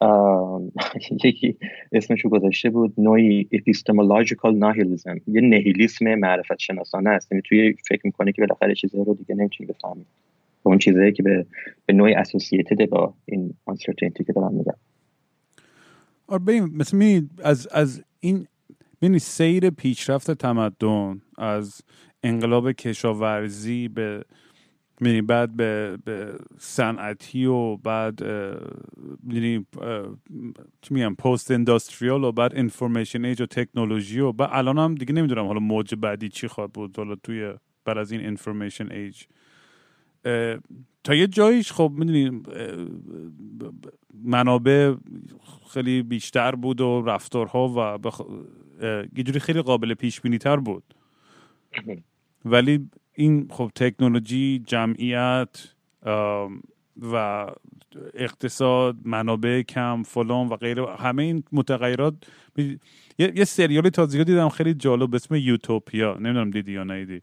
یکی 1.24 1.56
اسمشو 1.92 2.28
گذاشته 2.28 2.70
بود 2.70 2.94
نوعی 2.98 3.48
اپیستمولوژیکال 3.52 4.56
ناهیلیزم 4.56 5.20
یه 5.26 5.40
نهیلیسم 5.40 6.14
معرفت 6.14 6.58
شناسانه 6.58 7.10
است. 7.10 7.32
یعنی 7.32 7.42
توی 7.42 7.74
فکر 7.88 8.00
می‌کنی 8.04 8.32
که 8.32 8.42
بالاخره 8.42 8.74
چیزی 8.74 8.96
رو 8.96 9.14
دیگه 9.14 9.34
نمی‌تونی 9.34 9.72
بفهمی. 9.72 10.06
اون 10.62 10.78
چیزایی 10.78 11.12
که 11.12 11.22
به, 11.22 11.46
به 11.86 11.92
نوعی 11.92 12.14
اسوسییتد 12.14 12.88
با 12.88 13.14
این 13.26 13.54
uncertainty 13.70 14.24
که 14.26 14.32
دارم 14.32 14.54
میگم. 14.54 14.74
آره 16.30 16.42
ببین 16.42 16.76
مثل 16.76 17.22
از 17.44 17.66
از 17.66 18.02
این 18.20 18.46
ببین 19.02 19.18
سیر 19.18 19.70
پیشرفت 19.70 20.30
تمدن 20.30 21.20
از 21.38 21.82
انقلاب 22.22 22.72
کشاورزی 22.72 23.88
به 23.88 24.24
میریم 25.00 25.26
بعد 25.26 25.56
به, 25.56 25.98
به 26.04 26.34
صنعتی 26.58 27.46
و 27.46 27.76
بعد 27.76 28.20
میریم 29.22 29.66
چی 30.82 30.94
میگم 30.94 31.14
پست 31.14 31.50
اندستریال 31.50 32.24
و 32.24 32.32
بعد 32.32 32.52
انفورمیشن 32.54 33.24
ایج 33.24 33.42
و 33.42 33.46
تکنولوژی 33.46 34.20
و 34.20 34.32
بعد 34.32 34.50
الان 34.52 34.78
هم 34.78 34.94
دیگه 34.94 35.12
نمی‌دونم 35.12 35.46
حالا 35.46 35.60
موج 35.60 35.94
بعدی 35.94 36.28
چی 36.28 36.48
خواهد 36.48 36.72
بود 36.72 36.96
حالا 36.96 37.14
توی 37.14 37.54
بعد 37.84 37.98
از 37.98 38.12
این 38.12 38.26
انفورمیشن 38.26 38.92
ایج. 38.92 39.24
تا 41.04 41.14
یه 41.14 41.26
جاییش 41.26 41.72
خب 41.72 41.92
می‌دونیم 41.96 42.42
منابع 44.24 44.94
خیلی 45.72 46.02
بیشتر 46.02 46.54
بود 46.54 46.80
و 46.80 47.02
رفتارها 47.06 47.68
و 47.76 47.98
بخ... 47.98 48.20
یه 49.16 49.22
جوری 49.22 49.40
خیلی 49.40 49.62
قابل 49.62 49.94
پیش 49.94 50.20
بینی 50.20 50.38
تر 50.38 50.56
بود. 50.56 50.94
ولی 52.44 52.90
این 53.14 53.46
خب 53.50 53.70
تکنولوژی 53.74 54.62
جمعیت 54.66 55.74
و 57.02 57.46
اقتصاد 58.14 58.96
منابع 59.04 59.62
کم 59.62 60.02
فلان 60.02 60.48
و 60.48 60.56
غیره 60.56 60.96
همه 60.96 61.22
این 61.22 61.44
متغیرات 61.52 62.14
یه, 62.56 62.78
یه 63.18 63.44
سریال 63.44 63.88
تازگی 63.88 64.24
دیدم 64.24 64.48
خیلی 64.48 64.74
جالب 64.74 65.10
به 65.10 65.16
اسم 65.16 65.34
یوتوپیا. 65.34 66.14
نمی‌دونم 66.14 66.50
دیدی 66.50 66.72
یا 66.72 66.84
ندیدی. 66.84 67.20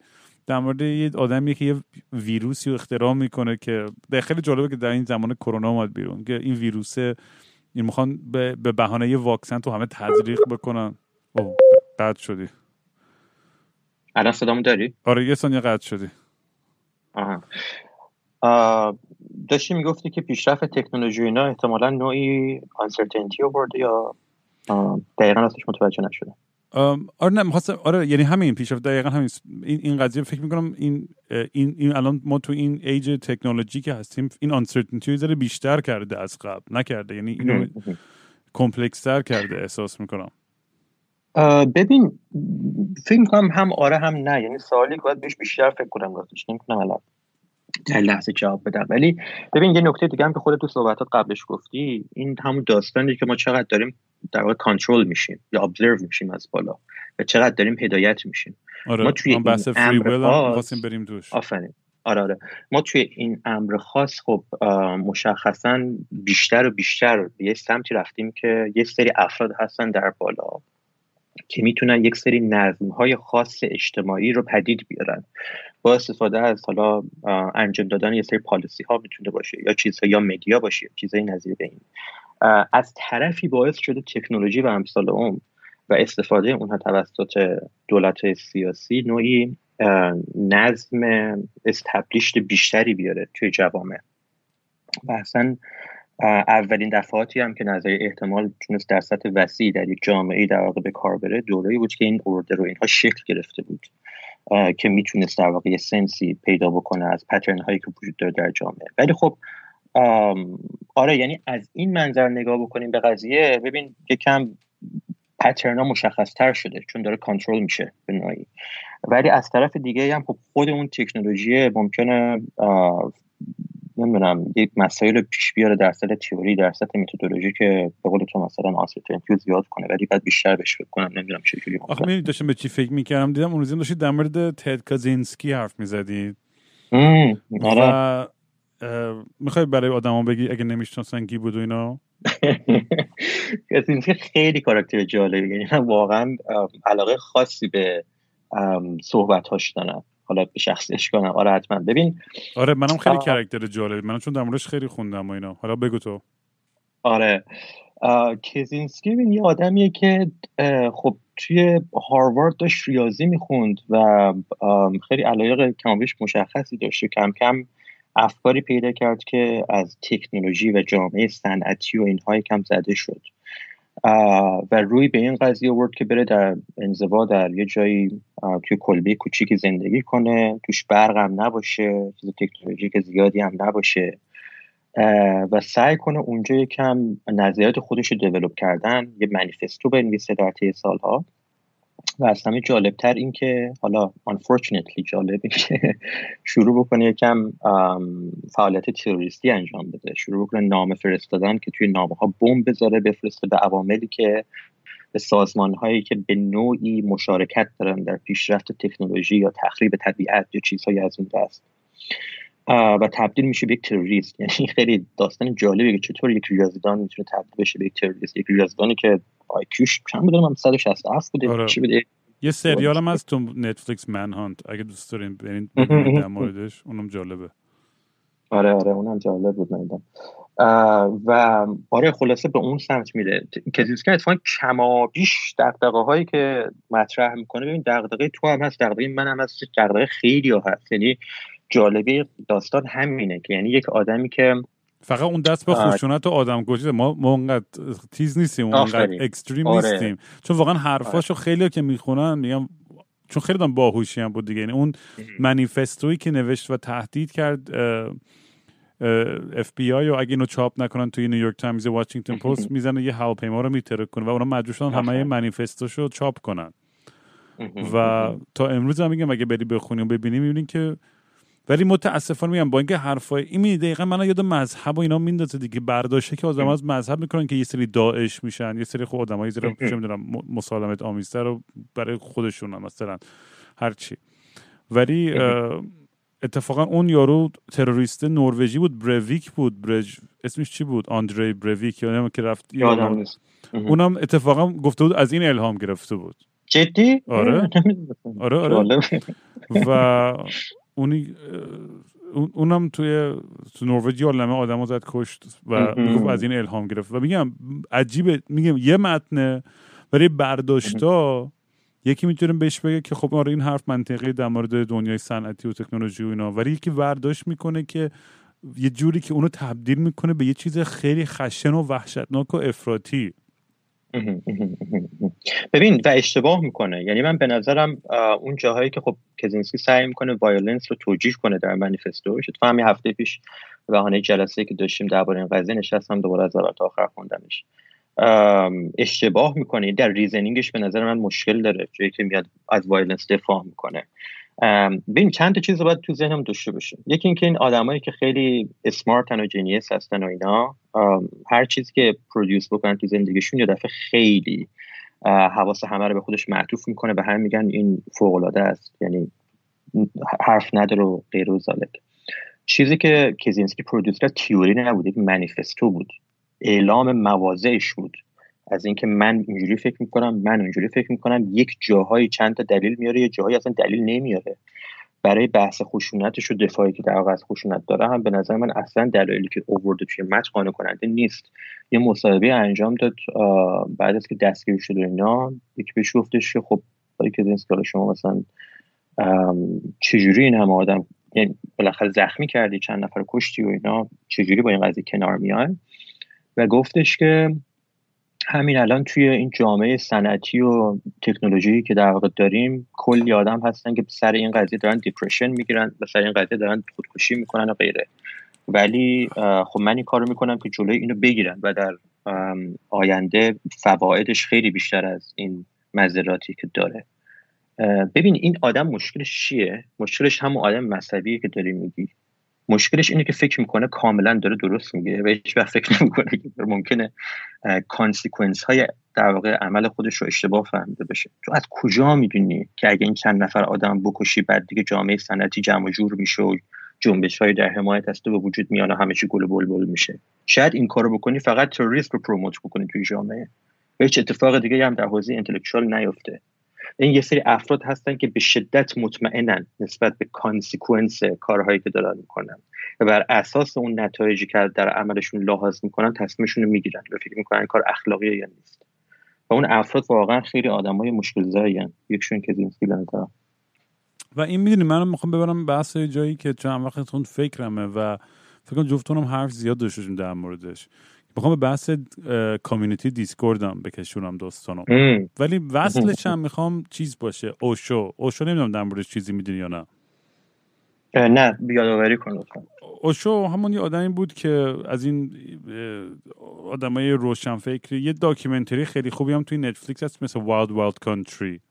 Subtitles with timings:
[0.48, 1.76] در مورد یه آدمی که یه
[2.14, 6.24] ویروسی رو اختراع می‌کنه که به خیلی جالبه که در این زمان کرونا اومد بیرون
[6.24, 7.16] که این ویروسه
[7.74, 10.95] این می‌خوان به بهانه یه واکسن تو همه تزریق بکنن.
[11.32, 11.56] اوه
[12.00, 12.48] قطع شدی.
[14.16, 16.08] الان صدامو داری؟ آره یه ثانیه قطع شدی.
[17.14, 17.43] آها.
[19.50, 24.16] داشتی می‌گفتی که پیشرفت تکنولوژی اینا احتمالا نوعی آنسرتینتی آورده یا
[25.20, 26.36] دقیقا راستش متوجه نشدم.
[27.17, 27.43] آره نه
[27.84, 29.30] آره یعنی همین پیشرفت دقیقا همین.
[29.63, 31.07] این این قضیه فکر می‌کنم این
[31.51, 36.19] این این الان ما تو این ایج تکنولوژی که هستیم این uncertainty رو بیشتر کرده
[36.19, 37.15] از قبل نکرده.
[37.15, 37.65] یعنی اینو
[38.53, 40.30] complex تر کرده احساس می‌کنم.
[41.75, 42.19] ببین
[43.05, 44.43] فکر می‌کنم هم آره هم نه.
[44.43, 46.99] یعنی سوالی باید بهش بیشتر فکر کنم راستش نمی‌تونم الان
[47.86, 48.86] در لحظه جواب بدم.
[48.89, 49.17] ولی
[49.55, 53.25] ببین یه نکته دیگه هم که خودت تو صحبتات قبلش گفتی این همون داستانی که
[53.25, 53.95] ما چقدر داریم
[54.32, 56.75] در واقع کنترل میشیم یا ابزرو میشیم از بالا
[57.19, 58.57] و چقدر داریم هدایت میشیم.
[58.88, 59.03] آره.
[59.03, 59.43] ما توی این
[59.75, 60.17] امر
[60.53, 61.73] خاص بریم دوش آفرین.
[62.03, 62.38] آره آره.
[62.71, 64.43] ما توی این امر خاص خب
[65.05, 65.80] مشخصا
[66.11, 70.43] بیشتر و بیشتر به یه سمتی رفتیم که یه سری افراد هستن در بالا.
[71.47, 75.23] که می‌تونن یک سری نظم های خاص اجتماعی رو پدید بیارن.
[75.81, 77.03] با استفاده از حالا
[77.55, 81.55] انجام دادن یه سری پالیسی ها می‌تونه باشه یا چیزها یا مدیا باشه چیزهای نظیر
[81.55, 81.81] به این.
[82.73, 85.41] از طرفی باعث شده تکنولوژی و امثال اون
[85.89, 89.57] و استفاده اونها توسط دولت سیاسی نوعی
[90.35, 90.99] نظم
[91.65, 93.97] استبلیشت بیشتری بیاره توی جوامع.
[95.03, 95.57] و اصلا
[96.24, 100.82] اولین دفعاتی هم که نظریه احتمال تونست در سطح وسیع در یک جامعه در واقع
[100.82, 103.86] به کار بره دوره‌ای بود که این اوردر رو اینها شکل گرفته بود
[104.78, 108.88] که می‌تونست در واقع سنسی پیدا بکنه از پترن هایی که وجود داره در جامعه.
[108.97, 109.38] ولی خب
[110.95, 114.49] آره یعنی از این منظر نگاه بکنیم به قضیه ببین یکم
[115.39, 118.45] پترن ها مشخص تر شده چون داره کنترل میشه به نوعی.
[119.07, 122.41] ولی از طرف دیگه هم خب خود اون تکنولوژی ممکنه
[123.98, 128.26] نمی‌دونم یک مسائل رو پیش بیاره در سطح تئوری در سطح متدولوژی که به قول
[128.32, 132.06] تو مثلا آنسرتینتی زیاد کنه ولی بعد بیشتر بهش فکر کنم نمی‌دونم چه جوری آخه
[132.06, 135.80] می داشتم به چی فکر می‌کردم؟ دیدم اون روزی داشتید در مورد تد کازینسکی حرف
[135.80, 136.38] می‌زدید.
[137.62, 138.28] آره.
[139.39, 142.00] می‌خوای برای آدما بگی اگه نمی‌شناسن کی بود و اینا؟
[143.70, 146.36] کازینسکی خیلی کاراکتر جالبی یعنی من واقعا
[146.86, 148.04] علاقه خاصی به
[149.04, 150.04] صحبت هاش دارم.
[150.28, 151.80] حالا به شخصیش کنم آره حتما.
[151.80, 152.19] ببین
[152.55, 155.57] آره منم خیلی کرکتر جالبی منم چون در خیلی خوندم و اینا.
[155.61, 156.21] حالا بگو تو.
[157.03, 157.43] آره.
[158.43, 160.32] کزینسکی ببین یه آدمیه که
[160.93, 164.34] خب توی هاروارد داشت ریاضی می‌خوند و
[165.07, 167.63] خیلی علایق کمابیش مشخصی داشت و کم کم
[168.15, 173.21] افکاری پیدا کرد که از تکنولوژی و جامعه صنعتی و اینها کم زده شد.
[174.72, 178.22] و روی به این قضیه آورد که بره در انزوا در یه جایی
[178.68, 180.60] توی کلبه کوچیکی زندگی کنه.
[180.66, 184.18] توش برق هم نباشه چیز تکنولوژیک زیادی هم نباشه.
[185.52, 190.74] و سعی کنه اونجا یکم نظریات خودش رو دیولوب کردن یه منیفستو بنویسه در طی
[190.74, 191.26] سالها.
[192.20, 195.95] و از همه جالبتر این که حالا unfortunately جالب این که
[196.43, 197.53] شروع بکنه یکم
[198.55, 200.13] فعالیت تروریستی انجام بده.
[200.15, 204.45] شروع بکنه نامه فرستادن که توی نامه ها بمب بذاره بفرسته به عواملی که
[205.11, 210.61] به سازمان هایی که به نوعی مشارکت دارن در پیشرفت تکنولوژی یا تخریب طبیعت یا
[210.63, 211.63] چیزهایی از این دست.
[212.68, 214.39] و تبدیل میشه به یک تروریست.
[214.39, 218.38] یعنی خیلی داستان جالبه که چطور یک ریاضیدان می‌تونه تبدیل بشه به یک تروریست.
[218.38, 221.49] یک ریاضیدانی که آیکیوش چند بوده؟ من 167 بوده.
[221.49, 221.65] آره.
[221.65, 222.01] چی بوده؟
[222.41, 227.07] یه سریال هم هست تو نتفلیکس من هانت اگه دوست دارین برین در موردش اونم
[227.07, 227.49] جالبه.
[228.49, 228.91] آره آره.
[228.91, 230.01] اونم جالب بود ندیدم
[231.26, 233.47] و آره خلاصه به اون سمت میره.
[233.74, 237.65] کزینسکی اتفاقا کما بیش دقدقه هایی که مطرح می‌کنه.
[237.65, 238.80] ببین دقدقه تو هم هست.
[238.80, 239.59] دقدقه من هم هست.
[239.78, 240.91] دقدقه خیلی ها هست.
[240.91, 241.18] یعنی
[241.70, 244.55] جالبه داستان همینه که یعنی یک آدمی که
[245.01, 247.65] فقط اون دست به خشونت و آدم کشی ما ما اونقدر
[248.11, 249.91] تیز نیستیم اونقدر extreme آره.
[249.91, 250.18] نیستیم.
[250.43, 251.43] چون واقعا حرفاشو آره.
[251.43, 252.70] خیلی که می‌خونن میگم
[253.30, 254.59] چون خیلی دم باهوشی هم بود دیگه.
[254.59, 254.91] یعنی اون
[255.39, 257.76] manifesto یی که نوشت و تهدید کرد
[259.55, 263.03] اف بی آی و اگه اینو چاپ نکنن توی نیویورک تایمز یا واشنگتن پست می‌زنه
[263.03, 266.74] یه هواپیما رو میترک کنه و اونا مجبور شدن همه manifesto شو چاپ کنن.
[267.93, 270.97] و تا امروز هم میگم اگه بری بخونی و ببینی می‌بینی که
[271.70, 275.57] ولی متاسفانه میگم با اینکه حرفای این می دقیقا من یاد مذهب و اینا میندازه
[275.57, 279.20] دیگه برداشته که آدم از مذهب می‌کنن که یه سری داعش میشن یه سری خود
[279.20, 281.61] آدمایی زیر چه می‌دونم مسالمت آمیزتر رو
[281.95, 283.18] برای خودشون هم مثلا
[283.78, 284.15] هرچی
[284.91, 285.34] ولی
[286.43, 292.30] اتفاقا اون یارو تروریست نروژی بود برویک بود برج اسمش چی بود؟ آندری برویک یا
[292.30, 292.72] که رفت
[293.74, 296.36] اونم اتفاقا گفته بود از این الهام گرفته بود.
[296.65, 297.70] جدی؟ آره.
[298.39, 298.99] آره آره.
[299.88, 300.34] و
[300.98, 301.36] اونی
[302.54, 303.34] اونم توی
[303.76, 307.12] تو نروژ عالمه آدم زد کشت و می‌گفت از این الهام گرفت.
[307.12, 307.52] و میگم
[307.91, 308.41] عجیبه.
[308.50, 309.64] میگم یه متنه
[310.12, 311.52] برای برداشتا
[312.06, 315.74] یکی می‌تونه بهش بگه که خب آره این حرف منطقی در مورد دنیای صنعتی و
[315.74, 316.52] تکنولوژی و اینا.
[316.52, 318.12] ولی یکی برداشت می‌کنه که
[318.78, 323.34] یه جوری که اونو تبدیل می‌کنه به یه چیز خیلی خشن و وحشتناک و افراطی.
[325.74, 327.03] ببین و اشتباه می‌کنه.
[327.03, 328.01] یعنی من به نظرم
[328.41, 332.66] اون جاهایی که خب کزینسکی سعی می‌کنه violence رو توجیه کنه در manifesto ش تو
[332.66, 333.39] همین هفته پیش
[333.88, 337.64] بهانه جلسه که داشتیم درباره این قضیه نشستم دوباره از اول آخر خوندمش.
[338.97, 339.93] اشتباه می‌کنه.
[339.93, 341.88] در reasoning ش به نظر من مشکل داره.
[341.93, 344.03] جایی که میاد از violence دفاع می‌کنه.
[345.08, 347.03] ببین چند تا چیز باید تو ذهنم داشته باشیم.
[347.08, 350.76] یکی اینکه این آدمایی که خیلی smart ن و genius هستن و اینا
[351.49, 354.68] هر چیزی که پرودیوس بکنن تو زندگیشون یه دفعه خیلی
[355.26, 358.91] حواس همه رو به خودش معطوف می‌کنه به هم میگن این فوق العاده است.
[359.01, 359.32] یعنی
[360.39, 361.47] حرف نداره و غیر
[362.66, 366.08] چیزی که کزینسکی پرودیوس کرد تیوری نبود یک منیفستو بود.
[366.62, 368.18] اعلام مواضعش بود.
[368.72, 372.95] از اینکه من اینجوری فکر می‌کنم من اینجوری فکر می‌کنم یک جاهایی چند تا دلیل
[372.99, 374.55] میاره یه جاهایی اصلا دلیل نمیاره.
[375.24, 379.09] برای بحث خشونتش و دفاعی که در از خشونت داره هم به نظر من اصلا
[379.13, 381.51] دلایلی که اوورده توی متن قانع کننده نیست.
[381.91, 383.13] یه مصاحبه انجام داد
[383.97, 386.82] بعد از که دستگیر شده اینا یکی بهش گفتش که خب
[387.36, 387.55] که
[387.86, 388.43] شما مثلا
[389.99, 391.05] چجوری این همه آدم
[391.36, 395.80] یعنی بالاخره زخمی کردی چند نفر کشتی و اینا چجوری با این قضیه کنار میان؟
[396.57, 397.55] و گفتش که
[398.50, 403.93] همین الان توی این جامعه صنعتی و تکنولوژی که در واقع داریم کلی آدم هستن
[403.93, 407.74] که سر این قضیه دارن دیپرشن می‌گیرن و سر این قضیه دارن خودکشی می‌کنن و
[407.74, 408.08] غیره.
[408.68, 409.30] ولی
[409.68, 411.91] خب من این کارو می‌کنم که جلوی اینو بگیرن و در
[412.89, 417.06] آینده فوایدش خیلی بیشتر از این مضراتی که داره.
[418.16, 422.10] ببین این آدم مشکلش چیه؟ مشکلش همون آدم مذهبیه که داری میگی.
[422.70, 426.51] مشکلش اینه که فکر می‌کنه کاملا داره درست میگه و هیچ وقت فکر نمی‌کنه که
[426.57, 427.11] ممکنه
[427.88, 431.30] consequence های در واقع عمل خودش رو اشتباه فهمیده بشه.
[431.43, 435.61] تو از کجا می‌دونی که اگه این چند نفر آدم بکشی بعد دیگه جامعه صنعتی
[435.61, 436.57] جمع جور میشه و
[436.99, 440.20] جنبش های در حمایت از تو به وجود میان و همه چی گل بلبل میشه؟
[440.45, 443.47] شاید این کارو بکنی فقط تروریسم رو promote بکنی توی جامعه.
[443.99, 446.41] هیچ اتفاق دیگه هم در حوزه intellectual نیفته.
[447.00, 452.18] این یه سری افراد هستن که به شدت مطمئنن نسبت به consequence کارهایی که دارن
[452.18, 452.58] می‌کنن.
[453.00, 457.38] و بر اساس اون نتایجی که در عملشون لحاظ می‌کنن تصمیمشون رو می‌گیرن و فکر
[457.38, 458.86] می‌کنن کار اخلاقی یا نیست.
[459.50, 463.06] و اون افراد واقعا خیلی های مشکل زایی یکشون کزینسکی دارن
[464.36, 468.18] و این می‌دونی من می‌خوام ببرم بحث جایی که چند وقت فکرمه و
[468.64, 470.88] فکر کنم جفتونم حرف زیاد داشتیم در موردش.
[471.38, 471.89] می‌خوام به بحث
[472.63, 474.83] community دیسکوردم بکشونم دوستانم
[475.39, 477.53] ولی وصلش هم می‌خوام چیز باشه.
[477.61, 478.11] اوشو.
[478.17, 479.85] اوشو نمی‌دونم در موردش چیزی می‌دونی یا نه.
[481.13, 482.43] نه یادآوری کن
[483.01, 485.31] اوشو همون یه آدمی بود که از این
[486.71, 491.61] آدمای روشن فکری یه documentary خیلی خوبی هم توی نتفلیکس هست مثل Wild Wild Country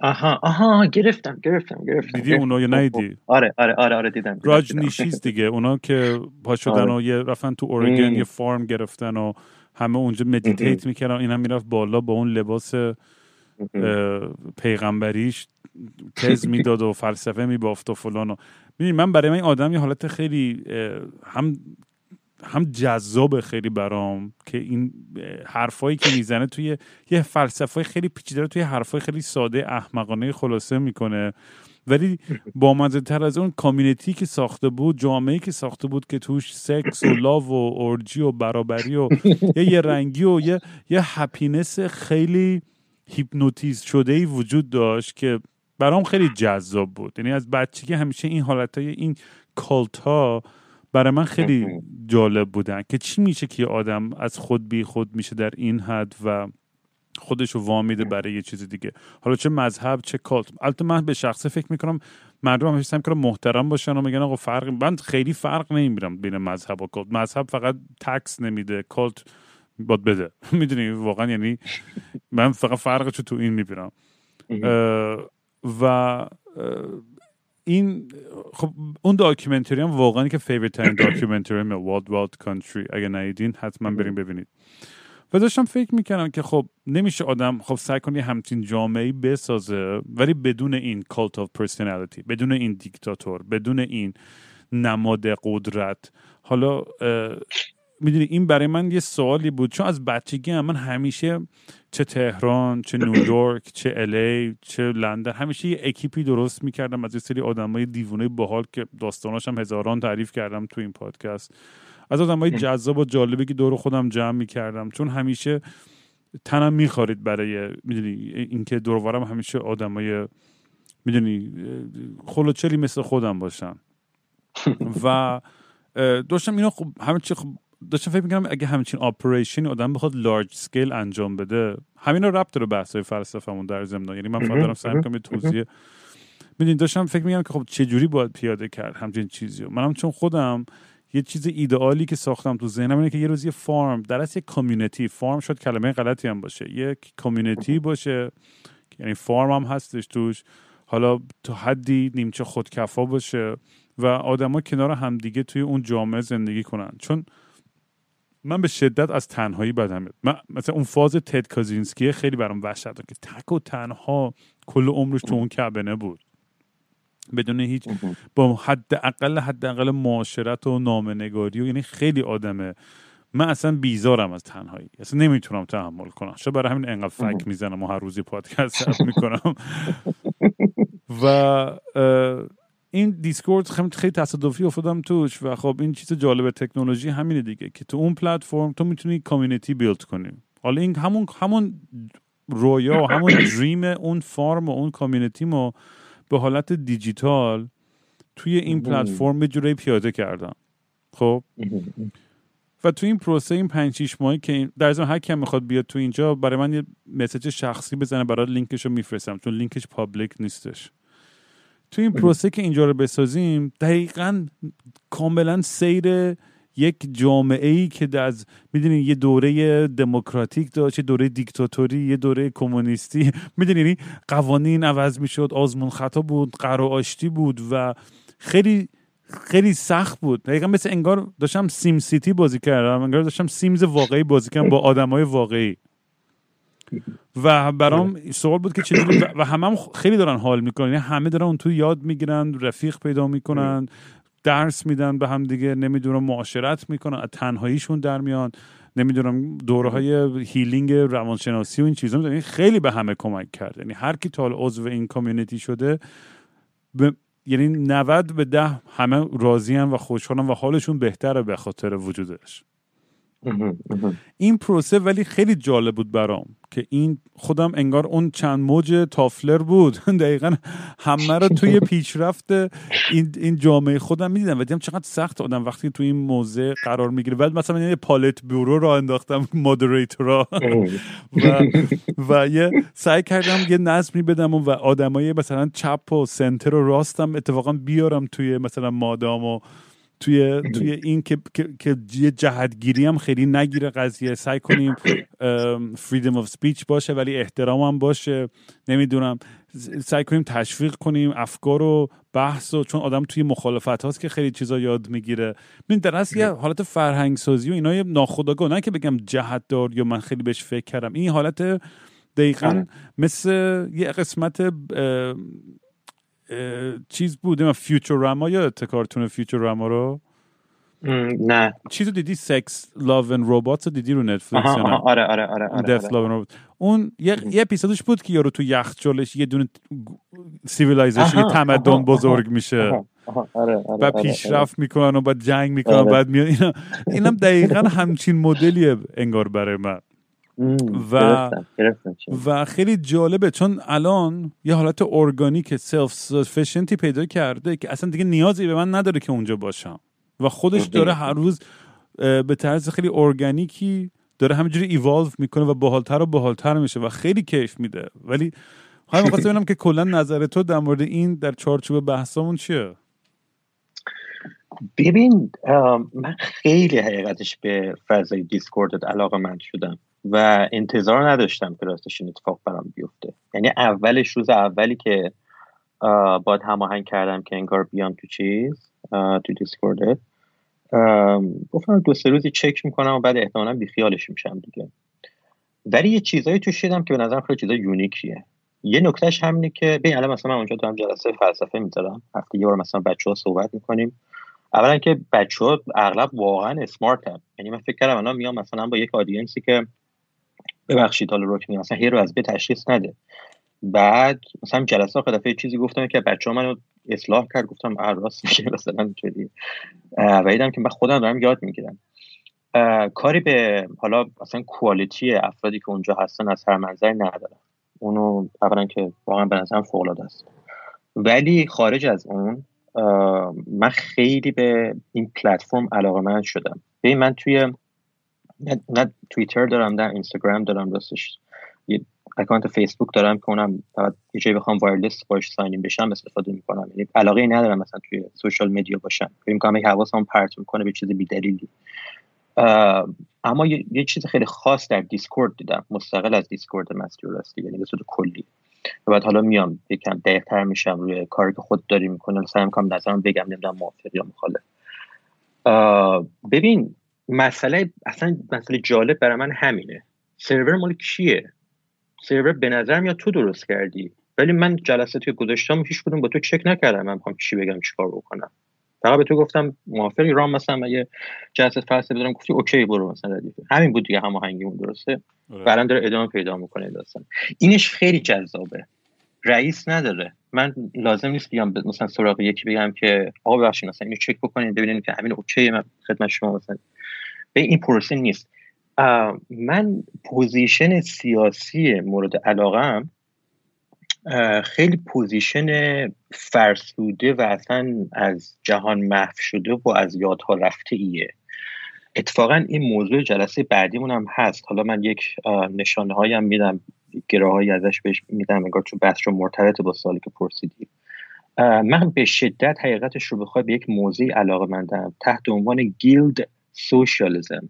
[0.00, 5.20] آها آها گرفتم گرفتم گرفتم دیدی؟ اونا یا ندیدی آره آره آره آره دیدم راجنیشیز
[5.20, 5.44] دیگه.
[5.54, 6.94] اونا که پا شدن آره.
[6.94, 9.32] و یه رفتن تو اورگن یه farm گرفتن و
[9.74, 12.74] همه اونجا meditate می‌کردن این هم می‌رفت بالا با اون لباس
[14.62, 15.48] پیغمبریش
[16.16, 18.36] تز می‌داد و فلسفه میبافت و فلان و
[18.80, 20.64] من برای من این آدم یه حالت خیلی
[21.24, 21.56] هم
[22.44, 24.92] هم جذاب خیلی برام که این
[25.46, 26.76] حرفایی که می‌زنه توی
[27.10, 31.32] یه فلسفه خیلی پیچیده توی حرفای خیلی ساده احمقانه خلاصه می‌کنه.
[31.86, 32.18] ولی
[32.54, 37.02] با تر از اون community که ساخته بود جامعه که ساخته بود که توش سکس
[37.02, 39.08] و لاو و اورجی و برابری و
[39.56, 40.60] یه, یه رنگی و یه
[40.90, 42.62] یه happiness خیلی
[43.06, 45.40] هیپنوتیزم شده ای وجود داشت که
[45.78, 47.12] برام خیلی جذاب بود.
[47.18, 49.14] یعنی از بچگی همیشه این حالت های این
[49.54, 50.42] cult ها
[50.96, 51.66] برای من خیلی
[52.06, 56.14] جالب بودن که چی میشه که آدم از خود بی خود میشه در این حد
[56.24, 56.48] و
[57.18, 58.92] خودش رو وامیده برای یه چیز دیگه.
[59.20, 60.46] حالا چه مذهب چه کالت.
[60.60, 61.98] البته من به شخصه فکر می‌کنم
[62.42, 66.36] مردم همیشه سعی می‌کنم محترم باشن و میگن آقا فرق من خیلی فرق نمی‌بینم بین
[66.36, 67.12] مذهب و کالت.
[67.12, 69.24] مذهب فقط تکس نمیده کالت
[69.78, 70.30] باد بده.
[70.60, 71.58] می‌دونی؟ واقعا یعنی
[72.32, 73.92] من فقط فرقش تو این می‌بینم.
[75.80, 76.26] و
[77.68, 78.08] این
[78.54, 83.54] خب اون documentary هم واقعا که favorite ترین documentary م Wild Wild Country اگه ندیدین
[83.58, 84.46] حتما بریم ببینید.
[85.32, 90.34] و داشتم فکر می‌کردم که خب نمیشه آدم خب سعی کنی همچین جامعه بسازه ولی
[90.34, 94.14] بدون این cult of personality بدون این دیکتاتور بدون این
[94.72, 96.10] نماد قدرت.
[96.42, 96.82] حالا
[98.00, 99.70] می‌دونی این برای من یه سوالی بود.
[99.70, 101.40] چون از بچگی هم من همیشه
[101.90, 107.04] چه تهران چه نیویورک چه ال‌ای چه لندن همیشه یه اکیپی درست می‌کردم.
[107.04, 111.54] از یه سری آدمای دیوونه باحال که داستاناش هم هزاران تعریف کردم تو این پادکست.
[112.10, 114.90] از آدمای جذاب و جالبی که دور خودم جمع می‌کردم.
[114.90, 115.60] چون همیشه
[116.44, 118.14] تنم میخوارید برای می‌دونی
[118.50, 120.26] اینکه دورورم همیشه آدمای
[121.04, 121.52] می‌دونی
[122.26, 123.74] خلوچلی مثل خودم باشن.
[125.04, 125.40] و
[126.28, 127.48] داشتم اینا خب همه چی خب
[127.90, 132.52] داشتم فکر می‌کنم اگه همچین آپریشن آدم بخواد لارج سکیل انجام بده همین رو ربط
[132.52, 135.64] داره بحث های فلسفه‌مون در ضمن یعنی من فقط دارم سعی می‌کنم توضیح
[136.58, 139.70] می‌دونید داشتم فکر می‌کنم که خب چه جوری باید پیاده کرد همچین چیزی رو.
[139.70, 140.66] منم چون خودم
[141.12, 144.38] یه چیز ایدئالی که ساختم تو ذهنم اینه که یه روز یه فارم در اصل
[144.38, 146.70] یک کامیونیتی فارم شد کلمه غلطی هم باشه.
[146.70, 148.30] یک کامیونیتی باشه
[148.98, 150.44] یعنی فارم هم هستش توش.
[150.86, 153.56] حالا تو حدی نیمچه خودکفا باشه
[153.98, 156.90] و آدما کنار همدیگه توی اون جامعه زندگی کنن.
[156.98, 157.24] چون
[158.46, 160.02] من به شدت از تنهایی بدم.
[160.02, 164.34] میاد من مثلا اون فاز تد کازینسکی خیلی برام وحشت که تک و تنها
[164.66, 166.20] کل عمرش تو اون کبنه بود.
[167.36, 167.88] بدون هیچ
[168.34, 172.74] با حد اقل حد اقل معاشرت و نامنگاری و یعنی خیلی آدمه.
[173.34, 174.90] من اصلا بیزارم از تنهایی.
[174.98, 176.34] اصلا نمی‌تونم تحمل کنم.
[176.36, 179.54] شاید برای همین انقدر فک می‌زنم و هر روزی پادکست می‌کنم.
[181.22, 181.26] و
[182.96, 187.84] این دیسکورد خیلی تصادفی افتادم توش و خب این چیز جالب تکنولوژی همینه دیگه که
[187.84, 190.30] تو اون پلتفرم تو می‌تونی کامیونیتی بیلد کنی.
[190.62, 191.80] حالا این همون همون
[192.48, 195.74] رویا و همون dream اون farm و اون community ما
[196.28, 197.68] به حالت دیجیتال
[198.36, 200.52] توی این پلتفرم یه جوری پیاده کردم.
[201.12, 201.44] خب؟
[202.84, 205.86] و تو این پروسه این 5 6 ماهی که در ضمن هر کیم می‌خواد بیاد
[205.86, 210.30] تو اینجا برای من یه message شخصی بزنه برای لینکش رو میفرستم چون لینکش public
[210.40, 210.90] نیستش.
[211.96, 214.46] تو این پروسه که اینجا رو بسازیم دقیقا
[215.10, 216.36] کاملا سیر
[216.76, 222.50] یک جامعه ای که از می‌دونین یه دوره دموکراتیک داشت یه دوره دیکتاتوری یه دوره
[222.54, 223.30] کمونیستی.
[223.56, 223.96] می‌دونین یعنی
[224.28, 227.94] قوانین عوض می‌شد آزمون خطا بود قرار آشتی بود و
[228.38, 228.88] خیلی
[229.44, 230.42] خیلی سخت بود.
[230.42, 234.78] دقیقا مثل انگار داشتم سیم سیتی بازی کردم انگار داشتم سیمز واقعی بازی کردم با
[234.78, 235.76] آدمای واقعی.
[237.42, 240.86] و برام سوال بود که چجوری و همه هم خیلی دارن حال می‌کنن.
[240.86, 243.86] یعنی همه دارن اون تو یاد می‌گیرن رفیق پیدا می‌کنن
[244.44, 248.50] درس میدن به هم دیگه نمی‌دونم معاشرت می‌کنن از تنهاییشون در میان
[248.96, 252.18] نمی‌دونم دوره های هیلینگ روانشناسی و این چیزا.
[252.18, 255.98] می‌دونم خیلی به همه کمک کرد یعنی هر کی تا عضو این کامیونیتی شده
[256.94, 257.12] به
[257.46, 262.64] یعنی 90 به ده همه راضی و خوشحالن و حالشون بهتره به خاطر وجودش.
[264.36, 269.58] این پروسه ولی خیلی جالب بود برام که این خودم انگار اون چند موج تافلر
[269.58, 269.98] بود.
[270.20, 270.54] دقیقا
[270.98, 272.50] همه رو توی پیشرفت
[273.10, 277.10] این, این جامعه خودم می‌دیدم و دیدم چقدر سخت آدم وقتی توی این موضع قرار
[277.10, 277.36] می‌گیره.
[277.36, 280.48] بعد مثلا یه پالت بیورو را انداختم مادریتورا
[281.32, 281.66] و,
[282.28, 287.36] و یه سعی کردم یه نظمی بدم و آدمای مثلا چپ و سنتر و راستم
[287.36, 289.60] اتفاقا بیارم توی مثلا مادام و
[290.20, 291.38] توی توی این که
[291.78, 294.34] که یه جهتگیری هم خیلی نگیره قضیه.
[294.34, 294.94] سعی کنیم
[295.96, 298.48] فریدم آف سپیچ باشه ولی احترام هم باشه.
[298.88, 299.38] نمی‌دونم.
[300.04, 304.50] سعی کنیم تشویق کنیم افکار و بحث و چون آدم توی مخالفت هاست که خیلی
[304.50, 305.54] چیزا یاد می‌گیره.
[305.88, 308.70] ببین در اصل یه حالت فرهنگ سازی و اینا ناخودآگاه.
[308.70, 311.12] نه که بگم جهت دار یا من خیلی بهش فکر کردم.
[311.12, 311.80] این حالت
[312.36, 312.86] دقیقا آره.
[313.18, 313.50] مثل
[313.92, 314.60] یه قسمت
[317.08, 320.20] چیز بود فیوچراما یا کارتون فیوچراما رو؟
[321.40, 321.72] نه.
[321.90, 326.16] چیزو دیدی؟ سکس لاو و روبات رو دیدی رو نتفلیکس آره آره آره آره, آره,
[326.16, 326.46] آره.
[326.78, 329.68] اون یه, یه اپیزودش بود که یارو تو یخچالش یه دونه
[330.66, 332.82] civilization تمدن بزرگ میشه.
[332.82, 336.72] آره آره و آره، پیشرفت می‌کنن و بعد جنگ می‌کنن بعد میاد اینا
[337.06, 339.98] اینم دقیقا همچین مدلیه انگار برای من.
[341.12, 341.50] و
[342.46, 348.24] و خیلی جالبه چون الان یه حالت organic self-sufficient ی پیدا کرده که اصلا دیگه
[348.24, 350.00] نیازی به من نداره که اونجا باشم.
[350.40, 351.60] و خودش داره هر روز
[352.18, 357.42] به طرز خیلی ارگانیکی داره همینجوری ایوالو می‌کنه و باحالتر و باحالتر میشه و خیلی
[357.42, 358.08] کیف میده.
[358.24, 358.50] ولی
[359.06, 362.94] حالا می‌خواستم ببینم که کلا نظر تو در مورد این در چارچوب بحثمون چیه؟
[364.98, 365.50] ببین
[366.14, 369.98] من خیلی حقیقتش به فضای دیسکوردت علاقه‌مند شدم.
[370.30, 373.32] و انتظار نداشتم که راستش این اتفاق برام بیفته.
[373.54, 375.32] یعنی اولش روز اولی که
[376.44, 378.90] باید هماهنگ کردم که انگار بیام تو چیز
[379.44, 380.18] تو دیسکورد.
[381.70, 384.88] گفتم دو سه روزی چک می‌کنم و بعد احتمالا بیخیالش میشم دیگه.
[385.86, 388.44] ولی یه چیزایی متوجه شدم که به نظرم خیلی چیزای unique یه.
[388.82, 392.22] یه نکتهش همینه که ببین الان مثلا من اونجا هم جلسه فلسفه می‌ذارم.
[392.34, 394.20] هفته یه بار مثلا بچه ها صحبت می‌کنیم.
[394.74, 398.86] اولا که بچه ها اغلب واقعا اسمارت هم یعنی من فکر کردم الان میام مثلا
[398.86, 399.86] با یک audience ی که
[400.88, 403.14] ببخشید حالا میگم مثلا هر رو از بر تشخیص نده.
[403.82, 406.74] بعد مثلا جلسه آخر دفعه چیزی گفتم که بچه ها منو
[407.08, 409.50] اصلاح کرد گفتم راست میشه مثلا اینجوری
[410.18, 411.98] و دیدم که من خودم دارم یاد می‌گیرم.
[413.14, 417.58] کاری به حالا مثلا کوالیتی افرادی که اونجا هستن از هر منظر ندارم.
[417.98, 420.46] اونو اولا که واقعا به نظرم فوق است.
[421.16, 422.64] ولی خارج از اون
[423.66, 426.80] من خیلی به این پلتفرم علاقه من شدم.
[427.02, 427.72] ببین من توی
[428.60, 431.38] نه توییتر دارم نه اینستاگرام دارم راستش.
[431.88, 432.00] یه
[432.38, 436.90] اکانت فیسبوک دارم که اونم فقط یه جایی بخوام wireless باش sign بشم استفاده می‌کنم.
[436.96, 439.30] یعنی علاقه ندارم مثلا توی social media باشم.
[439.42, 441.68] فکر می‌کنم یک حواسم پرت می‌کنه به چیز بیدلیلی.
[443.44, 445.84] اما یه،, چیز خیلی خاص در دیسکورد دیدم.
[445.90, 448.44] مستقل از دیسکورد مستیو راستی یعنی به صورت کلی.
[449.06, 452.94] و بعد حالا میام یکم دقیقتر میشم روی کاری که خود داری می‌کنه سعی می‌کنم
[452.94, 454.62] نظرم بگم نمی‌دونم موافق یا مخالف.
[456.52, 456.94] ببین
[457.28, 460.02] مسئله اصلا مسئله جالب برای من همینه.
[460.38, 461.52] سرور مال کیه؟
[462.22, 464.12] سرور به نظر میاد تو درست کردی.
[464.38, 467.80] ولی من جلساتی که گذاشتم هیچ کدوم با تو چک نکردم من می‌خوام چی بگم
[467.80, 468.50] چیکار بکنم.
[469.02, 471.06] فقط به تو گفتم موافقی رام مثلا من یه
[471.54, 475.20] جلسه فلسفه بذارم گفتی OK برو مثلا ردیفه همین بود دیگه هماهنگیمون درسته؟
[475.50, 475.64] آره.
[475.64, 477.24] بعدا داره ادامه پیدا می‌کنه داستان.
[477.58, 478.84] اینش خیلی جذابه.
[479.44, 480.32] رئیس نداره.
[480.52, 484.74] من لازم نیست بیام مثلا سراغ یکی بگم که آقا ببخشید مثلا اینو چک بکنید
[484.74, 486.76] ببینید که همین OK من خدمت شما مثلا
[487.60, 488.48] این پروسه نیست.
[489.50, 493.10] من position سیاسی مورد علاقم
[494.64, 495.68] خیلی position
[496.32, 501.28] فرسوده و اصلا از جهان محو شده و از یادها رفته ایه
[502.16, 504.64] اتفاقا این موضوع جلسه بعدیمون هم هست.
[504.68, 505.20] حالا من یک
[505.74, 506.80] نشانه هایم میدم
[507.28, 510.88] گره ازش بهش میدم انگار چون بحث رو مرتبط با سوالی که پرسیدی
[511.58, 517.68] من به شدت حقیقتش رو بخوای به یک موضوع علاقه مندم تحت عنوان guild socialism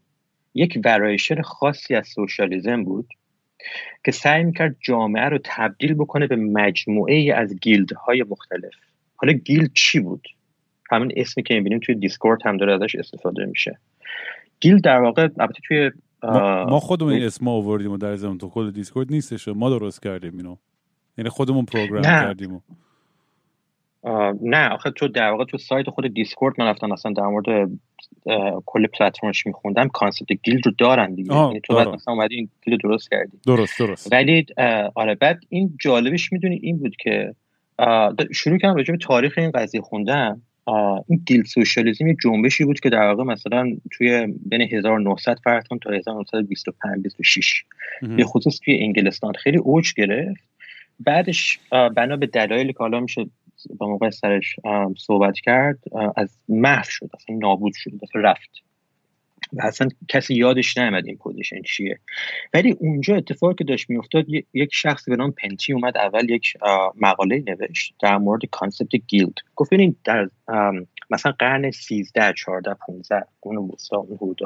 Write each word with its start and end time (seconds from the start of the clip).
یک 0.54 0.78
variation 0.84 1.42
خاصی 1.42 1.94
از 1.94 2.08
socialism 2.08 2.84
بود 2.84 3.08
که 4.04 4.12
سعی 4.12 4.44
می‌کرد 4.44 4.76
جامعه 4.80 5.24
رو 5.24 5.38
تبدیل 5.44 5.94
بکنه 5.94 6.26
به 6.26 6.36
مجموعه 6.36 7.14
ای 7.14 7.30
از 7.30 7.54
های 8.06 8.24
مختلف. 8.30 8.72
حالا 9.16 9.32
guild 9.32 9.70
چی 9.74 10.00
بود؟ 10.00 10.28
همین 10.90 11.12
اسمی 11.16 11.42
که 11.42 11.54
می‌بینیم 11.54 11.78
توی 11.78 11.94
دیسکورد 11.94 12.40
هم 12.44 12.56
داره 12.56 12.74
ازش 12.74 12.94
استفاده 12.94 13.46
میشه. 13.46 13.78
guild 14.60 14.84
در 14.84 15.00
واقع 15.00 15.22
البته 15.22 15.60
توی 15.68 15.90
ما 16.68 16.80
خودمون 16.80 17.12
این 17.12 17.22
اسم 17.22 17.48
آوردیم 17.48 17.92
و 17.92 17.96
در 17.96 18.16
زمان 18.16 18.38
تو 18.38 18.48
خود 18.48 18.74
دیسکورد 18.74 19.12
نیستش 19.12 19.48
ما 19.48 19.70
درست 19.70 20.02
کردیم 20.02 20.36
اینو. 20.36 20.56
یعنی 21.18 21.30
خودمون 21.30 21.64
program 21.64 22.02
کردیم 22.02 22.62
نه 24.42 24.68
آخه 24.68 24.90
تو 24.90 25.08
در 25.08 25.30
واقع 25.30 25.44
تو 25.44 25.58
سایت 25.58 25.90
خود 25.90 26.14
دیسکورد 26.14 26.54
من 26.58 26.66
رفتم 26.66 26.92
اصلا 26.92 27.12
در 27.12 27.26
مورد 27.26 27.70
کل 28.66 28.86
پلتفرمش 28.86 29.46
میخوندم. 29.46 29.88
concept 29.88 30.32
guild 30.42 30.66
رو 30.66 30.72
دارن 30.78 31.14
دیگه. 31.14 31.34
یعنی 31.34 31.60
تو 31.60 31.74
بعد 31.74 31.88
مثلا 31.88 32.14
اومدی 32.14 32.34
این 32.34 32.48
guild 32.64 32.80
درست 32.82 33.10
کردی. 33.10 33.38
درست 33.46 33.78
درست. 33.78 34.12
ولی 34.12 34.46
آره 34.94 35.14
بعد 35.14 35.40
این 35.48 35.76
جالبش 35.80 36.32
می‌دونی 36.32 36.60
این 36.62 36.78
بود 36.78 36.96
که 36.96 37.34
شروع 38.32 38.58
کردم 38.58 38.76
راجع 38.76 38.92
به 38.92 38.98
تاریخ 38.98 39.34
این 39.38 39.50
قضیه 39.50 39.80
خوندم 39.80 40.42
این 41.08 41.22
guild 41.26 41.44
socialism 41.44 42.06
یه 42.06 42.16
جنبشی 42.24 42.64
بود 42.64 42.80
که 42.80 42.90
در 42.90 43.08
واقع 43.08 43.24
مثلا 43.24 43.76
توی 43.92 44.26
بین 44.46 44.60
1900 44.60 45.38
فرض 45.44 45.64
تا 45.82 45.90
1925 45.90 47.02
26 47.02 47.64
به 48.16 48.24
خصوص 48.24 48.60
توی 48.64 48.78
انگلستان. 48.82 49.32
خیلی 49.32 49.58
اوج 49.58 49.94
گرفت. 49.94 50.44
بعدش 51.00 51.60
بنا 51.70 52.16
به 52.16 52.26
دلایلی 52.26 52.72
که 52.72 52.78
حالا 52.78 53.00
میشه 53.00 53.26
با 53.78 53.88
موقع 53.88 54.10
سرش 54.10 54.56
صحبت 54.98 55.34
کرد 55.34 55.78
از 56.16 56.38
محو 56.48 56.84
شد 56.88 57.10
اصلا 57.14 57.36
نابود 57.36 57.72
شد 57.76 57.90
اصلا 58.02 58.22
رفت. 58.22 58.50
و 59.52 59.62
اصلا 59.62 59.88
کسی 60.08 60.34
یادش 60.34 60.78
نمیاد 60.78 61.06
این 61.06 61.16
position 61.16 61.62
چیه. 61.62 61.98
ولی 62.54 62.72
اونجا 62.72 63.16
اتفاقی 63.16 63.54
که 63.54 63.64
داشت 63.64 63.90
میافتاد 63.90 64.26
یک 64.54 64.70
شخص 64.72 65.08
به 65.08 65.16
نام 65.16 65.32
پنتی 65.32 65.72
اومد 65.72 65.96
اول 65.96 66.30
یک 66.30 66.56
مقاله 67.00 67.42
نوشت 67.46 67.94
در 68.02 68.18
مورد 68.18 68.40
concept 68.50 68.96
guild. 69.06 69.34
گفت 69.56 69.70
ببینید 69.70 69.96
در 70.04 70.28
مثلا 71.10 71.32
قرن 71.32 71.70
13 71.70 72.32
14 72.32 72.74
15 72.86 73.24
اون 73.40 73.56
وسطا 73.56 73.96
اون 73.96 74.36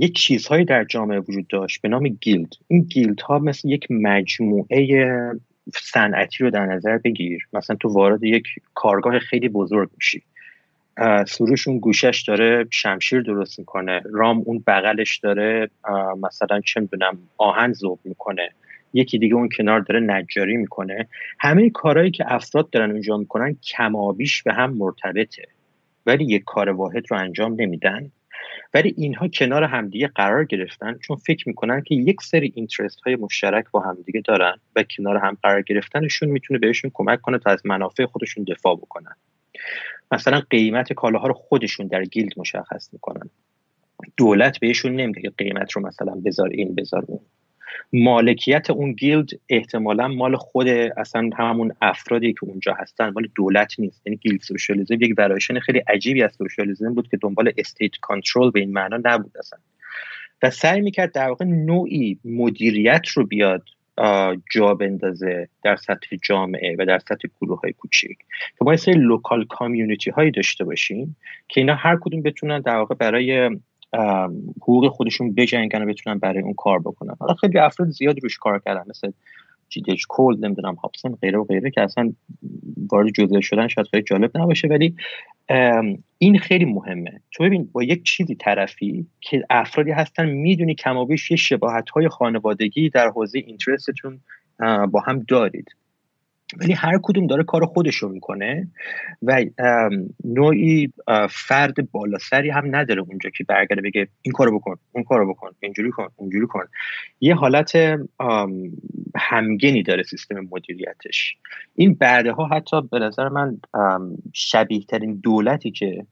یک 0.00 0.16
چیزهایی 0.16 0.64
در 0.64 0.84
جامعه 0.84 1.18
وجود 1.18 1.46
داشت 1.46 1.82
به 1.82 1.88
نام 1.88 2.08
guild. 2.08 2.52
این 2.68 2.82
guild 2.82 3.20
ها 3.20 3.38
مثل 3.38 3.68
یک 3.68 3.86
مجموعه 3.90 5.06
صنعتی 5.74 6.44
رو 6.44 6.50
در 6.50 6.66
نظر 6.66 6.98
بگیر. 6.98 7.46
مثلا 7.52 7.76
تو 7.76 7.88
وارد 7.88 8.24
یک 8.24 8.46
کارگاه 8.74 9.18
خیلی 9.18 9.48
بزرگ 9.48 9.90
میشی. 9.96 10.22
سروش 11.26 11.68
اون 11.68 11.78
گوشش 11.78 12.24
داره 12.28 12.66
شمشیر 12.70 13.20
درست 13.20 13.58
می‌کنه. 13.58 14.02
رام 14.12 14.42
اون 14.46 14.64
بغلش 14.66 15.18
داره 15.18 15.70
مثلا 16.22 16.60
چه 16.60 16.80
می‌دونم 16.80 17.18
آهن 17.38 17.72
ذوب 17.72 17.98
می‌کنه. 18.04 18.50
یکی 18.94 19.18
دیگه 19.18 19.34
اون 19.34 19.48
کنار 19.56 19.80
داره 19.80 20.00
نجاری 20.00 20.56
می‌کنه. 20.56 21.08
همه 21.38 21.70
کارهایی 21.70 22.10
که 22.10 22.24
افراد 22.32 22.70
دارن 22.70 22.90
اونجا 22.90 23.16
می‌کنن 23.16 23.54
کمابیش 23.54 24.42
به 24.42 24.52
هم 24.52 24.74
مرتبطه. 24.74 25.42
ولی 26.06 26.24
یک 26.24 26.42
کار 26.46 26.68
واحد 26.68 27.04
رو 27.10 27.16
انجام 27.16 27.54
نمیدن. 27.58 28.10
ولی 28.74 28.94
اینها 28.96 29.28
کنار 29.28 29.64
همدیگه 29.64 30.08
قرار 30.08 30.44
گرفتن 30.44 30.98
چون 30.98 31.16
فکر 31.16 31.48
می‌کنن 31.48 31.82
که 31.82 31.94
یک 31.94 32.22
سری 32.22 32.52
اینترست 32.54 33.00
های 33.00 33.16
مشترک 33.16 33.70
با 33.70 33.80
همدیگه 33.80 34.20
دارن 34.20 34.56
و 34.76 34.82
کنار 34.82 35.16
هم 35.16 35.36
قرار 35.42 35.62
گرفتنشون 35.62 36.28
می‌تونه 36.28 36.60
بهشون 36.60 36.90
کمک 36.94 37.20
کنه 37.20 37.38
تا 37.38 37.50
از 37.50 37.66
منافع 37.66 38.06
خودشون 38.06 38.44
دفاع 38.44 38.76
بکنن. 38.76 39.16
مثلا 40.12 40.42
قیمت 40.50 40.92
کالاها 40.92 41.26
رو 41.26 41.34
خودشون 41.34 41.86
در 41.86 42.04
guild 42.04 42.32
مشخص 42.36 42.92
می‌کنن. 42.92 43.30
دولت 44.16 44.60
بهشون 44.60 44.96
نمیده 44.96 45.20
که 45.20 45.30
قیمت 45.30 45.72
رو 45.72 45.86
مثلا 45.86 46.14
بذار 46.24 46.48
این 46.48 46.74
بذار 46.74 47.04
اون. 47.06 47.20
مالکیت 47.92 48.70
اون 48.70 48.92
guild 48.92 49.30
احتمالا 49.48 50.08
مال 50.08 50.36
خود 50.36 50.68
اصلا 50.68 51.30
همون 51.38 51.72
افرادی 51.82 52.32
که 52.32 52.44
اونجا 52.44 52.74
هستن 52.74 53.10
مال 53.10 53.28
دولت 53.34 53.80
نیست. 53.80 54.02
یعنی 54.06 54.16
guild 54.16 54.40
socialism 54.40 54.94
یک 54.94 55.14
variation 55.18 55.58
خیلی 55.58 55.78
عجیبی 55.78 56.22
از 56.22 56.32
socialism 56.32 56.94
بود 56.94 57.08
که 57.08 57.16
دنبال 57.16 57.52
state 57.58 57.92
control 58.02 58.50
به 58.50 58.60
این 58.60 58.72
معنا 58.72 59.00
نبود 59.04 59.38
اصلا. 59.38 59.58
و 60.42 60.50
سعی 60.50 60.80
می‌کرد 60.80 61.12
در 61.12 61.28
واقع 61.28 61.44
نوعی 61.44 62.18
مدیریت 62.24 63.08
رو 63.08 63.26
بیاد 63.26 63.62
جا 64.52 64.74
بندازه 64.74 65.48
در 65.64 65.76
سطح 65.76 66.16
جامعه 66.22 66.76
و 66.78 66.86
در 66.86 66.98
سطح 66.98 67.28
گروه 67.40 67.60
های 67.60 67.72
کوچیک. 67.72 68.18
که 68.58 68.64
ما 68.64 68.72
یه 68.72 68.76
سری 68.76 68.94
local 68.94 69.44
community 69.44 70.10
هایی 70.10 70.30
داشته 70.30 70.64
باشیم 70.64 71.16
که 71.48 71.60
اینا 71.60 71.74
هر 71.74 71.98
کدوم 72.00 72.22
بتونن 72.22 72.60
در 72.60 72.76
واقع 72.76 72.94
برای 72.94 73.50
حقوق 74.62 74.88
خودشون 74.88 75.34
بجنگن 75.34 75.82
و 75.82 75.86
بتونن 75.86 76.18
برای 76.18 76.42
اون 76.42 76.54
کار 76.54 76.78
بکنن. 76.78 77.14
حالا 77.20 77.34
خیلی 77.34 77.58
افراد 77.58 77.88
زیاد 77.88 78.22
روش 78.22 78.38
کار 78.38 78.62
کردن 78.64 78.84
مثل 78.90 79.10
جی 79.68 79.81
دی 79.81 79.93
اچ 79.93 80.06
کول 80.06 80.36
نمی‌دونم 80.40 80.74
هابسن 80.74 81.14
غیره 81.14 81.38
و 81.38 81.44
غیره 81.44 81.70
که 81.70 81.80
اصلا 81.80 82.12
وارد 82.90 83.08
جزئیات 83.08 83.42
شدن 83.42 83.68
شاید 83.68 83.86
خیلی 83.86 84.02
جالب 84.02 84.30
نباشه. 84.38 84.68
ولی 84.68 84.96
این 86.18 86.38
خیلی 86.38 86.64
مهمه. 86.64 87.20
تو 87.32 87.44
ببین 87.44 87.68
با 87.72 87.82
یک 87.82 88.02
چیزی 88.02 88.34
طرفی 88.34 89.06
که 89.20 89.42
افرادی 89.50 89.90
هستن 89.90 90.26
می‌دونی 90.26 90.74
کمابیش 90.74 91.30
یه 91.30 91.36
شباهت 91.36 91.90
های 91.90 92.08
خانوادگی 92.08 92.90
در 92.90 93.08
حوزه 93.08 93.38
interest 93.38 93.98
تون 93.98 94.20
با 94.90 95.00
هم 95.00 95.24
دارید. 95.28 95.68
ولی 96.58 96.72
هر 96.72 96.98
کدوم 97.02 97.26
داره 97.26 97.44
کار 97.44 97.66
خودش 97.66 97.94
رو 97.94 98.08
می‌کنه 98.08 98.68
و 99.22 99.44
نوعی 100.24 100.92
فرد 101.30 101.90
بالاسری 101.90 102.50
هم 102.50 102.76
نداره 102.76 103.02
اونجا 103.02 103.30
که 103.30 103.44
برگرده 103.44 103.82
بگه 103.82 104.08
این 104.22 104.32
کارو 104.32 104.58
بکن 104.58 104.76
اون 104.92 105.04
کارو 105.04 105.34
بکن 105.34 105.50
اینجوری 105.60 105.90
کن 105.90 106.08
اونجوری 106.16 106.46
کن. 106.46 106.64
یه 107.20 107.34
حالت 107.34 107.72
همگنی 109.16 109.82
داره 109.82 110.02
سیستم 110.02 110.48
مدیریتش. 110.50 111.36
این 111.74 111.94
بعدها 111.94 112.46
حتی 112.46 112.80
به 112.80 112.98
نظر 112.98 113.28
من 113.28 113.58
شبیه 114.32 114.84
ترین 114.84 115.20
دولتی 115.22 115.70
که 115.70 116.06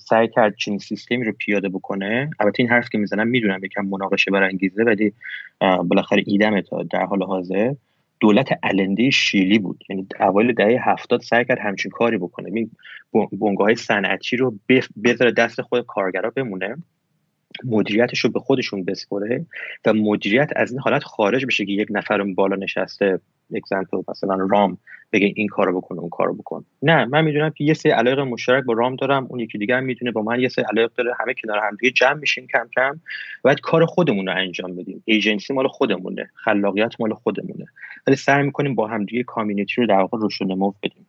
سعی 0.00 0.28
کرد 0.28 0.54
چنین 0.56 0.78
سیستمی 0.78 1.24
رو 1.24 1.32
پیاده 1.32 1.68
بکنه 1.68 2.30
البته 2.40 2.62
این 2.62 2.70
حرف 2.70 2.88
که 2.88 2.98
می‌زنم 2.98 3.26
می‌دونم 3.26 3.64
یکم 3.64 3.84
مناقشه 3.86 4.30
برانگیزه 4.30 4.84
ولی 4.84 5.12
بالاخره 5.60 6.22
ایدم 6.26 6.60
تا 6.60 6.82
در 6.82 7.04
حال 7.04 7.22
حاضر. 7.22 7.74
دولت 8.20 8.48
علنده 8.62 9.10
شیلی 9.10 9.58
بود. 9.58 9.84
یعنی 9.88 10.06
اوایل 10.20 10.52
دهه 10.52 10.90
هفتاد 10.90 11.20
سعی 11.20 11.44
کرد 11.44 11.58
همچین 11.58 11.90
کاری 11.90 12.18
بکنه. 12.18 12.50
این 12.54 12.70
بنگاه 13.32 13.66
های 13.66 13.74
صنعتی 13.74 14.36
رو 14.36 14.54
بذاره 15.04 15.32
دست 15.32 15.62
خود 15.62 15.86
کارگرا 15.86 16.30
بمونه. 16.30 16.76
مدیریتش 17.64 18.18
رو 18.18 18.30
به 18.30 18.40
خودشون 18.40 18.84
بسپره 18.84 19.46
و 19.86 19.92
مدیریت 19.92 20.50
از 20.56 20.70
این 20.70 20.80
حالت 20.80 21.04
خارج 21.04 21.46
بشه 21.46 21.66
که 21.66 21.72
یک 21.72 21.88
نفر 21.90 22.22
بالا 22.22 22.56
نشسته 22.56 23.20
اگزمپل 23.54 24.02
مثلا 24.08 24.46
رام 24.50 24.78
بگه 25.12 25.32
این 25.36 25.48
کارو 25.48 25.80
بکن 25.80 25.98
اون 25.98 26.08
کارو 26.08 26.34
بکن. 26.34 26.64
نه 26.82 27.04
من 27.04 27.24
می‌دونم 27.24 27.50
که 27.50 27.64
یه 27.64 27.74
سری 27.74 27.92
علاقه 27.92 28.24
مشترک 28.24 28.64
با 28.64 28.72
رام 28.72 28.96
دارم 28.96 29.26
اون 29.30 29.40
یکی 29.40 29.58
دیگه 29.58 29.76
هم 29.76 29.84
می‌دونه 29.84 30.12
با 30.12 30.22
من 30.22 30.40
یه 30.40 30.48
سری 30.48 30.64
علاقه 30.64 30.92
داره 30.96 31.12
همه 31.20 31.34
کنار 31.34 31.58
هم 31.58 31.76
دیگه 31.80 31.92
جمع 31.92 32.14
میشیم 32.14 32.46
کم 32.46 32.68
کم. 32.76 33.00
باید 33.42 33.60
کار 33.60 33.86
خودمون 33.86 34.26
رو 34.26 34.36
انجام 34.36 34.76
بدیم. 34.76 35.02
ایجنسی 35.04 35.52
مال 35.52 35.68
خودمونه 35.68 36.30
خلاقیت 36.34 37.00
مال 37.00 37.14
خودمونه. 37.14 37.66
ولی 38.06 38.16
سعی 38.16 38.42
می‌کنیم 38.42 38.74
با 38.74 38.86
همدیگه 38.86 39.22
community 39.22 39.74
رو 39.80 39.86
در 39.86 40.00
واقع 40.00 40.18
نمو 40.40 40.72
بدیم. 40.82 41.06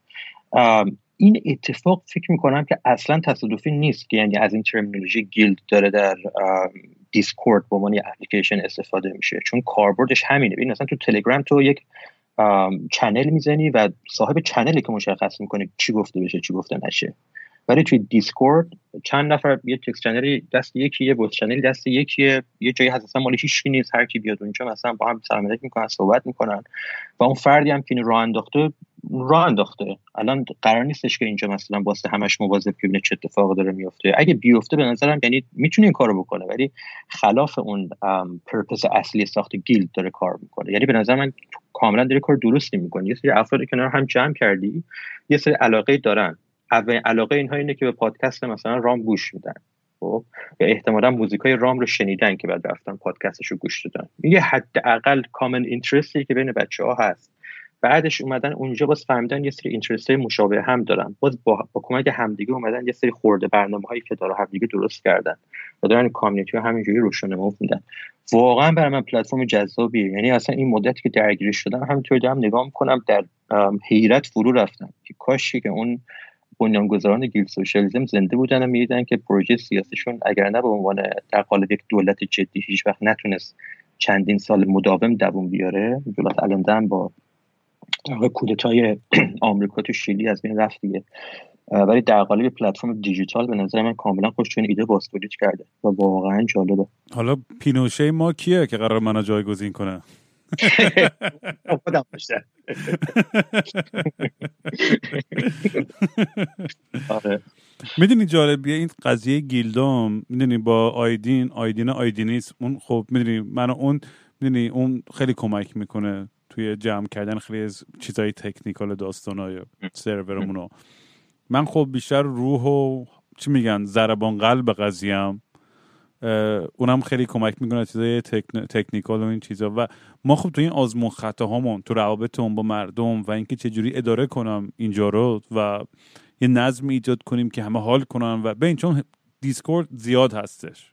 این 1.22 1.42
اتفاق 1.46 2.04
فکر 2.06 2.32
می‌کنم 2.32 2.66
که 2.66 2.78
اصلا 2.86 3.20
تصادفی 3.26 3.72
نیست 3.72 4.10
که 4.10 4.18
یعنی 4.18 4.38
از 4.38 4.54
این 4.54 4.64
terminology 4.64 5.24
guild 5.24 5.58
داره 5.68 5.90
در 5.90 6.16
دیسکورد 7.12 7.64
به 7.70 7.76
عنوان 7.76 8.00
اپلیکیشن 8.06 8.60
استفاده 8.60 9.12
میشه. 9.16 9.40
چون 9.46 9.62
کاربردش 9.62 10.24
همینه. 10.28 10.56
ببین 10.56 10.72
مثلا 10.72 10.88
تو 10.88 10.96
تلگرام 10.96 11.42
تو 11.42 11.62
یک 11.62 11.82
channel 12.92 13.30
می‌زنی 13.30 13.70
و 13.70 13.90
صاحب 14.12 14.40
channel 14.40 14.76
ی 14.76 14.82
که 14.82 14.92
مشخص 14.92 15.42
می‌کنه 15.42 15.70
چی 15.78 15.94
گفته 15.94 16.20
بشه 16.20 16.40
چی 16.40 16.54
گفته 16.54 16.80
نشه. 16.88 17.14
ولی 17.70 17.84
توی 17.84 18.00
دیسکورد 18.00 18.68
چند 19.04 19.34
نفر 19.34 19.60
یه 19.64 19.78
text 19.78 20.00
channel 20.02 20.42
ی 20.42 20.48
دست 20.54 20.76
یکی 20.76 21.06
یه 21.06 21.14
bot 21.14 21.32
channel 21.32 21.58
ی 21.58 21.62
دست 21.62 21.88
یکیه. 21.88 22.44
یه 22.60 22.72
جایی 22.72 22.92
هست 22.92 23.04
اصلا 23.04 23.22
مال 23.22 23.36
هیچ 23.40 23.64
نیست 23.66 23.96
هر 23.96 24.06
کی 24.06 24.20
بیاد 24.20 24.38
اونجا 24.44 24.66
مثلا 24.66 24.94
با 24.94 25.10
هم 25.10 25.22
سلام 25.28 25.48
علیک 25.48 25.60
می‌کنن 25.64 25.88
صحبت 25.88 26.28
می‌کنن. 26.28 26.64
و 27.20 27.24
اون 27.24 27.34
فردی 27.34 27.72
هم 27.72 27.82
که 27.82 27.88
اینو 27.90 28.08
راه 28.08 28.22
انداخته 28.22 28.74
راه 29.12 29.46
انداخته. 29.46 29.98
الان 30.16 30.46
قرار 30.62 30.84
نیستش 30.84 31.18
که 31.18 31.26
اینجا 31.26 31.48
مثلا 31.48 31.82
واسه 31.86 32.10
همش 32.10 32.42
مواظب 32.42 32.74
که 32.82 33.00
چه 33.04 33.18
اتفاقی 33.24 33.56
داره 33.56 33.72
میفته 33.72 34.14
اگه 34.18 34.34
بیفته 34.34 34.78
به 34.78 34.84
نظرم 34.84 35.20
یعنی 35.24 35.44
می‌تونه 35.54 35.86
این 35.86 35.94
کارو 35.94 36.24
بکنه 36.24 36.46
ولی 36.46 36.72
خلاف 37.08 37.60
اون 37.60 37.90
purpose 38.46 38.86
اصلی 38.92 39.26
ساخت 39.26 39.56
guild 39.56 39.90
داره 39.94 40.10
کار 40.10 40.38
می‌کنه. 40.42 40.72
یعنی 40.72 40.86
به 40.86 40.94
نظر 40.94 41.16
من 41.16 41.34
کاملا 41.74 42.04
داره 42.04 42.20
کار 42.20 42.36
درستی 42.36 42.78
می‌کنه. 42.78 43.08
یه 43.10 43.16
سری 43.16 43.32
افراد 43.32 43.62
کنار 43.72 43.88
هم 43.88 44.06
جمع 44.06 44.34
کردی 44.34 44.84
یه 45.30 45.38
سری 45.38 45.54
علاقه 45.54 45.98
دارن. 45.98 46.38
اولین 46.72 47.02
علاقه 47.06 47.36
اینها 47.36 47.56
اینه 47.56 47.74
که 47.74 47.86
به 47.86 47.92
پادکست 47.92 48.44
مثلا 48.44 48.78
رام 48.78 49.02
گوش 49.02 49.34
میدن. 49.34 49.54
خب؟ 50.00 50.26
یا 50.60 50.68
احتمالا 50.68 51.12
موزیکای 51.12 51.56
رام 51.56 51.80
رو 51.80 51.86
شنیدن 51.86 52.36
که 52.36 52.48
بعد 52.48 52.68
رفتن 52.68 52.96
پادکستش 52.96 53.48
رو 53.48 53.58
گوش 53.58 53.86
دادن. 53.86 54.10
یه 54.24 54.42
حداقل 54.42 55.22
کامن 55.34 55.66
اینترستی 55.66 56.26
که 56.26 56.34
بین 56.34 56.52
بچه 56.52 56.84
ها 56.84 56.98
هست. 57.00 57.32
بعدش 57.82 58.22
اومدن 58.22 58.54
اونجا 58.54 58.86
باز 58.86 59.06
فهمیدن 59.06 59.44
یه 59.44 59.52
سری 59.52 59.72
اینترست 59.72 60.12
مشابه 60.12 60.62
هم 60.62 60.84
دارن. 60.84 61.16
باز 61.20 61.44
با, 61.44 61.68
با 61.74 61.82
کمک 61.84 62.10
همدیگه 62.14 62.54
اومدن 62.54 62.88
یه 62.88 62.94
سری 62.94 63.12
خورده 63.12 63.48
برنامه 63.48 63.88
هایی 63.88 64.02
که 64.02 64.16
داره 64.16 64.36
همدیگه 64.40 64.68
درست 64.68 65.04
کردن. 65.04 65.36
و 65.84 65.88
دارن 65.88 66.10
کامیونیتی 66.10 66.52
رو 66.52 66.64
همینجوری 66.64 67.00
روشن 67.00 67.28
میدن. 67.60 67.82
واقعا 68.34 68.72
برای 68.72 68.90
من 68.90 69.02
پلتفرم 69.02 69.46
جذابیه. 69.46 70.12
یعنی 70.12 70.32
اصلا 70.32 70.56
این 70.56 70.70
مدتی 70.70 71.02
که 71.02 71.10
درگیری 71.10 71.54
شدم 71.54 71.84
همینطور 71.84 72.18
دارم 72.18 72.38
نگاه 72.38 72.66
می‌کنم 72.66 73.04
در 73.08 73.24
حیرت 73.90 74.28
فرو 74.28 74.52
رفتم. 74.52 74.94
که 75.04 75.14
کاشی 75.20 75.62
که 75.62 75.70
اون 75.70 76.00
بنیانگذاران 76.60 77.28
گیل 77.28 77.46
سوشالیسم 77.46 78.06
زنده 78.06 78.36
بودن 78.38 78.64
و 78.64 78.68
می‌دیدن 78.68 79.04
که 79.04 79.18
پروژه 79.18 79.58
سیاسیشون 79.58 80.20
اگر 80.26 80.50
نه 80.50 80.62
به 80.62 80.68
عنوان 80.68 81.04
در 81.32 81.42
قالب 81.42 81.72
یک 81.72 81.82
دولت 81.90 82.24
جدی 82.24 82.64
هیچ 82.66 82.88
وقت 82.88 82.98
نتونست 83.02 83.56
چندین 83.98 84.38
سال 84.38 84.66
مداوم 84.68 85.16
دووم 85.16 85.50
بیاره 85.50 86.02
دولت 86.18 86.44
النده 86.44 86.88
با 86.88 87.12
کودتای 88.34 88.98
آمریکا 89.42 89.82
تو 89.82 89.94
شیلی 89.94 90.28
از 90.28 90.42
بین 90.42 90.58
رفت 90.58 90.82
دیگه. 90.82 91.04
ولی 91.72 92.02
در 92.02 92.24
قالب 92.24 92.50
پلتفرم 92.50 93.02
دیجیتال 93.02 93.48
به 93.48 93.56
نظر 93.56 93.82
من 93.82 93.94
کاملا 93.94 94.32
خوش 94.32 94.50
چون 94.50 94.66
ایده 94.70 94.86
باز 94.86 95.10
کرده 95.40 95.66
و 95.84 95.88
واقعا 95.88 96.44
جالبه. 96.44 96.86
حالا 97.14 97.38
پینوشه 97.60 98.12
ما 98.12 98.34
کیه 98.34 98.68
که 98.68 98.78
قرار 98.78 99.00
منو 99.00 99.22
جایگزین 99.22 99.72
کنه؟ 99.72 100.02
خودم 101.84 102.06
آره 107.10 107.42
می‌دونی 107.98 108.26
جالبیه 108.26 108.76
این 108.76 108.90
قضیه 109.04 109.40
گیلدام 109.40 110.24
می‌دونی 110.30 110.58
با 110.58 110.90
آیدین 110.90 111.52
آیدین 111.52 111.90
آیدینیس 111.90 112.52
اون 112.62 112.80
خب 112.80 113.06
می‌دونی 113.12 113.40
من 113.40 113.70
اون 113.70 114.02
می‌دونی 114.42 114.68
اون 114.68 115.04
خیلی 115.14 115.34
کمک 115.34 115.78
می‌کنه 115.78 116.30
توی 116.50 116.76
جمع 116.76 117.08
کردن 117.08 117.38
خیلی 117.38 117.62
از 117.62 117.84
چیزای 118.00 118.32
تکنیکال 118.32 118.96
داستانای 118.96 119.60
سرورمونو. 119.94 120.68
من 121.50 121.66
خب 121.66 121.90
بیشتر 121.92 122.22
روح 122.22 122.62
و 122.62 123.06
چی 123.38 123.52
میگن؟ 123.52 123.86
ضربان 123.86 124.38
قلب 124.38 124.74
قضیم 124.74 125.44
اونم 126.76 127.02
خیلی 127.02 127.26
کمک 127.26 127.62
می‌کنه 127.62 127.86
چیزای 127.86 128.22
technical 128.70 129.20
و 129.20 129.26
این 129.26 129.40
چیزا. 129.40 129.74
و 129.78 129.88
ما 130.26 130.36
خب 130.36 130.50
تو 130.50 130.62
این 130.62 130.70
آزمون 130.70 131.10
خطاهامون 131.10 131.82
تو 131.82 131.94
روابطمون 131.94 132.56
با 132.56 132.64
مردم 132.64 133.22
و 133.22 133.32
اینکه 133.32 133.56
چجوری 133.56 133.96
اداره 133.96 134.28
کنم 134.28 134.72
اینجا 134.78 135.10
رو 135.10 135.42
و 135.52 135.80
یه 136.42 136.48
نظم 136.48 136.88
ایجاد 136.88 137.24
کنیم 137.24 137.50
که 137.50 137.64
همه 137.64 137.80
حال 137.80 138.04
کنن 138.04 138.42
و 138.44 138.54
ببین 138.54 138.76
چون 138.76 139.04
دیسکورد 139.42 139.88
زیاد 139.92 140.34
هستش. 140.34 140.92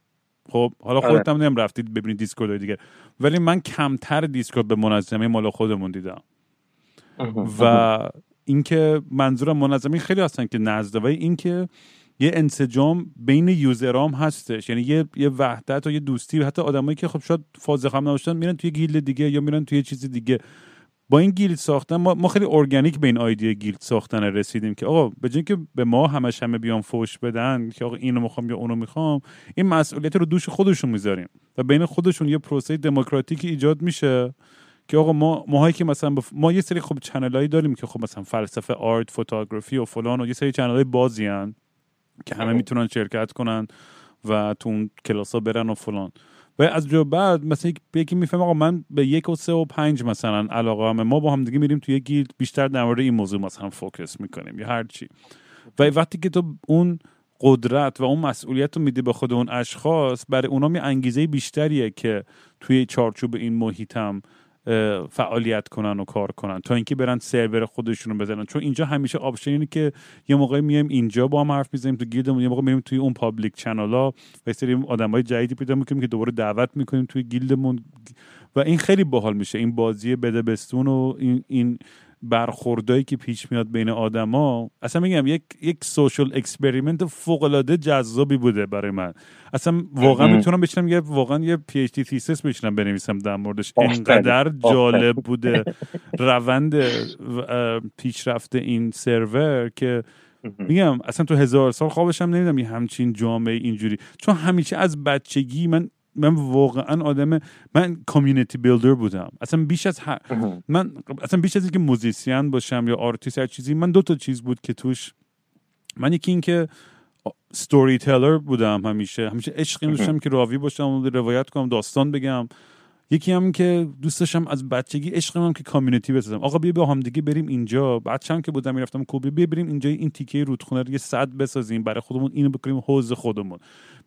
خب 0.48 0.72
حالا 0.82 1.00
آره. 1.00 1.08
خودت 1.08 1.28
هم 1.28 1.56
رفتید 1.56 1.94
ببینید 1.94 2.18
دیسکورد 2.18 2.56
دیگه. 2.56 2.76
ولی 3.20 3.38
من 3.38 3.60
کمتر 3.60 4.20
دیسکورد 4.20 4.68
به 4.68 4.74
منظمه 4.74 5.26
مال 5.26 5.50
خودمون 5.50 5.90
دیدم. 5.90 6.22
و 7.60 7.98
اینکه 8.44 9.02
منظورم 9.10 9.56
منظمه 9.56 9.98
خیلی 9.98 10.20
هستن 10.20 10.46
که 10.46 10.58
نزده 10.58 10.98
و 10.98 11.06
اینکه 11.06 11.68
یه 12.18 12.30
انسجام 12.34 13.10
بین 13.16 13.48
user 13.48 13.92
هام 13.92 14.14
هستش. 14.14 14.68
یعنی 14.68 14.82
یه 14.82 15.04
یه 15.16 15.28
وحدت 15.28 15.86
و 15.86 15.90
یه 15.90 16.00
دوستی. 16.00 16.42
حتی 16.42 16.62
آدمایی 16.62 16.96
که 16.96 17.08
خب 17.08 17.22
شاید 17.22 17.40
فاز 17.58 17.94
هم 17.94 18.08
نباشن 18.08 18.36
میرن 18.36 18.56
توی 18.56 18.70
guild 18.70 19.04
دیگه 19.04 19.30
یا 19.30 19.40
میرن 19.40 19.64
توی 19.64 19.82
چیز 19.82 20.10
دیگه. 20.10 20.38
با 21.08 21.18
این 21.18 21.30
guild 21.30 21.54
ساختن 21.54 21.96
ما, 21.96 22.14
ما 22.14 22.28
خیلی 22.28 22.46
ارگانیک 22.50 22.98
به 22.98 23.06
این 23.06 23.18
idea 23.18 23.52
guild 23.52 23.78
ساختن 23.80 24.22
رسیدیم 24.22 24.74
که 24.74 24.86
آقا 24.86 25.08
به 25.20 25.42
که 25.42 25.58
به 25.74 25.84
ما 25.84 26.06
همش 26.06 26.42
همه 26.42 26.58
بیان 26.58 26.80
فوش 26.80 27.18
بدن 27.18 27.70
که 27.70 27.84
آقا 27.84 27.96
اینو 27.96 28.20
می‌خوام 28.20 28.50
یا 28.50 28.56
اونو 28.56 28.74
می‌خوام 28.74 29.20
این 29.54 29.66
مسئولیت 29.66 30.16
رو 30.16 30.26
دوش 30.26 30.48
خودشون 30.48 30.90
می‌ذاریم 30.90 31.28
و 31.58 31.62
بین 31.62 31.86
خودشون 31.86 32.28
یه 32.28 32.38
پروسه 32.38 32.76
دموکراتیک 32.76 33.44
ایجاد 33.44 33.82
میشه 33.82 34.34
که 34.88 34.96
آقا 34.96 35.12
ما 35.12 35.44
ماهایی 35.48 35.72
که 35.72 35.84
مثلا 35.84 36.14
ما 36.32 36.52
یه 36.52 36.60
سری 36.60 36.80
خب 36.80 36.98
channel 36.98 37.37
ایی 37.37 37.48
داریم 37.48 37.74
که 37.74 37.86
خب 37.86 38.02
مثلا 38.02 38.22
فلسفه 38.22 38.74
art 38.74 39.10
photography 39.10 39.76
و 39.76 39.84
فلان 39.84 40.20
و 40.20 40.26
یه 40.26 40.32
سری 40.32 40.52
channel 40.52 40.80
ای 40.80 40.84
بازی 40.84 41.26
هن. 41.26 41.54
که 42.26 42.34
همه 42.34 42.52
می‌تونن 42.52 42.88
شرکت 42.88 43.32
کنن 43.32 43.66
و 44.24 44.54
تو 44.60 44.68
اون 44.68 44.90
کلاس 45.04 45.32
ها 45.34 45.40
برن 45.40 45.70
و 45.70 45.74
فلان. 45.74 46.12
و 46.58 46.62
از 46.62 46.88
جو 46.88 47.04
بعد 47.04 47.44
مثلا 47.44 47.72
یکی 47.94 48.14
میفهمه 48.14 48.40
آقا 48.40 48.54
من 48.54 48.84
به 48.90 49.06
یک 49.06 49.28
و 49.28 49.36
سه 49.36 49.52
و 49.52 49.64
پنج 49.64 50.04
مثلا 50.04 50.46
علاقه‌مندم. 50.50 51.02
ما 51.02 51.20
با 51.20 51.32
هم 51.32 51.44
دیگه 51.44 51.58
میریم 51.58 51.78
توی 51.78 51.94
یه 51.94 52.00
guild 52.00 52.30
بیشتر 52.38 52.68
در 52.68 52.84
مورد 52.84 53.00
این 53.00 53.14
موضوع 53.14 53.40
مثلا 53.40 53.70
focus 53.70 54.20
می‌کنیم 54.20 54.58
یا 54.58 54.66
هر 54.66 54.84
چی. 54.84 55.08
و 55.78 55.82
وقتی 55.82 56.18
که 56.18 56.28
تو 56.28 56.56
اون 56.68 56.98
قدرت 57.40 58.00
و 58.00 58.04
اون 58.04 58.18
مسئولیت 58.18 58.76
رو 58.76 58.82
میدی 58.82 59.02
به 59.02 59.12
خود 59.12 59.32
اون 59.32 59.48
اشخاص 59.48 60.24
برای 60.28 60.48
اونا 60.48 60.68
یه 60.68 60.78
انگیزه 60.78 61.26
بیشتریه 61.26 61.90
که 61.90 62.24
توی 62.60 62.86
چارچوب 62.86 63.34
این 63.34 63.52
محیطم 63.52 64.22
فعالیت 65.10 65.68
کنن 65.68 66.00
و 66.00 66.04
کار 66.04 66.32
کنن. 66.32 66.60
تا 66.60 66.74
اینکه 66.74 66.94
برن 66.94 67.18
سرور 67.18 67.64
خودشون 67.64 68.12
رو 68.12 68.18
بزنن. 68.18 68.44
چون 68.44 68.62
اینجا 68.62 68.84
همیشه 68.84 69.18
option 69.18 69.50
اینه 69.50 69.66
که 69.66 69.92
یه 70.28 70.36
موقع 70.36 70.60
میایم 70.60 70.88
اینجا 70.88 71.28
با 71.28 71.40
هم 71.40 71.52
حرف 71.52 71.68
می‌زنیم 71.72 71.96
تو 71.96 72.04
guild 72.04 72.28
مون 72.28 72.42
یه 72.42 72.48
موقع 72.48 72.62
میریم 72.62 72.80
توی 72.80 72.98
اون 72.98 73.12
public 73.12 73.54
channel 73.54 73.90
ها 73.90 74.14
و 74.46 74.52
سری 74.52 74.74
آدمای 74.88 75.22
جدیدی 75.22 75.54
پیدا 75.54 75.74
می‌کنیم 75.74 76.00
که 76.00 76.06
دوباره 76.06 76.32
دعوت 76.32 76.70
می‌کنیم 76.74 77.04
توی 77.04 77.22
guild 77.22 77.61
مون 77.61 77.84
و 78.56 78.60
این 78.60 78.78
خیلی 78.78 79.04
باحال 79.04 79.36
میشه. 79.36 79.58
این 79.58 79.74
بازی 79.74 80.16
بده 80.16 80.42
بستون 80.42 80.86
و 80.86 81.14
این 81.18 81.44
این 81.48 81.78
برخوردایی 82.22 83.04
که 83.04 83.16
پیش 83.16 83.52
میاد 83.52 83.72
بین 83.72 83.88
آدما 83.88 84.70
اصلا 84.82 85.02
میگم 85.02 85.26
یک 85.26 85.42
یک 85.62 85.84
social 85.84 86.32
experiment 86.34 87.04
فوق 87.04 87.42
العاده 87.42 87.76
جذابی 87.76 88.36
بوده 88.36 88.66
برای 88.66 88.90
من. 88.90 89.12
اصلا 89.52 89.82
واقعا 89.92 90.26
می‌تونم 90.26 90.60
بشینم 90.60 90.88
یه 90.88 91.00
واقعا 91.00 91.44
یه 91.44 91.56
PhD 91.56 91.92
thesis 91.92 92.42
بشینم 92.42 92.74
بنویسم 92.74 93.18
در 93.18 93.36
موردش. 93.36 93.72
اینقدر 93.78 94.48
جالب 94.72 95.16
بوده. 95.16 95.64
روند 96.18 96.74
پیشرفت 97.98 98.54
این 98.54 98.90
سرور 98.90 99.70
که 99.76 100.02
میگم 100.58 100.98
اصلا 101.04 101.26
تو 101.26 101.34
هزار 101.34 101.72
سال 101.72 101.88
خوابشم 101.88 102.24
نمیدیدم 102.24 102.58
یه 102.58 102.68
همچین 102.68 103.12
جامعه 103.12 103.54
اینجوری. 103.54 103.96
چون 104.18 104.34
همیشه 104.34 104.76
از 104.76 105.04
بچگی 105.04 105.66
من 105.66 105.90
من 106.16 106.34
واقعا 106.34 107.02
آدم 107.02 107.38
من 107.74 108.02
community 108.06 108.58
builder 108.58 108.94
بودم. 108.94 109.28
اصلا 109.40 109.64
بیش 109.64 109.86
از 109.86 110.00
من 110.68 110.92
اصلا 111.22 111.40
بیش 111.40 111.56
از 111.56 111.62
اینکه 111.62 111.78
musician 111.78 112.50
باشم 112.50 112.84
یا 112.88 112.96
آرتیست 112.96 113.38
هر 113.38 113.46
چیزی 113.46 113.74
من 113.74 113.90
دو 113.90 114.02
تا 114.02 114.14
چیز 114.14 114.42
بود 114.42 114.60
که 114.60 114.72
توش 114.72 115.14
من 115.96 116.12
یکی 116.12 116.30
این 116.30 116.40
که 116.40 116.68
storyteller 117.52 118.38
بودم 118.38 118.86
همیشه. 118.86 119.30
همیشه 119.30 119.52
عشقی 119.56 119.86
داشتم 119.86 120.18
که 120.18 120.28
راوی 120.28 120.58
باشم 120.58 120.88
و 120.88 121.08
روایت 121.08 121.50
کنم 121.50 121.68
داستان 121.68 122.10
بگم. 122.10 122.48
یکی 123.10 123.32
هم 123.32 123.52
که 123.52 123.88
دوست 124.02 124.20
داشتم 124.20 124.46
از 124.46 124.68
بچگی 124.68 125.10
عشقم 125.10 125.42
هم 125.46 125.52
که 125.52 125.62
community 125.62 126.12
بسازم. 126.12 126.44
آقا 126.44 126.58
بیا 126.58 126.72
با 126.72 126.86
هم 126.86 127.00
دیگه 127.00 127.22
بریم 127.22 127.46
اینجا. 127.46 127.98
بچه‌ام 127.98 128.42
که 128.42 128.52
بودم 128.52 128.74
می‌رفتم 128.74 129.04
کوبی 129.04 129.30
بیا 129.30 129.46
بریم 129.46 129.66
اینجا 129.66 129.90
این 129.90 130.10
تیکه 130.10 130.44
رودخونه 130.44 130.82
رو 130.82 130.90
یه 130.90 130.98
سد 130.98 131.28
بسازیم. 131.28 131.82
برای 131.82 132.00
خودمون 132.00 132.30
اینو 132.34 132.50
بکنیم 132.50 132.78
حوض 132.78 133.12
خودمون. 133.12 133.58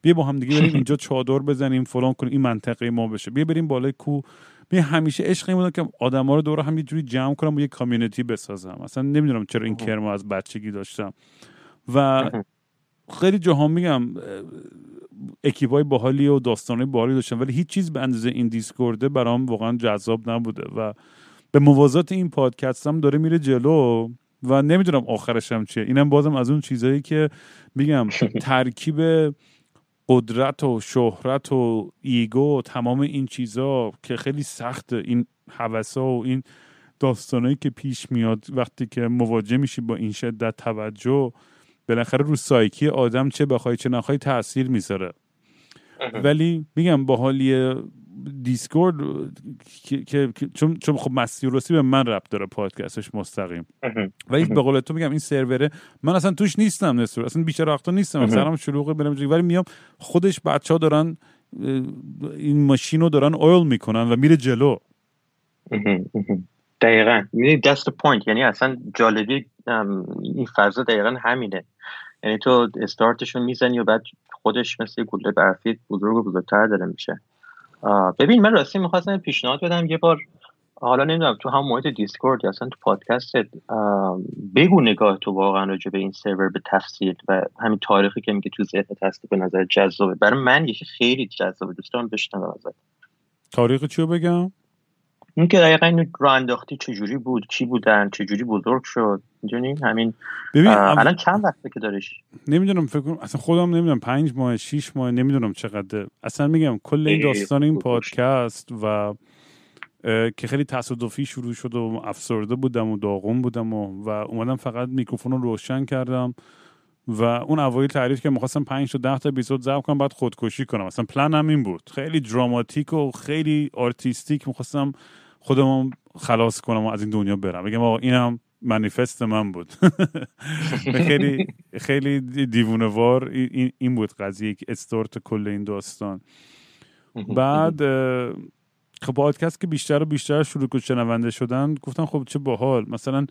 بیا 0.01 0.13
با 0.13 0.23
هم 0.23 0.39
دیگه 0.39 0.59
بریم 0.59 0.73
اینجا 0.73 0.95
چادر 0.95 1.39
بزنیم 1.39 1.83
فلان 1.83 2.13
کنیم 2.13 2.31
این 2.31 2.41
منطقه 2.41 2.89
ما 2.89 3.07
بشه. 3.07 3.31
بیا 3.31 3.45
بریم 3.45 3.67
بالای 3.67 3.93
کو 3.97 4.21
می 4.71 4.79
همیشه 4.79 5.23
عشق 5.23 5.49
این 5.49 5.69
که 5.69 5.89
آدما 5.99 6.35
رو 6.35 6.41
دور 6.41 6.59
هم 6.59 6.77
یه 6.77 6.83
جوری 6.83 7.01
جمع 7.01 7.35
کنم 7.35 7.55
و 7.55 7.59
یه 7.59 7.67
کامیونیتی 7.67 8.23
بسازم. 8.23 8.77
اصلا 8.83 9.03
نمی‌دونم 9.03 9.45
چرا 9.45 9.65
این 9.65 9.75
کرمو 9.75 10.07
از 10.07 10.27
بچگی 10.27 10.71
داشتم. 10.71 11.13
و 11.93 12.29
خیلی 13.19 13.39
جاها 13.39 13.67
میگم 13.67 14.13
اکیبای 15.43 15.83
باحالی 15.83 16.27
و 16.27 16.39
داستانه 16.39 16.85
باحالی 16.85 17.13
داشتم 17.13 17.39
ولی 17.39 17.53
هیچ 17.53 17.67
چیز 17.67 17.93
به 17.93 17.99
اندازه 17.99 18.29
این 18.29 18.47
دیسکورده 18.47 19.09
برام 19.09 19.45
واقعا 19.45 19.77
جذاب 19.77 20.29
نبوده 20.29 20.63
و 20.75 20.93
به 21.51 21.59
موازات 21.59 22.11
این 22.11 22.29
پادکست 22.29 22.87
هم 22.87 22.99
داره 22.99 23.17
میره 23.17 23.39
جلو 23.39 24.09
و 24.43 24.61
نمی‌دونم 24.61 25.03
آخرش 25.07 25.51
هم 25.51 25.65
چیه. 25.65 25.83
اینم 25.83 26.09
بازم 26.09 26.35
از 26.35 26.49
اون 26.49 26.61
چیزایی 26.61 27.01
که 27.01 27.29
میگم 27.75 28.07
ترکیب 28.41 28.95
قدرت 30.10 30.64
و 30.64 30.80
شهرت 30.80 31.51
و 31.51 31.91
ego 32.01 32.57
و 32.57 32.62
تمام 32.62 32.99
این 32.99 33.26
چیزا 33.26 33.91
که 34.03 34.18
خیلی 34.18 34.43
سخت 34.43 34.93
این 34.93 35.26
بحثا 35.49 36.05
و 36.05 36.26
این 36.26 36.43
داستانهایی 36.99 37.57
که 37.62 37.70
پیش 37.70 38.12
میاد 38.12 38.45
وقتی 38.49 38.86
که 38.86 39.01
مواجه 39.01 39.57
میشی 39.57 39.82
با 39.82 39.95
این 39.95 40.12
شدت 40.12 40.57
توجه 40.57 41.34
بالاخره 41.88 42.26
رو 42.26 42.36
سایکی 42.36 42.88
آدم 42.88 43.30
چه 43.30 43.45
بخوای 43.45 43.78
چه 43.78 43.89
نخوای 43.89 44.18
تاثیر 44.18 44.70
می‌ذاره. 44.70 45.14
ولی 46.14 46.66
میگم 46.76 47.05
باحالی 47.05 47.75
Discord 48.41 48.95
که 50.07 50.34
چون 50.53 50.78
چون 50.78 50.97
خب 50.97 51.11
مستی 51.11 51.47
راستی 51.51 51.73
به 51.74 51.82
من 51.82 52.05
ربط 52.05 52.23
داره 52.30 52.45
پادکستش 52.45 53.15
مستقیم. 53.15 53.65
ولی 54.30 54.45
به 54.45 54.61
قول 54.61 54.80
تو 54.80 54.93
میگم 54.93 55.09
این 55.09 55.20
سروره 55.20 55.70
من 56.03 56.15
اصلا 56.15 56.32
توش 56.32 56.59
نیستم 56.59 56.99
نصور 56.99 57.26
اصلا 57.26 57.43
بیشتر 57.43 57.70
وقتا 57.70 57.91
نیستم 57.91 58.24
مثلا 58.24 58.55
شروع 58.55 58.93
برم 58.93 59.32
ولی 59.32 59.41
میام 59.41 59.63
خودش 59.97 60.39
بچه 60.45 60.74
ها 60.74 60.78
دارن 60.78 61.17
این 62.38 62.65
ماشین 62.65 63.01
رو 63.01 63.09
دارن 63.09 63.36
اویل 63.36 63.67
می‌کنن 63.67 64.11
و 64.11 64.15
میره 64.15 64.38
جلو. 64.38 64.76
دقیقا. 66.82 67.24
می‌دونی 67.34 67.57
دست 67.57 67.89
پوینت 67.89 68.28
یعنی 68.28 68.43
اصلا 68.43 68.78
جالبی 68.95 69.45
این 70.24 70.47
فضا 70.55 70.84
دقیقا 70.84 71.15
همینه. 71.22 71.63
یعنی 72.24 72.38
تو 72.38 72.70
استارتشون 72.82 73.41
می‌زنی 73.41 73.80
و 73.80 73.84
بعد 73.84 74.01
خودش 74.32 74.80
مثل 74.80 75.03
گوله 75.03 75.32
برفی 75.32 75.80
بزرگ 75.89 76.15
و 76.15 76.24
بزرگتر 76.24 76.67
داره 76.67 76.86
میشه. 76.86 77.22
ببین 78.19 78.41
من 78.41 78.53
راستی 78.53 78.80
می‌خواستم 78.80 79.17
پیشنهاد 79.17 79.59
بدم 79.61 79.86
یه 79.86 79.97
بار 79.97 80.17
حالا 80.82 81.03
نمی‌دونم 81.03 81.38
تو 81.41 81.49
هم 81.49 81.67
محیط 81.67 81.88
دیسکورد 81.88 82.43
یا 82.43 82.49
اصلا 82.49 82.69
تو 82.69 82.77
پادکست 82.82 83.34
بگو 84.55 84.82
نگاه 84.82 85.17
تو 85.17 85.32
واقعا 85.32 85.63
راجع 85.63 85.91
به 85.91 85.97
این 85.97 86.11
سرور 86.11 86.49
به 86.49 86.61
تفصیل 86.65 87.15
و 87.27 87.41
همین 87.59 87.80
تاریخی 87.82 88.21
که 88.21 88.34
میگه 88.34 88.51
تو 88.55 88.63
ذهنت 88.63 89.03
هست 89.03 89.30
به 89.30 89.38
نظر 89.38 89.65
جذابه. 89.65 90.15
برای 90.15 90.39
من 90.39 90.67
یکی 90.67 90.86
خیلی 90.86 91.27
جذابه 91.27 91.73
دوست 91.73 91.93
دارم 91.93 92.07
بشنوم 92.07 92.43
ازت. 92.43 92.75
تاریخ 93.51 93.84
چیو 93.84 94.07
بگم؟ 94.07 94.51
این 95.34 95.47
که 95.47 95.57
دقیقا 95.57 95.86
این 95.86 96.11
رو 96.19 96.30
انداختی 96.30 96.77
چجوری 96.77 97.17
بود؟ 97.17 97.47
کی 97.47 97.65
بودن؟ 97.65 98.09
چجوری 98.09 98.43
بزرگ 98.43 98.84
شد؟ 98.84 99.21
می‌دونی؟ 99.43 99.75
همین 99.84 100.13
ببین 100.53 100.67
الان 100.67 101.15
چند 101.15 101.43
وقته 101.43 101.69
که 101.73 101.80
دارش 101.80 102.21
نمی‌دونم 102.47 102.88
فکر 102.88 102.99
کنم 102.99 103.17
اصلا 103.21 103.41
خودم 103.41 103.75
نمی‌دونم 103.75 103.99
پنج 103.99 104.34
ماه 104.36 104.57
شیش 104.57 104.95
ماه 104.95 105.11
نمی‌دونم 105.11 105.53
چقدر 105.53 106.07
اصلا 106.23 106.47
میگم 106.47 106.80
کل 106.84 107.07
این 107.07 107.21
داستان 107.21 107.63
این 107.63 107.80
پادکست 107.80 108.71
و 108.84 109.13
که 110.38 110.47
خیلی 110.47 110.63
تصادفی 110.63 111.25
شروع 111.25 111.53
شد 111.53 111.75
و 111.75 112.01
افسرده 112.05 112.55
بودم 112.55 112.88
و 112.88 112.97
داغون 112.97 113.41
بودم 113.41 113.73
و, 113.73 114.03
و 114.03 114.09
اومدم 114.09 114.55
فقط 114.55 114.89
میکروفون 114.89 115.32
رو 115.32 115.38
روشن 115.38 115.86
کردم. 115.86 116.34
و 117.10 117.24
اون 117.24 117.60
اوایل 117.60 117.89
تعریف 117.89 118.22
که 118.22 118.30
می‌خواستم 118.30 118.64
5 118.64 118.91
تا 118.91 118.97
10 118.97 119.18
تا 119.18 119.30
اپیزود 119.30 119.62
ضبط 119.62 119.84
کنم 119.84 119.97
بعد 119.97 120.14
خودکشی 120.14 120.66
کنم. 120.66 120.86
مثلا 120.86 121.05
پلنم 121.05 121.47
این 121.47 121.64
بود. 121.64 121.89
خیلی 121.93 122.20
دراماتیک 122.20 122.93
و 122.93 123.12
خیلی 123.12 123.70
artistic 123.73 124.47
می‌خواستم 124.47 124.91
خودم 125.39 125.89
خلاص 126.16 126.62
کنم 126.62 126.86
و 126.86 126.89
از 126.89 127.01
این 127.01 127.10
دنیا 127.10 127.36
برم. 127.36 127.64
بگم 127.64 127.82
آقا 127.82 127.97
اینم 127.97 128.39
مانیفست 128.61 129.21
من 129.22 129.51
بود. 129.51 129.74
خیلی 131.07 131.47
خیلی 131.78 132.22
دیوونه 132.45 132.86
وار 132.86 133.30
این 133.78 133.95
بود 133.95 134.14
قضیه 134.14 134.53
که 134.53 134.66
استارت 134.70 135.18
کل 135.18 135.47
این 135.47 135.64
داستان. 135.64 136.22
بعد 137.36 137.80
خب 139.01 139.14
پادکست 139.16 139.62
که 139.62 139.68
بیشتر 139.68 140.01
و 140.03 140.05
بیشتر 140.05 140.43
شروع 140.43 140.68
کرد 140.68 140.82
شنونده 140.82 141.32
شدن 141.32 141.76
گفتم 141.82 142.05
خب 142.05 142.24
چه 142.28 142.39
باحال. 142.39 142.86
مثلا 142.89 143.26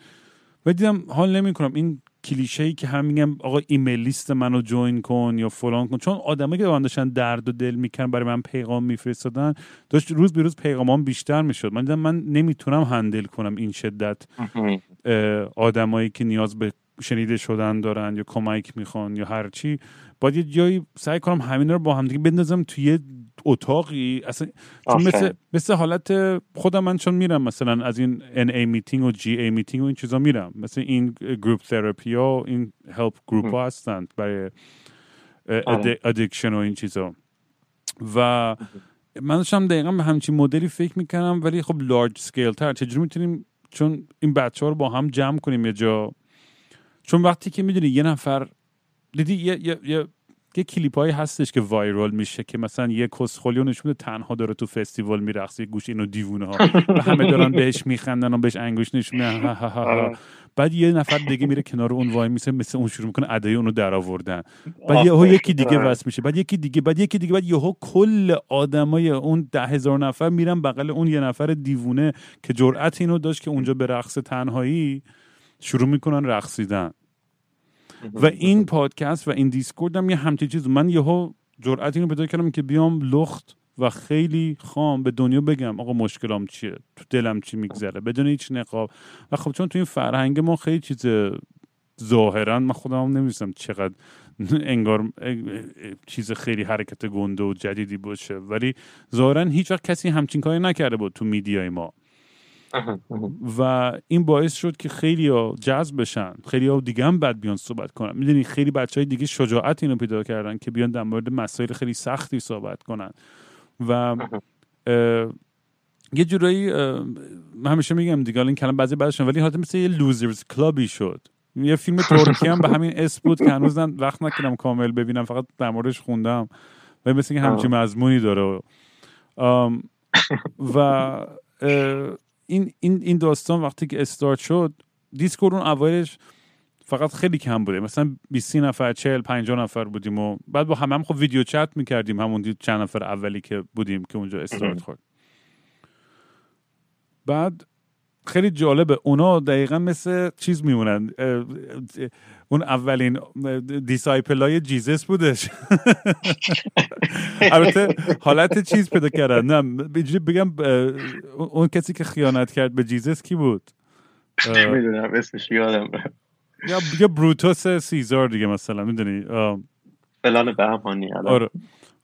و 0.68 0.72
دیدم 0.72 1.04
حال 1.08 1.36
نمی 1.36 1.52
کنم 1.52 1.74
این 1.74 2.02
کلیشه 2.24 2.62
ای 2.62 2.72
که 2.72 2.86
هم 2.86 3.04
میگم 3.04 3.36
آقا 3.40 3.60
ایمیل 3.66 4.00
لیست 4.00 4.30
منو 4.30 4.62
جوین 4.62 5.02
کن 5.02 5.36
یا 5.38 5.48
فلان 5.48 5.88
کن. 5.88 5.98
چون 5.98 6.14
آدمایی 6.24 6.62
که 6.62 6.64
داشتن 6.64 7.08
درد 7.08 7.48
و 7.48 7.52
دل 7.52 7.74
می‌کنن 7.74 8.10
برای 8.10 8.26
من 8.26 8.42
پیغام 8.42 8.84
میفرستادن 8.84 9.54
داشت 9.90 10.10
روز 10.10 10.32
به 10.32 10.42
روز 10.42 10.56
پیغامام 10.56 11.04
بیشتر 11.04 11.42
می‌شد. 11.42 11.72
من 11.72 11.80
دیدم 11.80 11.98
من 11.98 12.20
نمی‌تونم 12.20 12.82
هندل 12.82 13.24
کنم 13.24 13.56
این 13.56 13.72
شدت. 13.72 14.22
آدمایی 15.56 16.10
که 16.10 16.24
نیاز 16.24 16.58
به 16.58 16.72
شنیده 17.00 17.36
شدن 17.36 17.80
دارن 17.80 18.16
یا 18.16 18.24
کمک 18.26 18.76
می‌خوان 18.76 19.16
یا 19.16 19.24
هر 19.24 19.48
چی. 19.48 19.78
باید 20.20 20.36
یه 20.36 20.42
جایی 20.42 20.82
سعی 20.98 21.20
کنم 21.20 21.40
همه 21.40 21.70
رو 21.70 21.78
با 21.78 21.94
هم 21.94 22.06
دیگه 22.06 22.18
بندازم 22.18 22.62
توی 22.62 22.98
اتاقی؟ 23.44 24.22
اصلا 24.26 24.48
چون 24.90 25.02
مثل, 25.02 25.32
مثل 25.52 25.74
حالت 25.74 26.38
خودم 26.54 26.84
من 26.84 26.96
چون 26.96 27.14
میرم 27.14 27.42
مثلا 27.42 27.84
از 27.84 27.98
این 27.98 28.22
NA 28.34 28.66
meeting 28.66 29.04
و 29.04 29.12
GA 29.12 29.52
meeting 29.52 29.82
و 29.82 29.86
این 29.86 29.94
چیزا 29.94 30.18
میرم. 30.18 30.52
مثل 30.54 30.80
این 30.80 31.14
group 31.42 31.60
therapy 31.60 32.14
ها 32.14 32.44
این 32.46 32.72
help 32.92 33.14
group 33.28 33.54
ها 33.54 33.66
هستند 33.66 34.14
برای 34.16 34.50
addiction 36.04 36.54
و 36.54 36.56
این 36.56 36.74
چیزا. 36.74 37.14
و 38.14 38.56
من 39.22 39.36
داشتم 39.36 39.66
دقیقا 39.66 39.92
به 39.92 40.02
همچین 40.02 40.34
مدلی 40.34 40.68
فکر 40.68 40.98
می‌کنم 40.98 41.40
ولی 41.42 41.62
خب 41.62 41.82
large 41.82 42.18
scale 42.18 42.52
تر 42.52 42.72
چجوری 42.72 43.00
می‌تونیم 43.00 43.46
چون 43.70 44.08
این 44.20 44.34
بچه 44.34 44.66
ها 44.66 44.70
رو 44.70 44.74
با 44.74 44.88
هم 44.88 45.08
جمع 45.08 45.38
کنیم 45.38 45.66
یه 45.66 45.72
جا؟ 45.72 46.12
چون 47.02 47.22
وقتی 47.22 47.50
که 47.50 47.62
می‌دونی 47.62 47.88
یه 47.88 48.02
نفر 48.02 48.48
دیدی 49.12 49.34
یه, 49.34 49.58
یه, 49.62 49.78
یه 49.84 50.06
یه 50.56 50.64
کلیپ 50.64 50.98
هایی 50.98 51.12
هستش 51.12 51.52
که 51.52 51.60
وایرال 51.60 52.10
میشه 52.10 52.44
که 52.44 52.58
مثلا 52.58 52.92
یه 52.92 53.08
کسخولیو 53.20 53.64
نشون 53.64 53.92
تنها 53.92 54.34
داره 54.34 54.54
تو 54.54 54.66
فستیوال 54.66 55.20
میرقصه 55.20 55.66
گوش 55.66 55.88
اینو 55.88 56.06
دیوونه 56.06 56.46
ها 56.46 56.56
و 56.88 57.02
همه 57.02 57.30
دارن 57.30 57.52
بهش 57.52 57.86
میخندن 57.86 58.34
و 58.34 58.38
بهش 58.38 58.56
انگوش 58.56 58.94
نشون 58.94 59.20
آره. 59.74 60.16
بعد 60.56 60.74
یه 60.74 60.92
نفر 60.92 61.18
دیگه 61.18 61.46
میره 61.46 61.62
کنار 61.62 61.92
اون 61.92 62.10
وای 62.10 62.28
میسه 62.28 62.52
مثل 62.52 62.78
اون 62.78 62.88
شروع 62.88 63.06
می‌کنه 63.06 63.26
ادای 63.30 63.54
اونو 63.54 63.70
در 63.70 63.94
آوردن. 63.94 64.42
بعد 64.88 65.06
یهو 65.06 65.26
یکی 65.26 65.54
دیگه 65.54 65.78
واسه 65.78 66.02
میشه 66.06 66.22
بعد 66.22 66.36
یکی 66.36 66.56
دیگه 66.56 66.80
بعد 66.80 66.98
یکی 66.98 67.18
دیگه 67.18 67.32
بعد 67.32 67.44
یهو 67.44 67.72
کل 67.80 68.36
آدمای 68.48 69.10
اون 69.10 69.48
ده 69.52 69.66
هزار 69.66 69.98
نفر 69.98 70.28
میرن 70.28 70.62
بغل 70.62 70.90
اون 70.90 71.06
یه 71.06 71.20
نفر 71.20 71.46
دیوونه 71.46 72.12
که 72.42 72.52
جرأت 72.52 73.00
اینو 73.00 73.18
داشت 73.18 73.42
که 73.42 73.50
اونجا 73.50 73.74
به 73.74 73.86
رقص 73.86 74.14
تنهایی 74.14 75.02
شروع 75.60 75.88
می‌کنن 75.88 76.24
رقصیدن. 76.24 76.90
و 78.14 78.26
این 78.26 78.66
پادکست 78.66 79.28
و 79.28 79.30
این 79.30 79.48
دیسکورد 79.48 79.96
هم 79.96 80.10
یه 80.10 80.16
همچی 80.16 80.46
چیز 80.46 80.68
من 80.68 80.88
یهو 80.88 81.30
جرأت 81.60 81.96
اینو 81.96 82.08
پیدا 82.08 82.26
کردم 82.26 82.50
که 82.50 82.62
بیام 82.62 83.00
لخت 83.02 83.56
و 83.78 83.90
خیلی 83.90 84.56
خام 84.60 85.02
به 85.02 85.10
دنیا 85.10 85.40
بگم 85.40 85.80
آقا 85.80 85.92
مشکلام 85.92 86.46
چیه؟ 86.46 86.76
تو 86.96 87.04
دلم 87.10 87.40
چی 87.40 87.56
میگذره؟ 87.56 88.00
بدون 88.00 88.26
هیچ 88.26 88.52
نقاب. 88.52 88.90
و 89.32 89.36
خب 89.36 89.52
چون 89.52 89.68
تو 89.68 89.78
این 89.78 89.84
فرهنگ 89.84 90.40
ما 90.40 90.56
خیلی 90.56 90.80
چیز 90.80 91.06
ظاهرا 92.02 92.58
من 92.58 92.72
خودم 92.72 93.02
هم 93.02 93.18
نمی‌دونم 93.18 93.52
چقدر 93.56 93.94
انگار 94.50 95.12
چیز 96.06 96.32
خیلی 96.32 96.62
حرکت 96.62 97.06
گنده 97.06 97.42
و 97.42 97.54
جدیدی 97.54 97.96
باشه. 97.96 98.34
ولی 98.34 98.74
ظاهرا 99.14 99.44
هیچ 99.44 99.70
وقت 99.70 99.90
کسی 99.90 100.08
همچین 100.08 100.40
کاری 100.40 100.58
نکرده 100.58 100.96
بود 100.96 101.12
تو 101.12 101.24
media 101.24 101.61
ی 101.61 101.68
ما. 101.68 101.92
و 103.58 103.92
این 104.08 104.24
باعث 104.24 104.54
شد 104.54 104.76
که 104.76 104.88
خیلی 104.88 105.28
ها 105.28 105.54
جذب 105.60 106.00
بشن. 106.00 106.32
خیلی 106.48 106.68
ها 106.68 106.80
دیگه 106.80 107.04
هم 107.04 107.18
بعد 107.18 107.40
بیان 107.40 107.56
صحبت 107.56 107.90
کنن. 107.90 108.16
می‌دونی 108.16 108.44
خیلی 108.44 108.70
بچه 108.70 109.00
های 109.00 109.06
دیگه 109.06 109.26
شجاعت 109.26 109.82
اینو 109.82 109.96
پیدا 109.96 110.22
کردن 110.22 110.58
که 110.58 110.70
بیان 110.70 110.90
در 110.90 111.02
مورد 111.02 111.32
مسائل 111.32 111.72
خیلی 111.72 111.94
سختی 111.94 112.40
صحبت 112.40 112.82
کنن. 112.82 113.10
و 113.88 114.16
یه 116.12 116.24
جورایی 116.24 116.70
همیشه 117.64 117.94
میگم 117.94 118.22
دیگه 118.24 118.40
این 118.40 118.54
کلم 118.54 118.76
بعضی 118.76 118.96
بعدشون 118.96 119.26
ولی 119.26 119.40
حالت 119.40 119.56
مثل 119.56 119.78
یه 119.78 119.88
losers 119.88 120.44
club 120.44 120.79
ی 120.79 120.88
شد. 120.88 121.20
یه 121.56 121.76
فیلم 121.76 121.96
ترکی 121.96 122.48
هم 122.48 122.60
به 122.60 122.68
همین 122.68 122.92
اسم 122.96 123.20
بود 123.24 123.38
که 123.38 123.50
هنوز 123.50 123.78
وقت 123.78 124.22
نکردم 124.22 124.56
کامل 124.56 124.92
ببینم 124.92 125.24
فقط 125.24 125.44
در 125.58 125.70
موردش 125.70 126.00
خوندم. 126.00 126.48
و 127.06 127.14
مثل 127.14 127.34
که 127.34 127.40
همچین 127.40 127.74
مضمونی 127.74 128.20
داره. 128.20 128.60
و 130.74 131.26
این 132.48 132.72
این 132.80 133.02
این 133.02 133.18
داستان 133.18 133.62
وقتی 133.62 133.86
که 133.86 134.02
استارت 134.02 134.38
شد 134.38 134.72
دیسکورد 135.12 135.54
اون 135.54 135.62
اولش 135.62 136.18
فقط 136.84 137.14
خیلی 137.14 137.38
کم 137.38 137.64
بوده. 137.64 137.80
مثلا 137.80 138.16
20 138.30 138.56
نفر 138.56 138.92
40 138.92 139.22
50 139.22 139.58
نفر 139.58 139.84
بودیم 139.84 140.18
و 140.18 140.36
بعد 140.48 140.66
با 140.66 140.74
هم, 140.74 140.92
هم 140.92 141.02
خب 141.02 141.16
ویدیو 141.16 141.42
چت 141.42 141.68
می‌کردیم. 141.76 142.20
همون 142.20 142.54
چند 142.60 142.80
نفر 142.80 143.04
اولی 143.04 143.40
که 143.40 143.64
بودیم 143.74 144.04
که 144.04 144.18
اونجا 144.18 144.40
استارت 144.40 144.80
خورد. 144.80 144.98
بعد 147.26 147.66
خیلی 148.28 148.50
جالبه. 148.50 148.98
اونا 149.02 149.40
دقیقا 149.40 149.78
مثل 149.78 150.30
چیز 150.36 150.64
میمونن. 150.64 151.10
اون 152.48 152.62
اولین 152.62 153.18
disciple 153.86 154.42
های 154.42 154.60
Jesus 154.60 155.04
بودش. 155.04 155.48
البته 157.52 157.94
حالت 158.20 158.58
چیز 158.58 158.90
پیدا 158.90 159.08
کردن. 159.08 159.46
نه 159.46 159.62
بگم 160.18 160.52
اون 161.36 161.68
کسی 161.68 161.92
که 161.92 162.04
خیانت 162.04 162.52
کرد 162.52 162.74
به 162.74 162.84
Jesus 162.84 163.22
کی 163.22 163.34
بود؟ 163.34 163.62
نمی‌دونم 164.54 165.14
اسمش 165.14 165.50
یادم 165.50 165.90
یا 166.68 166.78
یا 167.00 167.08
بروتوس 167.08 167.68
Caesar 167.68 168.28
دیگه 168.28 168.46
مثلا 168.46 168.84
می‌دونی؟ 168.84 169.24
فلان 170.22 170.52
بهمانی 170.52 171.12
آره. 171.12 171.48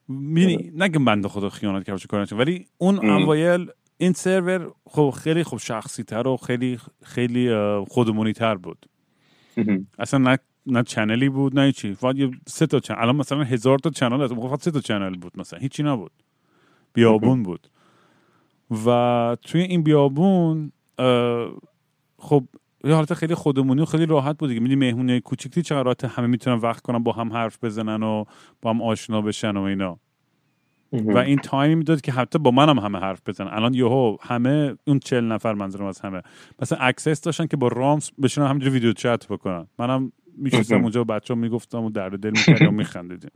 می‌دونی 0.09 0.73
نگم 0.77 1.05
بنده 1.05 1.29
خدا 1.29 1.49
خیانت 1.49 1.87
کرد 1.87 2.07
کار 2.07 2.27
ولی 2.33 2.67
اون 2.79 3.11
اوایل 3.11 3.71
این 3.97 4.13
سرور 4.13 4.73
خب 4.87 5.15
خیلی 5.19 5.43
خوب 5.43 5.59
شخصی 5.59 6.03
تر 6.03 6.27
و 6.27 6.37
خیلی 6.37 6.79
خیلی 7.03 7.51
خودمونی 7.89 8.33
تر 8.33 8.55
بود. 8.55 8.87
اصلا 9.99 10.21
نه 10.21 10.39
نه 10.67 10.83
channel 10.83 11.23
ی 11.23 11.29
بود 11.29 11.59
نه 11.59 11.73
چی 11.73 11.95
فقط 11.95 12.17
یه 12.17 12.31
سه 12.47 12.67
تا 12.67 12.81
channel 12.81 12.99
الان 12.99 13.17
مثلا 13.17 13.43
هزار 13.43 13.79
تا 13.79 13.91
channel 13.91 14.23
هست. 14.25 14.35
فقط 14.35 14.63
سه 14.63 14.71
تا 14.71 14.81
channel 14.81 15.15
بود 15.15 15.33
مثلا. 15.37 15.59
هیچی 15.59 15.83
نبود. 15.83 16.13
بیابون 16.93 17.43
بود. 17.43 17.69
و 18.87 19.37
توی 19.43 19.61
این 19.61 19.83
بیابون 19.83 20.73
خب 22.19 22.45
یه 22.85 22.95
حالت 22.95 23.15
خیلی 23.15 23.35
خودمونی 23.35 23.83
و 23.83 23.85
خیلی 23.85 24.07
راحت 24.07 24.39
بود 24.39 24.49
دیگه. 24.49 24.61
دیدی 24.61 24.77
مهمونی 24.77 25.21
کوچیکی 25.21 25.63
چقدر 25.63 25.83
راحت 25.83 26.05
همه 26.05 26.27
می‌تونن 26.27 26.57
وقت 26.57 26.83
کنن 26.83 26.99
با 27.03 27.13
هم 27.13 27.33
حرف 27.33 27.65
بزنن 27.65 28.03
و 28.03 28.25
با 28.63 28.71
هم 28.71 28.83
آشنا 28.83 29.21
بشن 29.21 29.57
و 29.57 29.63
اینا. 29.63 29.99
و 31.03 31.19
این 31.19 31.39
time 31.39 31.67
ی 31.67 31.75
می‌داد 31.75 32.01
که 32.01 32.13
حتی 32.13 32.39
با 32.39 32.51
منم 32.51 32.79
همه 32.79 32.99
حرف 32.99 33.21
بزنن. 33.27 33.49
الان 33.53 33.75
یهو 33.75 34.17
همه 34.21 34.77
اون 34.87 34.99
چل 34.99 35.25
نفر 35.25 35.55
منظورم 35.55 35.87
از 35.87 36.01
همه. 36.01 36.23
مثلا 36.63 36.79
access 36.79 37.21
داشتن 37.21 37.47
که 37.47 37.57
با 37.57 37.69
رامز 37.69 38.11
بشینن 38.23 38.47
همینجوری 38.47 38.73
video 38.73 38.93
chat 38.93 39.27
بکنن. 39.29 39.67
منم 39.79 40.13
میشستم 40.37 40.83
اونجا 40.83 41.05
بچه 41.05 41.35
ها 41.35 41.41
می‌گفتم 41.41 41.85
و 41.85 41.91
درد 41.91 42.19
دل 42.19 42.31
می‌کردم 42.31 42.69
و 42.69 42.71
میخندیدیم. 42.71 43.31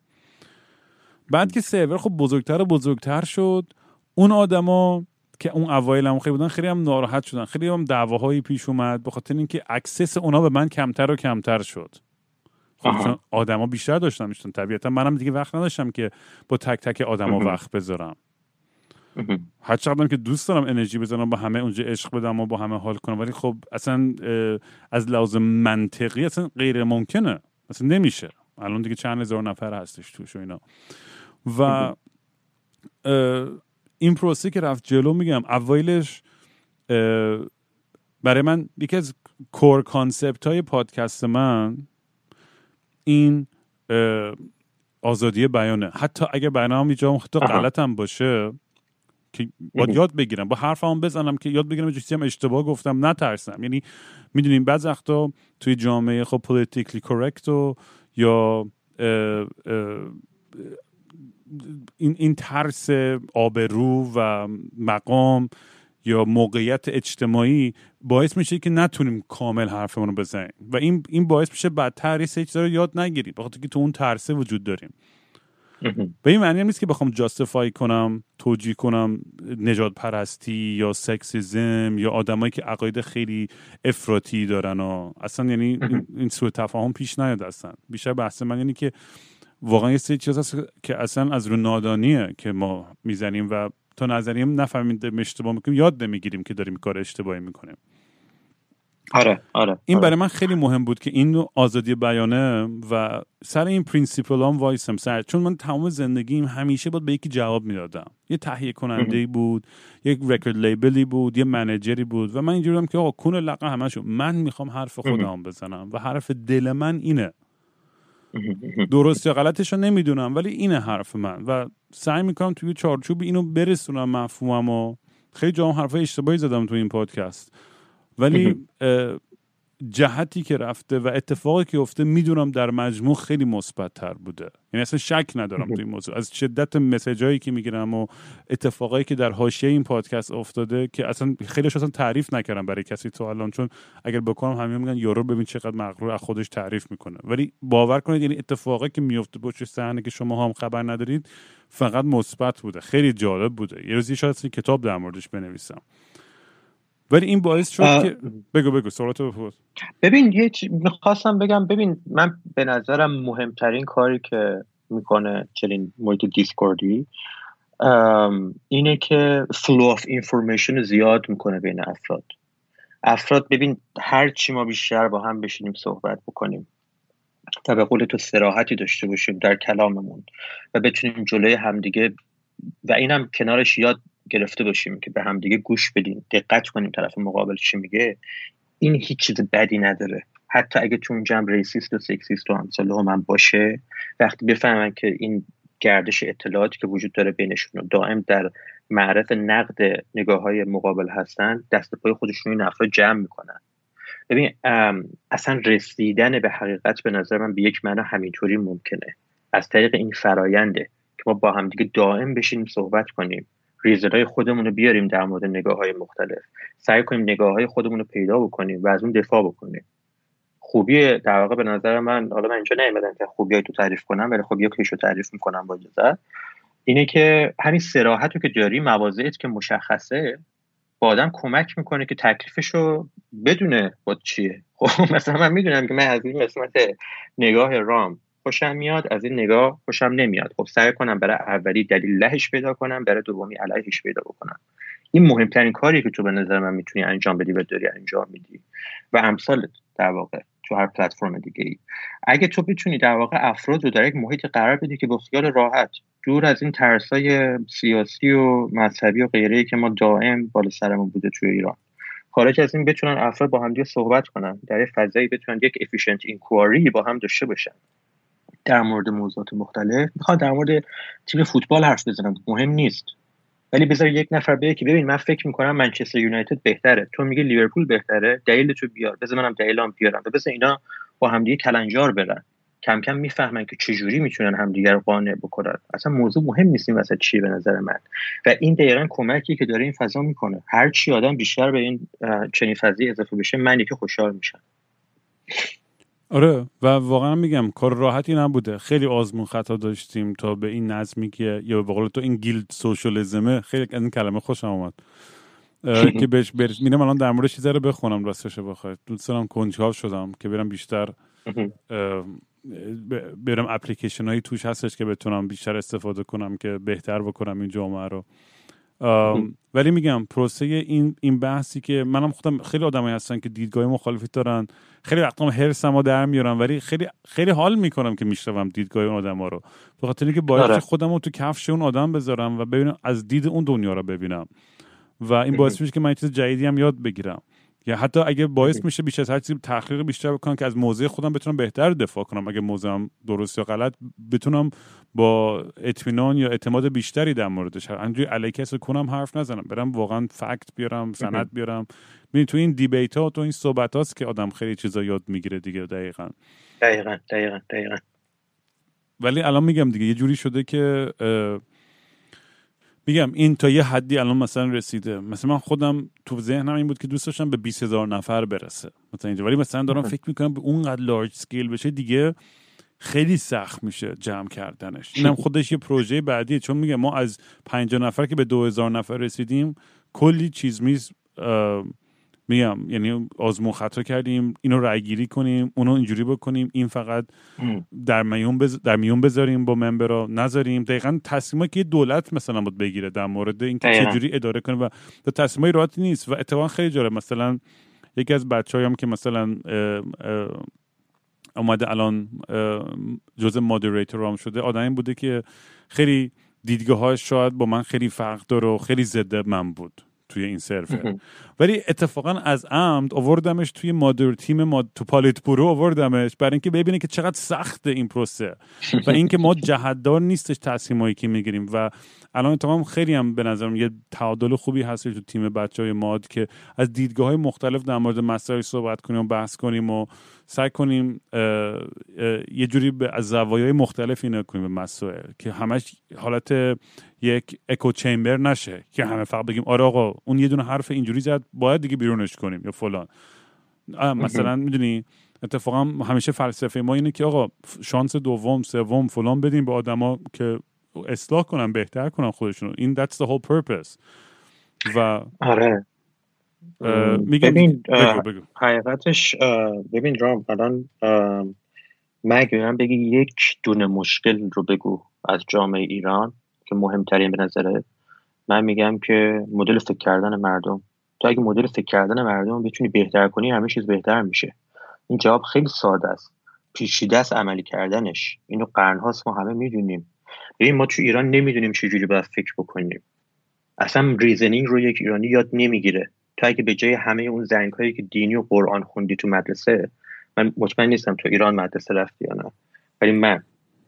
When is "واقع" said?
221.41-221.55, 250.11-250.41, 253.17-253.39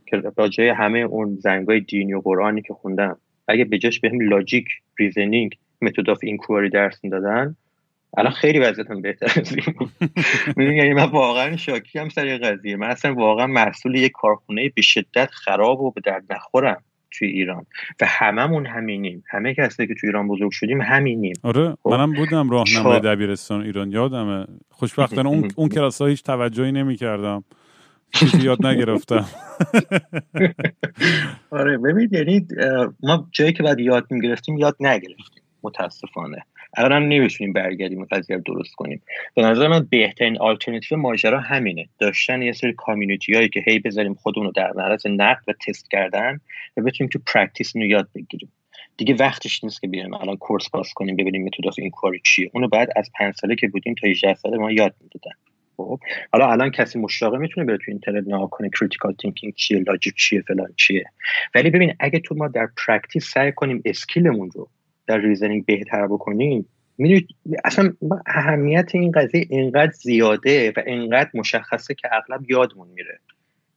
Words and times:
که 0.07 0.17
به 0.17 0.49
جای 0.49 0.69
همه 0.69 0.99
اون 0.99 1.37
زنگ 1.41 1.69
های 1.69 1.81
دینی 1.81 2.15
و 2.15 2.21
قرآنی 2.21 2.63
که 2.63 2.75
خوندم 2.75 3.17
اگه 3.49 3.65
به 3.65 3.79
جاش 3.79 4.01
بهم 4.01 4.21
logic 4.21 4.69
reasoning 4.99 5.59
method 5.83 6.11
of 6.11 6.19
inquiry 6.23 6.71
درس 6.71 7.05
می‌دادن 7.05 7.57
الان 8.17 8.33
خیلی 8.33 8.59
وضعیتم 8.59 9.03
بهتر 9.03 9.41
از 9.41 9.57
این 9.57 9.75
بود. 9.79 9.91
یعنی 10.77 10.95
من 10.95 11.05
واقعا 11.05 11.57
شاکی 11.57 11.99
هم 11.99 12.09
سر 12.09 12.39
قضیه. 12.39 12.77
من 12.77 12.91
اصلا 12.91 13.15
واقعا 13.15 13.47
محصول 13.47 13.95
یک 13.95 14.13
کارخونه 14.13 14.69
به 14.75 14.83
شدت 14.83 15.31
خراب 15.31 15.81
و 15.81 15.91
به 15.91 16.01
درد 16.01 16.33
نخورم. 16.33 16.83
توی 17.11 17.29
ایران. 17.29 17.67
و 18.01 18.07
هممون 18.07 18.67
همینیم. 18.67 19.25
همه 19.31 19.55
کسی 19.55 19.87
که 19.87 19.95
توی 19.95 20.09
ایران 20.09 20.29
بزرگ 20.29 20.51
شدیم 20.51 20.81
همینیم. 20.81 21.35
آره 21.43 21.77
خب؟ 21.83 21.91
منم 21.91 22.13
بودم 22.13 22.51
راهنمای 22.51 23.01
دبیرستان 23.01 23.63
ایران. 23.63 23.93
یادمه. 23.93 24.47
خوشبختانه 24.71 25.29
اون 25.29 25.51
اون 25.57 25.69
کلاس 25.69 26.01
ها 26.03 26.07
هیچ 26.07 26.23
توجهی 26.23 26.73
نمی 26.73 26.97
کردم 26.97 27.45
چیزی 28.13 28.43
یاد 28.43 28.67
نگرفتم. 28.67 29.25
آره 31.51 31.79
ببینید 31.79 32.13
یعنی 32.13 32.47
ما 33.03 33.29
جایی 33.33 33.53
که 33.53 33.63
بعد 33.63 33.79
یاد 33.79 34.07
می‌گرفتیم 34.11 34.59
یاد 34.59 34.77
نگرفتیم 34.81 35.43
متاسفانه. 35.63 36.43
الان 36.77 36.93
هم 36.93 37.03
نمی‌تونیم 37.03 37.53
برگردیم 37.53 38.05
قضیه 38.05 38.37
رو 38.37 38.43
درست 38.47 38.75
کنیم. 38.75 39.03
به 39.35 39.43
نظر 39.43 39.69
من 39.69 39.87
بهترین 39.91 40.39
آلترناتیو 40.39 40.99
ماجرا 40.99 41.41
همینه. 41.41 41.89
داشتن 41.99 42.43
یه 42.43 42.53
سری 42.53 42.73
کامیونیتی 42.73 43.35
هایی 43.35 43.49
که 43.49 43.63
هی 43.67 43.79
بذاریم 43.79 44.15
خودمون 44.15 44.47
رو 44.47 44.53
در 44.53 44.73
معرض 44.73 45.07
نقد 45.07 45.45
و 45.49 45.53
تست 45.53 45.91
کردن 45.91 46.41
و 46.77 46.83
بتونیم 46.83 47.11
تو 47.11 47.19
practice 47.27 47.77
رو 47.77 47.87
یاد 47.87 48.09
بگیریم. 48.15 48.53
دیگه 48.97 49.15
وقتش 49.15 49.65
نیست 49.65 49.81
که 49.81 49.89
بیایم 49.89 50.15
الان 50.15 50.37
course 50.37 50.71
پاس 50.71 50.93
کنیم 50.95 51.17
ببینیم 51.17 51.45
method 51.45 51.65
inquiry 51.79 52.21
چیه. 52.25 52.51
اونو 52.55 52.69
بعد 52.69 52.89
از 52.97 53.11
پنج 53.19 53.35
ساله 53.35 53.55
که 53.57 53.69
بودیم 53.69 53.95
تا 53.95 54.09
18 54.09 54.35
ساله 54.35 54.57
ما 54.57 54.71
یاد 54.71 54.95
می‌دادن. 55.01 55.37
خب 55.77 56.01
حالا 56.33 56.51
الان 56.51 56.71
کسی 56.71 56.99
مشتاقه 56.99 57.39
می‌تونه 57.39 57.67
بره 57.67 57.77
تو 57.77 57.85
اینترنت 57.89 58.25
نگاه 58.27 58.51
کنه 58.51 58.71
critical 58.81 59.13
thinking 59.13 59.55
چیه 59.55 59.79
logic 59.87 60.15
چیه 60.15 60.43
فلان 60.43 60.75
چیه. 60.77 61.05
ولی 61.55 61.71
ببین 61.71 61.95
اگه 62.01 62.19
تو 62.19 62.35
ما 62.35 62.49
در 62.49 62.69
practice 62.87 63.25
سعی 63.25 63.53
کنیم 63.53 63.83
skillمون 63.85 64.51
رو 64.55 64.69
در 65.11 65.19
reasoning 65.19 65.65
بهتر 65.65 66.07
بکنیم 66.07 66.67
می‌دونید 66.99 67.29
اصلا 67.65 67.93
اهمیت 68.27 68.95
این 68.95 69.11
قضیه 69.11 69.47
اینقدر 69.51 69.93
زیاده 69.93 70.73
و 70.77 70.81
اینقدر 70.87 71.31
مشخصه 71.35 71.95
که 71.95 72.09
اغلب 72.13 72.51
یادمون 72.51 72.89
میره. 72.89 73.19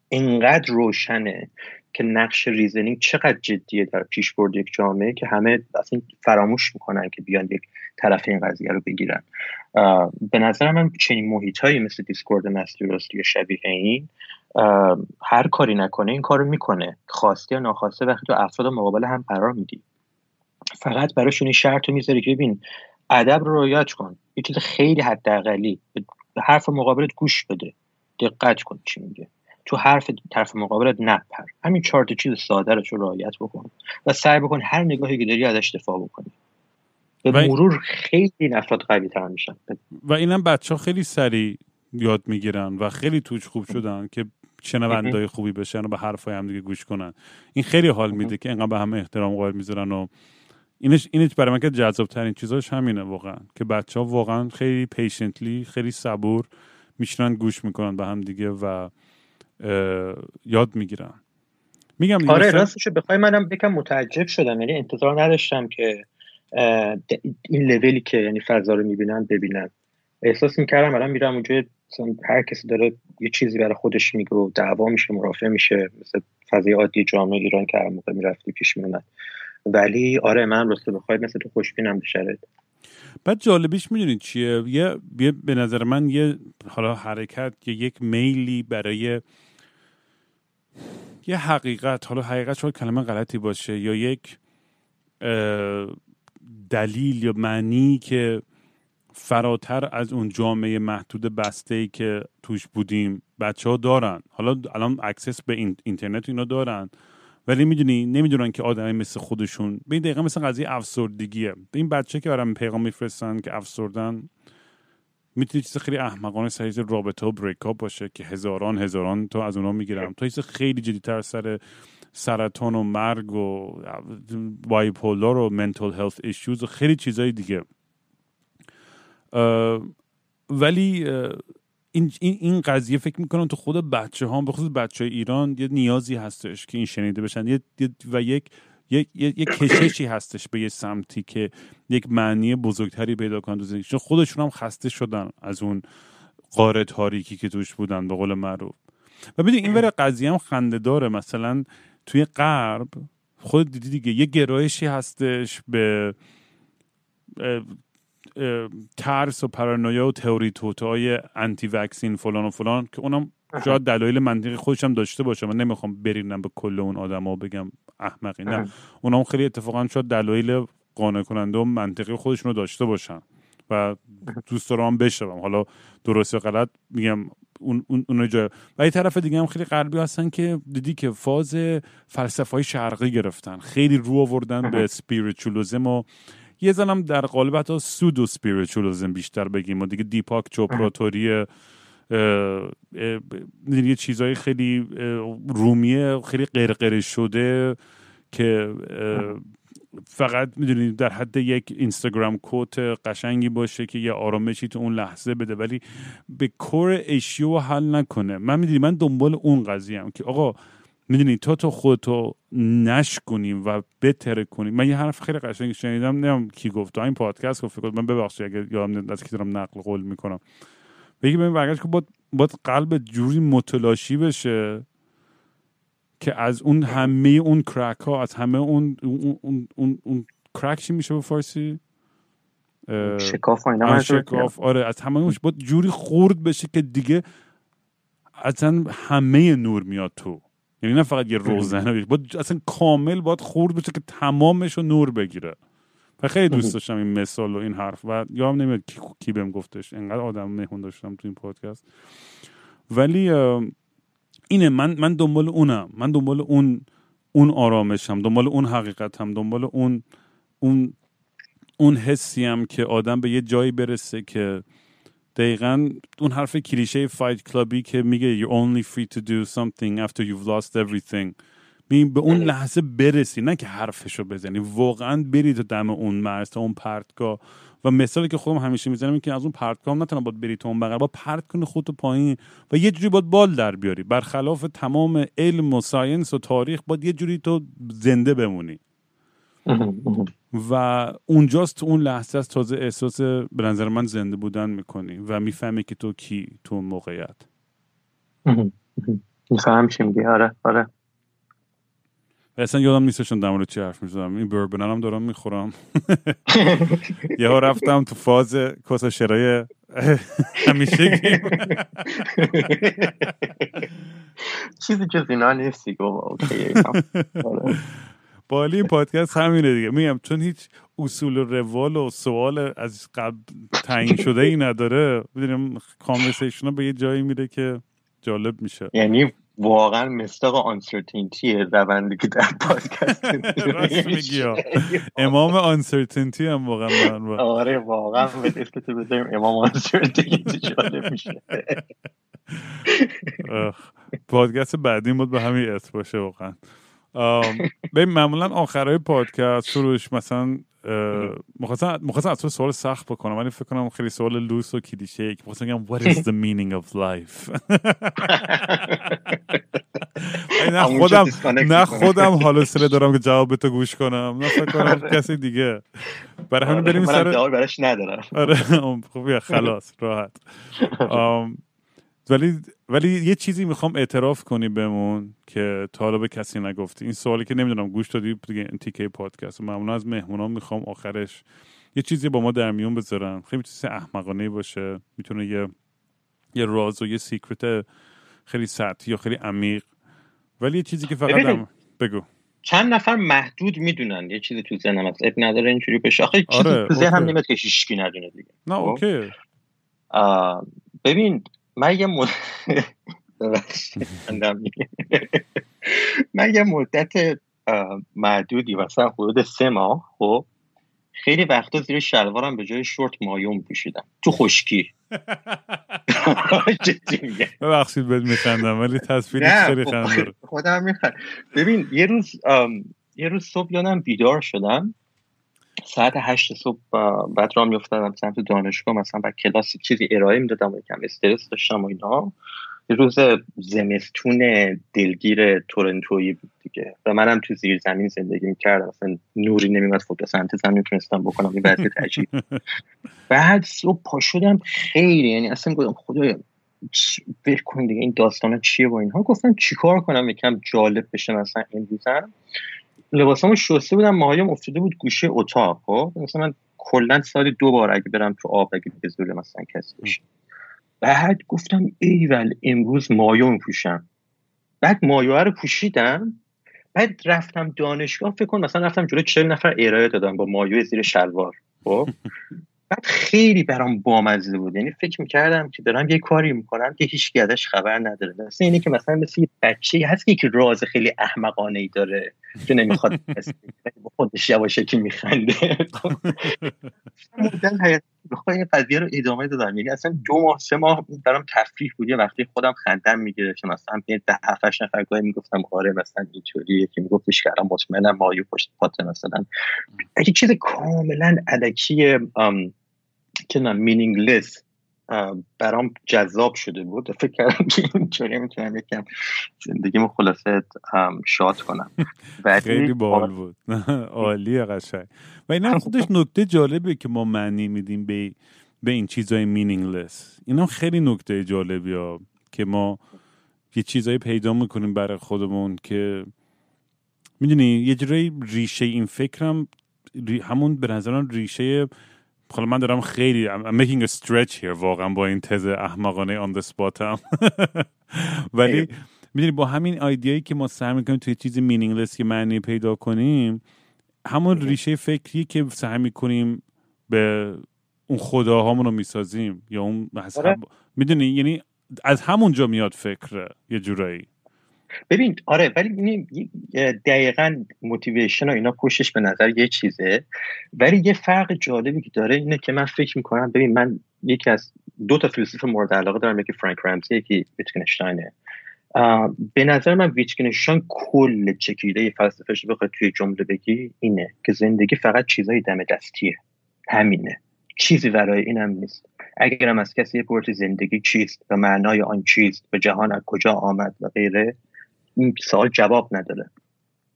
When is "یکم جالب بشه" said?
450.29-451.33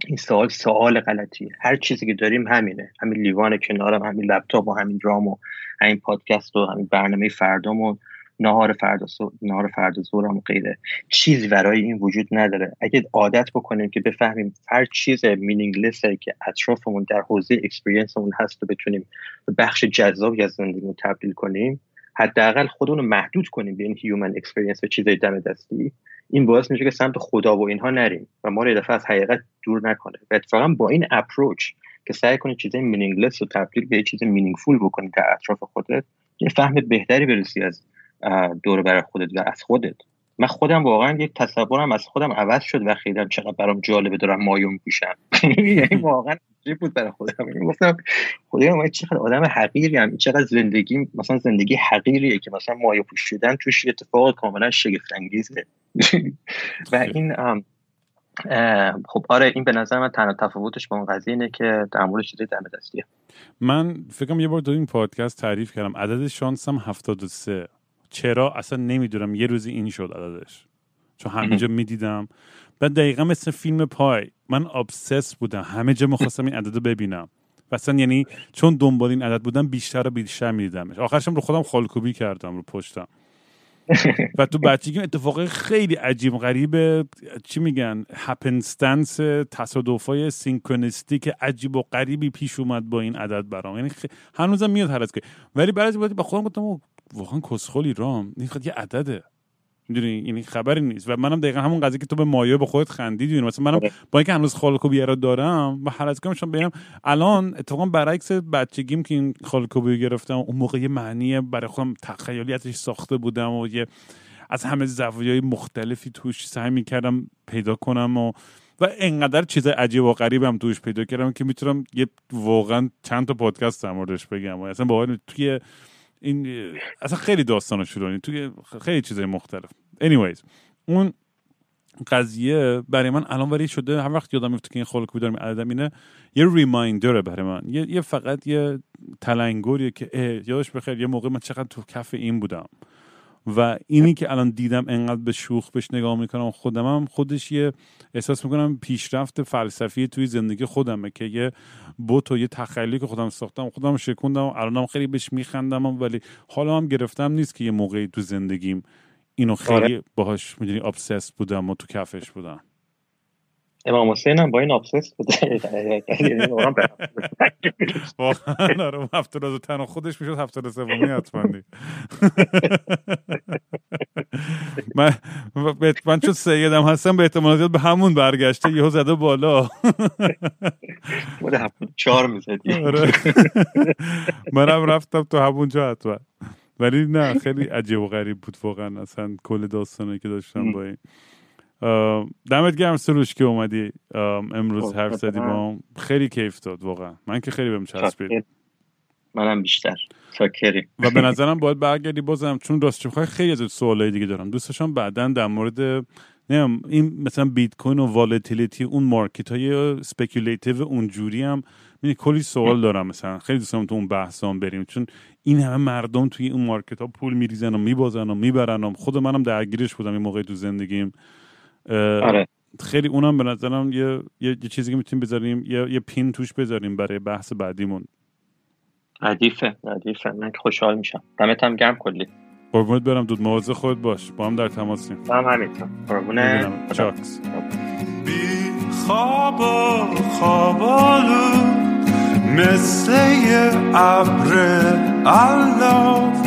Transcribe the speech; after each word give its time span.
این 0.08 0.18
سوال 0.18 0.50
سوال 0.50 1.00
غلطیه. 1.00 1.50
هر 1.62 1.76
چیزی 1.76 2.06
که 2.06 2.14
داریم 2.14 2.48
همینه. 2.48 2.92
همین 3.00 3.22
لیوان 3.22 3.58
کنارم 3.58 4.04
همین 4.04 4.32
لپتاپ 4.32 4.68
و 4.68 4.74
همین 4.74 5.00
درام 5.04 5.28
و 5.28 5.36
همین 5.82 6.00
پادکست 6.00 6.56
و 6.56 6.66
همین 6.66 6.88
برنامه 6.92 7.30
فردامون 7.30 7.98
نهار 8.40 8.74
فردا 8.74 9.06
نهار 9.42 9.68
فردا 9.68 10.02
زورم 10.02 10.40
غیره. 10.40 10.78
چیزی 11.10 11.48
برای 11.48 11.82
این 11.82 11.98
وجود 11.98 12.28
نداره. 12.32 12.74
اگه 12.82 13.04
عادت 13.14 13.50
بکنیم 13.56 13.90
که 13.90 14.00
بفهمیم 14.00 14.54
هر 14.68 14.86
چیز 14.86 15.26
meaninglessه 15.26 16.18
که 16.22 16.36
اطرافمون 16.48 17.06
در 17.10 17.22
حوزه 17.22 17.62
اکسپریانسمون 17.64 18.32
هست 18.40 18.64
و 18.64 18.66
بتونیم 18.66 19.06
به 19.46 19.54
بخش 19.58 19.84
جذابی 19.84 20.44
از 20.44 20.52
زندگیمون 20.52 20.96
تبدیل 21.04 21.34
کنیم 21.34 21.80
حداقل 22.14 22.68
خودمون 22.68 22.98
رو 22.98 23.06
محدود 23.06 23.48
کنیم 23.48 23.76
به 23.76 23.84
این 23.84 23.98
human 23.98 24.34
experience 24.38 24.84
و 24.84 24.88
چیزای 24.88 25.16
دم 25.16 25.40
دستی. 25.40 25.92
این 26.30 26.46
باعث 26.46 26.72
میشه 26.72 26.84
که 26.84 26.92
سمت 26.92 27.18
خدا 27.18 27.58
و 27.58 27.70
اینها 27.70 27.90
نریم 27.90 28.28
و 28.44 28.52
ما 28.52 28.64
رو 28.64 28.74
دفعه 28.74 28.96
از 28.96 29.06
حقیقت 29.06 29.40
دور 29.64 29.90
نکنه. 29.90 30.18
و 30.32 30.36
اتفاقا 30.36 30.68
با 30.68 30.90
این 30.90 31.06
approach 31.12 31.72
که 32.06 32.14
سعی 32.14 32.38
کنی 32.38 32.56
چیزای 32.56 32.82
meaningless 32.82 33.42
رو 33.42 33.48
تبدیل 33.52 33.86
به 33.86 34.04
چیز 34.04 34.24
meaningful 34.24 34.78
بکنی 34.78 35.10
در 35.18 35.34
اطراف 35.34 35.60
خودت 35.74 36.04
یه 36.40 36.50
فهم 36.50 36.74
بهتری 36.74 37.26
برسی 37.26 37.62
از 37.62 37.84
دور 38.64 38.82
بر 38.82 39.02
خودت 39.02 39.30
و 39.36 39.44
از 39.46 39.64
خودت. 39.64 39.96
من 40.40 40.48
خودم 40.48 40.84
واقعا 40.84 41.18
یک 41.20 41.34
تصورم 41.36 41.92
از 41.92 42.06
خودم 42.06 42.32
عوض 42.32 42.64
شد 42.64 42.82
و 42.88 42.94
خیلی 42.94 43.26
چقدر 43.30 43.52
برام 43.52 43.80
جالبه 43.80 44.18
دارم 44.18 44.44
مایوم 44.44 44.78
پوشم. 44.78 45.16
یعنی 45.58 45.96
واقعا 46.02 46.36
بود 46.80 46.94
برای 46.94 47.12
خودم. 47.12 47.48
یعنی 47.48 47.66
گفتم 47.66 47.98
خدایا 48.50 48.76
من 48.76 48.90
چقدر 48.90 49.18
آدم 49.18 49.46
حقیری 49.46 49.98
هم. 49.98 50.18
چقدر 50.18 50.46
زندگی 50.46 51.08
مثلا 51.16 51.38
زندگی 51.38 51.76
حقیریه 51.76 52.40
که 52.40 52.52
مثلا 52.54 52.76
مایو 52.76 53.04
پوشیدن 53.04 53.56
توش 53.56 53.86
اتفاق 53.88 54.36
کاملا 54.36 54.72
شگفت 54.72 55.14
انگیزه 55.16 55.66
و 56.92 56.96
این 56.96 57.36
خب 59.08 59.26
آره 59.30 59.52
این 59.56 59.64
به 59.64 59.72
نظر 59.72 60.00
من 60.00 60.10
تنها 60.10 60.34
تفاوتش 60.34 60.88
با 60.88 60.98
اون 60.98 61.06
قضیه 61.06 61.34
اینه 61.34 61.50
که 61.50 61.88
در 61.92 62.06
مورد 62.06 62.24
چیزای 62.24 62.48
دم 62.48 62.64
دستیه. 62.78 63.06
من 63.62 64.06
فکرم 64.12 64.40
یه 64.40 64.48
بار 64.48 64.62
دو 64.62 64.72
این 64.72 64.86
پادکست 64.86 65.38
تعریف 65.38 65.74
کردم. 65.74 65.98
عدد 65.98 66.28
شانسم 66.28 66.78
73 66.78 67.68
چرا 68.18 68.54
اصلا 68.54 68.78
نمی‌دونم 68.78 69.36
یه 69.36 69.48
روزی 69.48 69.72
این 69.72 69.90
شد 69.90 70.12
عددش 70.16 70.66
چون 71.18 71.32
همه 71.32 71.58
جا 71.58 71.68
می‌دیدم. 71.68 72.28
بعد 72.80 72.94
دقیقا 72.94 73.24
مثل 73.24 73.52
فیلم 73.52 73.86
پای. 73.86 74.28
من 74.50 74.66
آبسس 74.66 75.36
بودم. 75.36 75.62
همه 75.62 75.94
جا 75.94 76.08
می‌خواستم 76.08 76.46
این 76.46 76.56
عدد 76.56 76.76
رو 76.76 76.82
ببینم. 76.82 77.30
و 77.72 77.76
اصلا 77.76 78.00
یعنی 78.00 78.26
چون 78.54 78.76
دنبال 78.76 79.10
این 79.10 79.22
عدد 79.22 79.44
بودم 79.44 79.68
بیشتر 79.68 80.08
و 80.08 80.10
بیشتر 80.10 80.52
میدیدمش. 80.52 81.00
آخرشم 81.00 81.36
رو 81.36 81.42
خودم 81.42 81.64
خالکوبی 81.64 82.14
کردم 82.14 82.56
رو 82.56 82.62
پشتم. 82.62 83.08
و 84.38 84.46
تو 84.46 84.60
بچگی 84.60 85.00
اتفاق 85.00 85.46
خیلی 85.46 85.96
عجیب 85.96 86.38
غریب 86.38 87.02
چی 87.44 87.60
میگن 87.60 88.06
هپنستنس 88.14 89.16
تصادفای 89.52 90.30
سینکرونیستیک 90.30 91.30
عجیب 91.42 91.76
و 91.76 91.82
غریبی 91.82 92.30
پیش 92.30 92.60
اومد 92.60 92.90
با 92.90 93.02
این 93.02 93.16
عدد 93.16 93.50
برام. 93.50 93.76
یعنی 93.76 93.90
خ... 93.90 94.06
هنوزم 94.36 94.70
میاد 94.70 94.90
هر 94.90 95.04
از 95.04 95.12
که. 95.12 95.22
ولی 95.56 95.72
بعضی 95.72 95.98
با 95.98 96.24
خودم 96.24 96.44
گفتم 96.44 96.82
واقعا 97.14 97.40
کسخلی 97.40 97.94
رام. 97.94 98.34
این 98.38 98.50
یه 98.64 98.72
عدده. 98.72 99.24
می‌دونی؟ 99.90 100.18
یعنی 100.18 100.44
خبری 100.44 100.82
نیست. 100.82 101.10
و 101.10 101.16
منم 101.18 101.40
دقیقا 101.40 101.62
همون 101.62 101.80
قضیه 101.80 102.00
که 102.00 102.06
تو 102.06 102.16
به 102.16 102.24
مایه 102.24 102.58
به 102.58 102.66
خودت 102.66 102.90
خندیدی. 102.90 103.42
مثلا 103.42 103.66
منم 103.66 103.76
آره. 103.76 103.92
با 104.12 104.20
اینکه 104.20 104.34
هنوز 104.34 104.56
خالکوبی 104.56 105.02
رو 105.02 105.16
دارم 105.16 105.84
و 105.86 105.90
هر 105.90 106.08
از 106.08 106.20
میشم 106.26 106.52
ببینم 106.52 106.72
الان 107.04 107.56
اتفاقا 107.58 107.86
برعکس 107.86 108.32
بچگیم 108.32 109.04
که 109.04 109.16
این 109.16 109.34
خالکوبی 109.44 110.00
گرفتم 110.00 110.38
اون 110.38 110.56
موقع 110.56 110.80
یه 110.80 110.88
معنی 110.88 111.42
برای 111.42 111.68
خودم 111.68 111.94
تخیلی 112.02 112.54
ازش 112.54 112.76
ساخته 112.76 113.18
بودم 113.18 113.52
و 113.52 113.68
یه 113.68 113.86
از 114.50 114.64
همه 114.64 114.86
زوایای 114.86 115.42
مختلفی 115.42 116.12
توش 116.14 116.48
سعی 116.48 116.70
می‌کردم 116.70 117.30
پیدا 117.48 117.76
کنم 117.76 118.18
و 118.18 118.32
و 118.82 118.88
انقدر 119.00 119.44
چیز 119.44 119.68
عجیب 119.68 120.04
و 120.04 120.14
غریبم 120.14 120.58
توش 120.58 120.82
پیدا 120.82 121.06
کردم 121.06 121.32
که 121.32 121.44
می‌تونم 121.44 121.84
یه 121.94 122.08
واقعا 122.34 122.90
چند 123.04 123.28
تا 123.28 123.34
پادکست 123.34 123.84
در 123.84 123.92
موردش 123.92 124.28
بگم. 124.28 124.60
و 124.60 124.64
اصلا 124.64 124.86
باور 124.86 125.18
توی 125.28 125.60
این 126.22 126.48
اصلا 127.02 127.18
خیلی 127.18 127.44
داستان 127.44 127.84
شروع 127.84 128.18
توی 128.18 128.52
خیلی 128.82 129.02
چیزای 129.02 129.26
مختلف. 129.26 129.70
Anyways 130.04 130.42
اون 130.86 131.14
قضیه 132.08 132.84
برای 132.90 133.10
من 133.10 133.26
الان 133.28 133.50
وری 133.50 133.68
شده. 133.68 134.02
هر 134.02 134.12
وقت 134.12 134.34
یادم 134.34 134.52
میفته 134.52 134.70
که 134.70 134.76
این 134.76 134.86
خلق 134.86 135.20
دارم 135.20 135.36
عددم 135.38 135.70
اینه 135.70 135.92
یه 136.36 136.54
ریمایندره 136.54 137.22
برای 137.22 137.46
من. 137.46 137.62
یه, 137.66 137.86
یه 137.90 138.02
فقط 138.02 138.48
یه 138.48 138.80
تلنگریه 139.22 139.92
که 139.92 140.42
یادش 140.48 140.72
بخیر 140.72 141.02
یه 141.02 141.08
موقع 141.08 141.30
من 141.30 141.40
چقدر 141.40 141.68
تو 141.70 141.82
کف 141.88 142.14
این 142.14 142.40
بودم. 142.40 142.66
و 143.48 143.78
اینی 143.88 144.14
که 144.14 144.32
الان 144.32 144.50
دیدم 144.50 144.86
انقدر 144.88 145.22
به 145.22 145.32
شوخ 145.32 145.72
بهش 145.72 145.88
نگاه 145.94 146.20
می‌کنم 146.20 146.52
خودم 146.52 146.86
هم 146.86 147.06
خودش 147.06 147.52
یه 147.52 147.72
احساس 148.14 148.46
می‌کنم 148.46 148.78
پیشرفت 148.78 149.44
فلسفی 149.44 150.08
توی 150.08 150.28
زندگی 150.28 150.66
خودمه 150.66 151.10
که 151.10 151.26
یه 151.26 151.52
بوت 151.98 152.32
و 152.32 152.38
یه 152.38 152.48
تخیلی 152.48 153.00
که 153.00 153.08
خودم 153.08 153.30
ساختم 153.30 153.70
خودم 153.70 153.98
شکوندم 153.98 154.44
الانم 154.44 154.86
خیلی 154.86 155.08
بهش 155.08 155.34
میخندم 155.34 155.86
ولی 155.86 156.20
حالا 156.50 156.78
هم 156.78 156.88
گرفتم 156.88 157.32
نیست 157.32 157.56
که 157.56 157.64
یه 157.64 157.72
موقعی 157.72 158.08
تو 158.08 158.22
زندگیم 158.22 158.84
اینو 159.36 159.56
خیلی 159.56 159.84
آره. 159.84 160.04
باهاش 160.16 160.62
می‌دونی 160.62 160.80
ابسس 160.80 161.32
بودم 161.32 161.70
و 161.70 161.76
تو 161.76 161.88
کفش 161.88 162.32
بودم 162.32 162.60
امام 163.88 164.12
حسین 164.12 164.40
هم 164.40 164.52
با 164.52 164.60
این 164.60 164.72
آبسس 164.72 165.14
بوده 165.14 165.64
واقعا 168.20 168.86
آره 168.86 169.10
هفتاد 169.14 169.46
از 169.46 169.60
تنها 169.60 169.86
خودش 169.86 170.22
می‌شد 170.22 170.40
هفتاد 170.40 170.70
سومی 170.70 171.06
حتما 171.06 171.44
من 174.96 175.14
من 176.06 176.20
چون 176.20 176.34
سیدم 176.34 176.84
هستم 176.84 177.18
به 177.18 177.24
احتمال 177.24 177.58
زیاد 177.58 177.72
به 177.72 177.80
همون 177.80 178.14
برگشته 178.14 178.72
یهو 178.72 178.90
زده 178.90 179.16
بالا 179.16 179.70
چهار 181.96 182.28
می‌زدی 182.28 182.74
آره. 182.74 183.12
منم 184.54 184.86
رفتم 184.86 185.24
تو 185.24 185.38
همونجا 185.38 185.92
حتما 185.92 186.18
ولی 186.80 187.06
نه 187.06 187.40
خیلی 187.40 187.64
عجیب 187.64 188.00
و 188.00 188.08
غریب 188.08 188.42
بود 188.42 188.58
واقعا 188.64 189.02
اصلا 189.02 189.38
کل 189.44 189.68
داستانه 189.68 190.20
که 190.20 190.30
داشتم 190.30 190.72
با 190.72 190.84
این 190.84 190.98
دمت 192.52 192.76
گرم 192.76 192.98
سروش 192.98 193.34
که 193.34 193.44
اومدی. 193.44 193.92
امروز 194.16 194.84
خب، 194.84 194.96
حرف 194.96 195.14
زدی 195.14 195.40
با 195.40 195.78
خیلی 195.96 196.30
کیف 196.30 196.60
داد 196.60 196.84
واقعا. 196.84 197.14
من 197.28 197.40
که 197.40 197.52
خیلی 197.52 197.70
بهم 197.70 197.86
چسبید. 197.86 198.46
منم 199.34 199.62
بیشتر. 199.62 199.96
شاکری. 200.38 200.88
و 201.04 201.10
به 201.10 201.22
نظرم 201.22 201.58
باید 201.58 201.80
برگردی 201.80 202.22
بازم 202.22 202.58
چون 202.58 202.82
راستش 202.82 203.08
خیلی 203.08 203.52
از 203.52 203.72
سوالای 203.72 204.12
دیگه 204.12 204.26
دارم. 204.26 204.50
دوستشم 204.50 204.94
بعدا 204.94 205.28
در 205.28 205.48
مورد 205.48 206.06
نه 206.50 206.80
این 206.90 207.24
مثلا 207.24 207.46
بیت 207.46 207.76
کوین 207.76 208.00
و 208.00 208.06
volatility 208.06 208.84
اون 208.84 209.04
market 209.04 209.52
های 209.52 209.96
speculative 210.04 210.84
اونجوری 210.84 211.44
هم. 211.44 211.64
می 212.02 212.16
کلی 212.16 212.42
سوال 212.42 212.82
دارم 212.82 213.08
مثلا. 213.08 213.40
خیلی 213.40 213.60
دوستم 213.60 213.86
تو 213.86 213.96
اون 213.96 214.08
بحثام 214.08 214.60
بریم. 214.60 214.86
چون 214.86 215.06
این 215.44 215.60
همه 215.60 215.78
مردم 215.78 216.30
توی 216.30 216.50
اون 216.50 216.66
market 216.66 217.02
ها 217.02 217.08
پول 217.08 217.34
میریزن 217.34 217.76
و 217.76 217.78
میبازن 217.78 218.30
و 218.30 218.36
می‌برن 218.36 218.84
و 218.84 218.94
خود 218.94 219.18
منم 219.18 219.44
درگیرش 219.44 219.96
بودم 219.96 220.12
این 220.12 220.22
موقع 220.22 220.42
تو 220.42 220.56
زندگیم. 220.56 221.12
آره. 221.96 222.48
خیلی 222.80 223.08
اونم 223.08 223.38
به 223.38 223.44
نظرم 223.44 223.92
یه, 223.92 224.22
یه, 224.40 224.56
چیزی 224.56 224.92
که 224.92 224.98
می‌تونیم 224.98 225.20
بذاریم 225.20 225.64
یه, 225.66 225.92
یه 225.92 226.00
pin 226.00 226.32
توش 226.32 226.54
بذاریم 226.54 226.96
برای 226.96 227.20
بحث 227.20 227.54
بعدیمون. 227.54 228.06
ردیفه 229.22 229.76
ردیفه. 229.84 230.32
من 230.32 230.52
خوشحال 230.60 230.96
میشم. 230.98 231.24
دمت 231.40 231.64
هم 231.64 231.76
گرم 231.76 231.96
کلی. 231.96 232.28
قربونت 232.72 233.02
برم. 233.02 233.26
دود 233.26 233.42
مواظب 233.42 233.74
خود 233.74 234.02
باش. 234.02 234.32
با 234.32 234.48
هم 234.48 234.56
در 234.56 234.68
تماسیم 234.68 235.24
با 235.24 235.36
هم 235.36 235.46
همینطور 235.46 235.88
قربونه 236.08 236.72
چاکس 236.94 237.42
بی 238.26 238.68
خواب 238.92 239.60
و 239.60 240.16
خوابالو 240.16 241.78
مثل 242.58 243.12
یه 243.48 243.72
ابر 243.96 244.54
الاف 245.26 246.46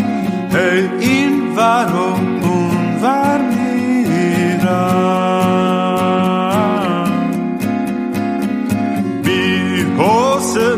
هی 0.55 1.09
این 1.09 1.57
ور 1.57 1.93
و 1.95 1.99
اون 2.47 3.03
ور 3.03 3.41
میرم. 3.49 5.19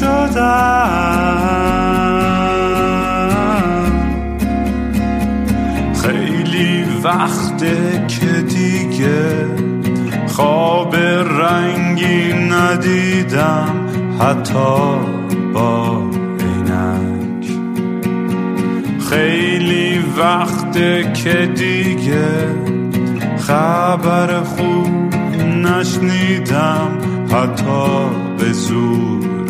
شدم. 0.00 1.58
خیلی 6.02 6.84
وقته 7.04 8.04
که 8.08 8.26
دیگه 8.26 9.46
خواب 10.26 10.96
رنگی 10.96 12.32
ندیدم 12.32 13.88
حتی 14.20 14.98
با 15.54 16.02
عینک. 16.40 17.46
خیلی 19.10 20.04
وقته 20.18 21.12
که 21.12 21.46
دیگه 21.54 22.28
خبر 23.38 24.40
خوب 24.42 25.14
نشنیدم 25.44 26.98
حتی 27.32 28.08
به 28.38 28.52
زور. 28.52 29.37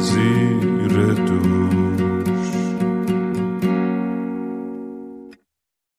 زیر 0.00 0.49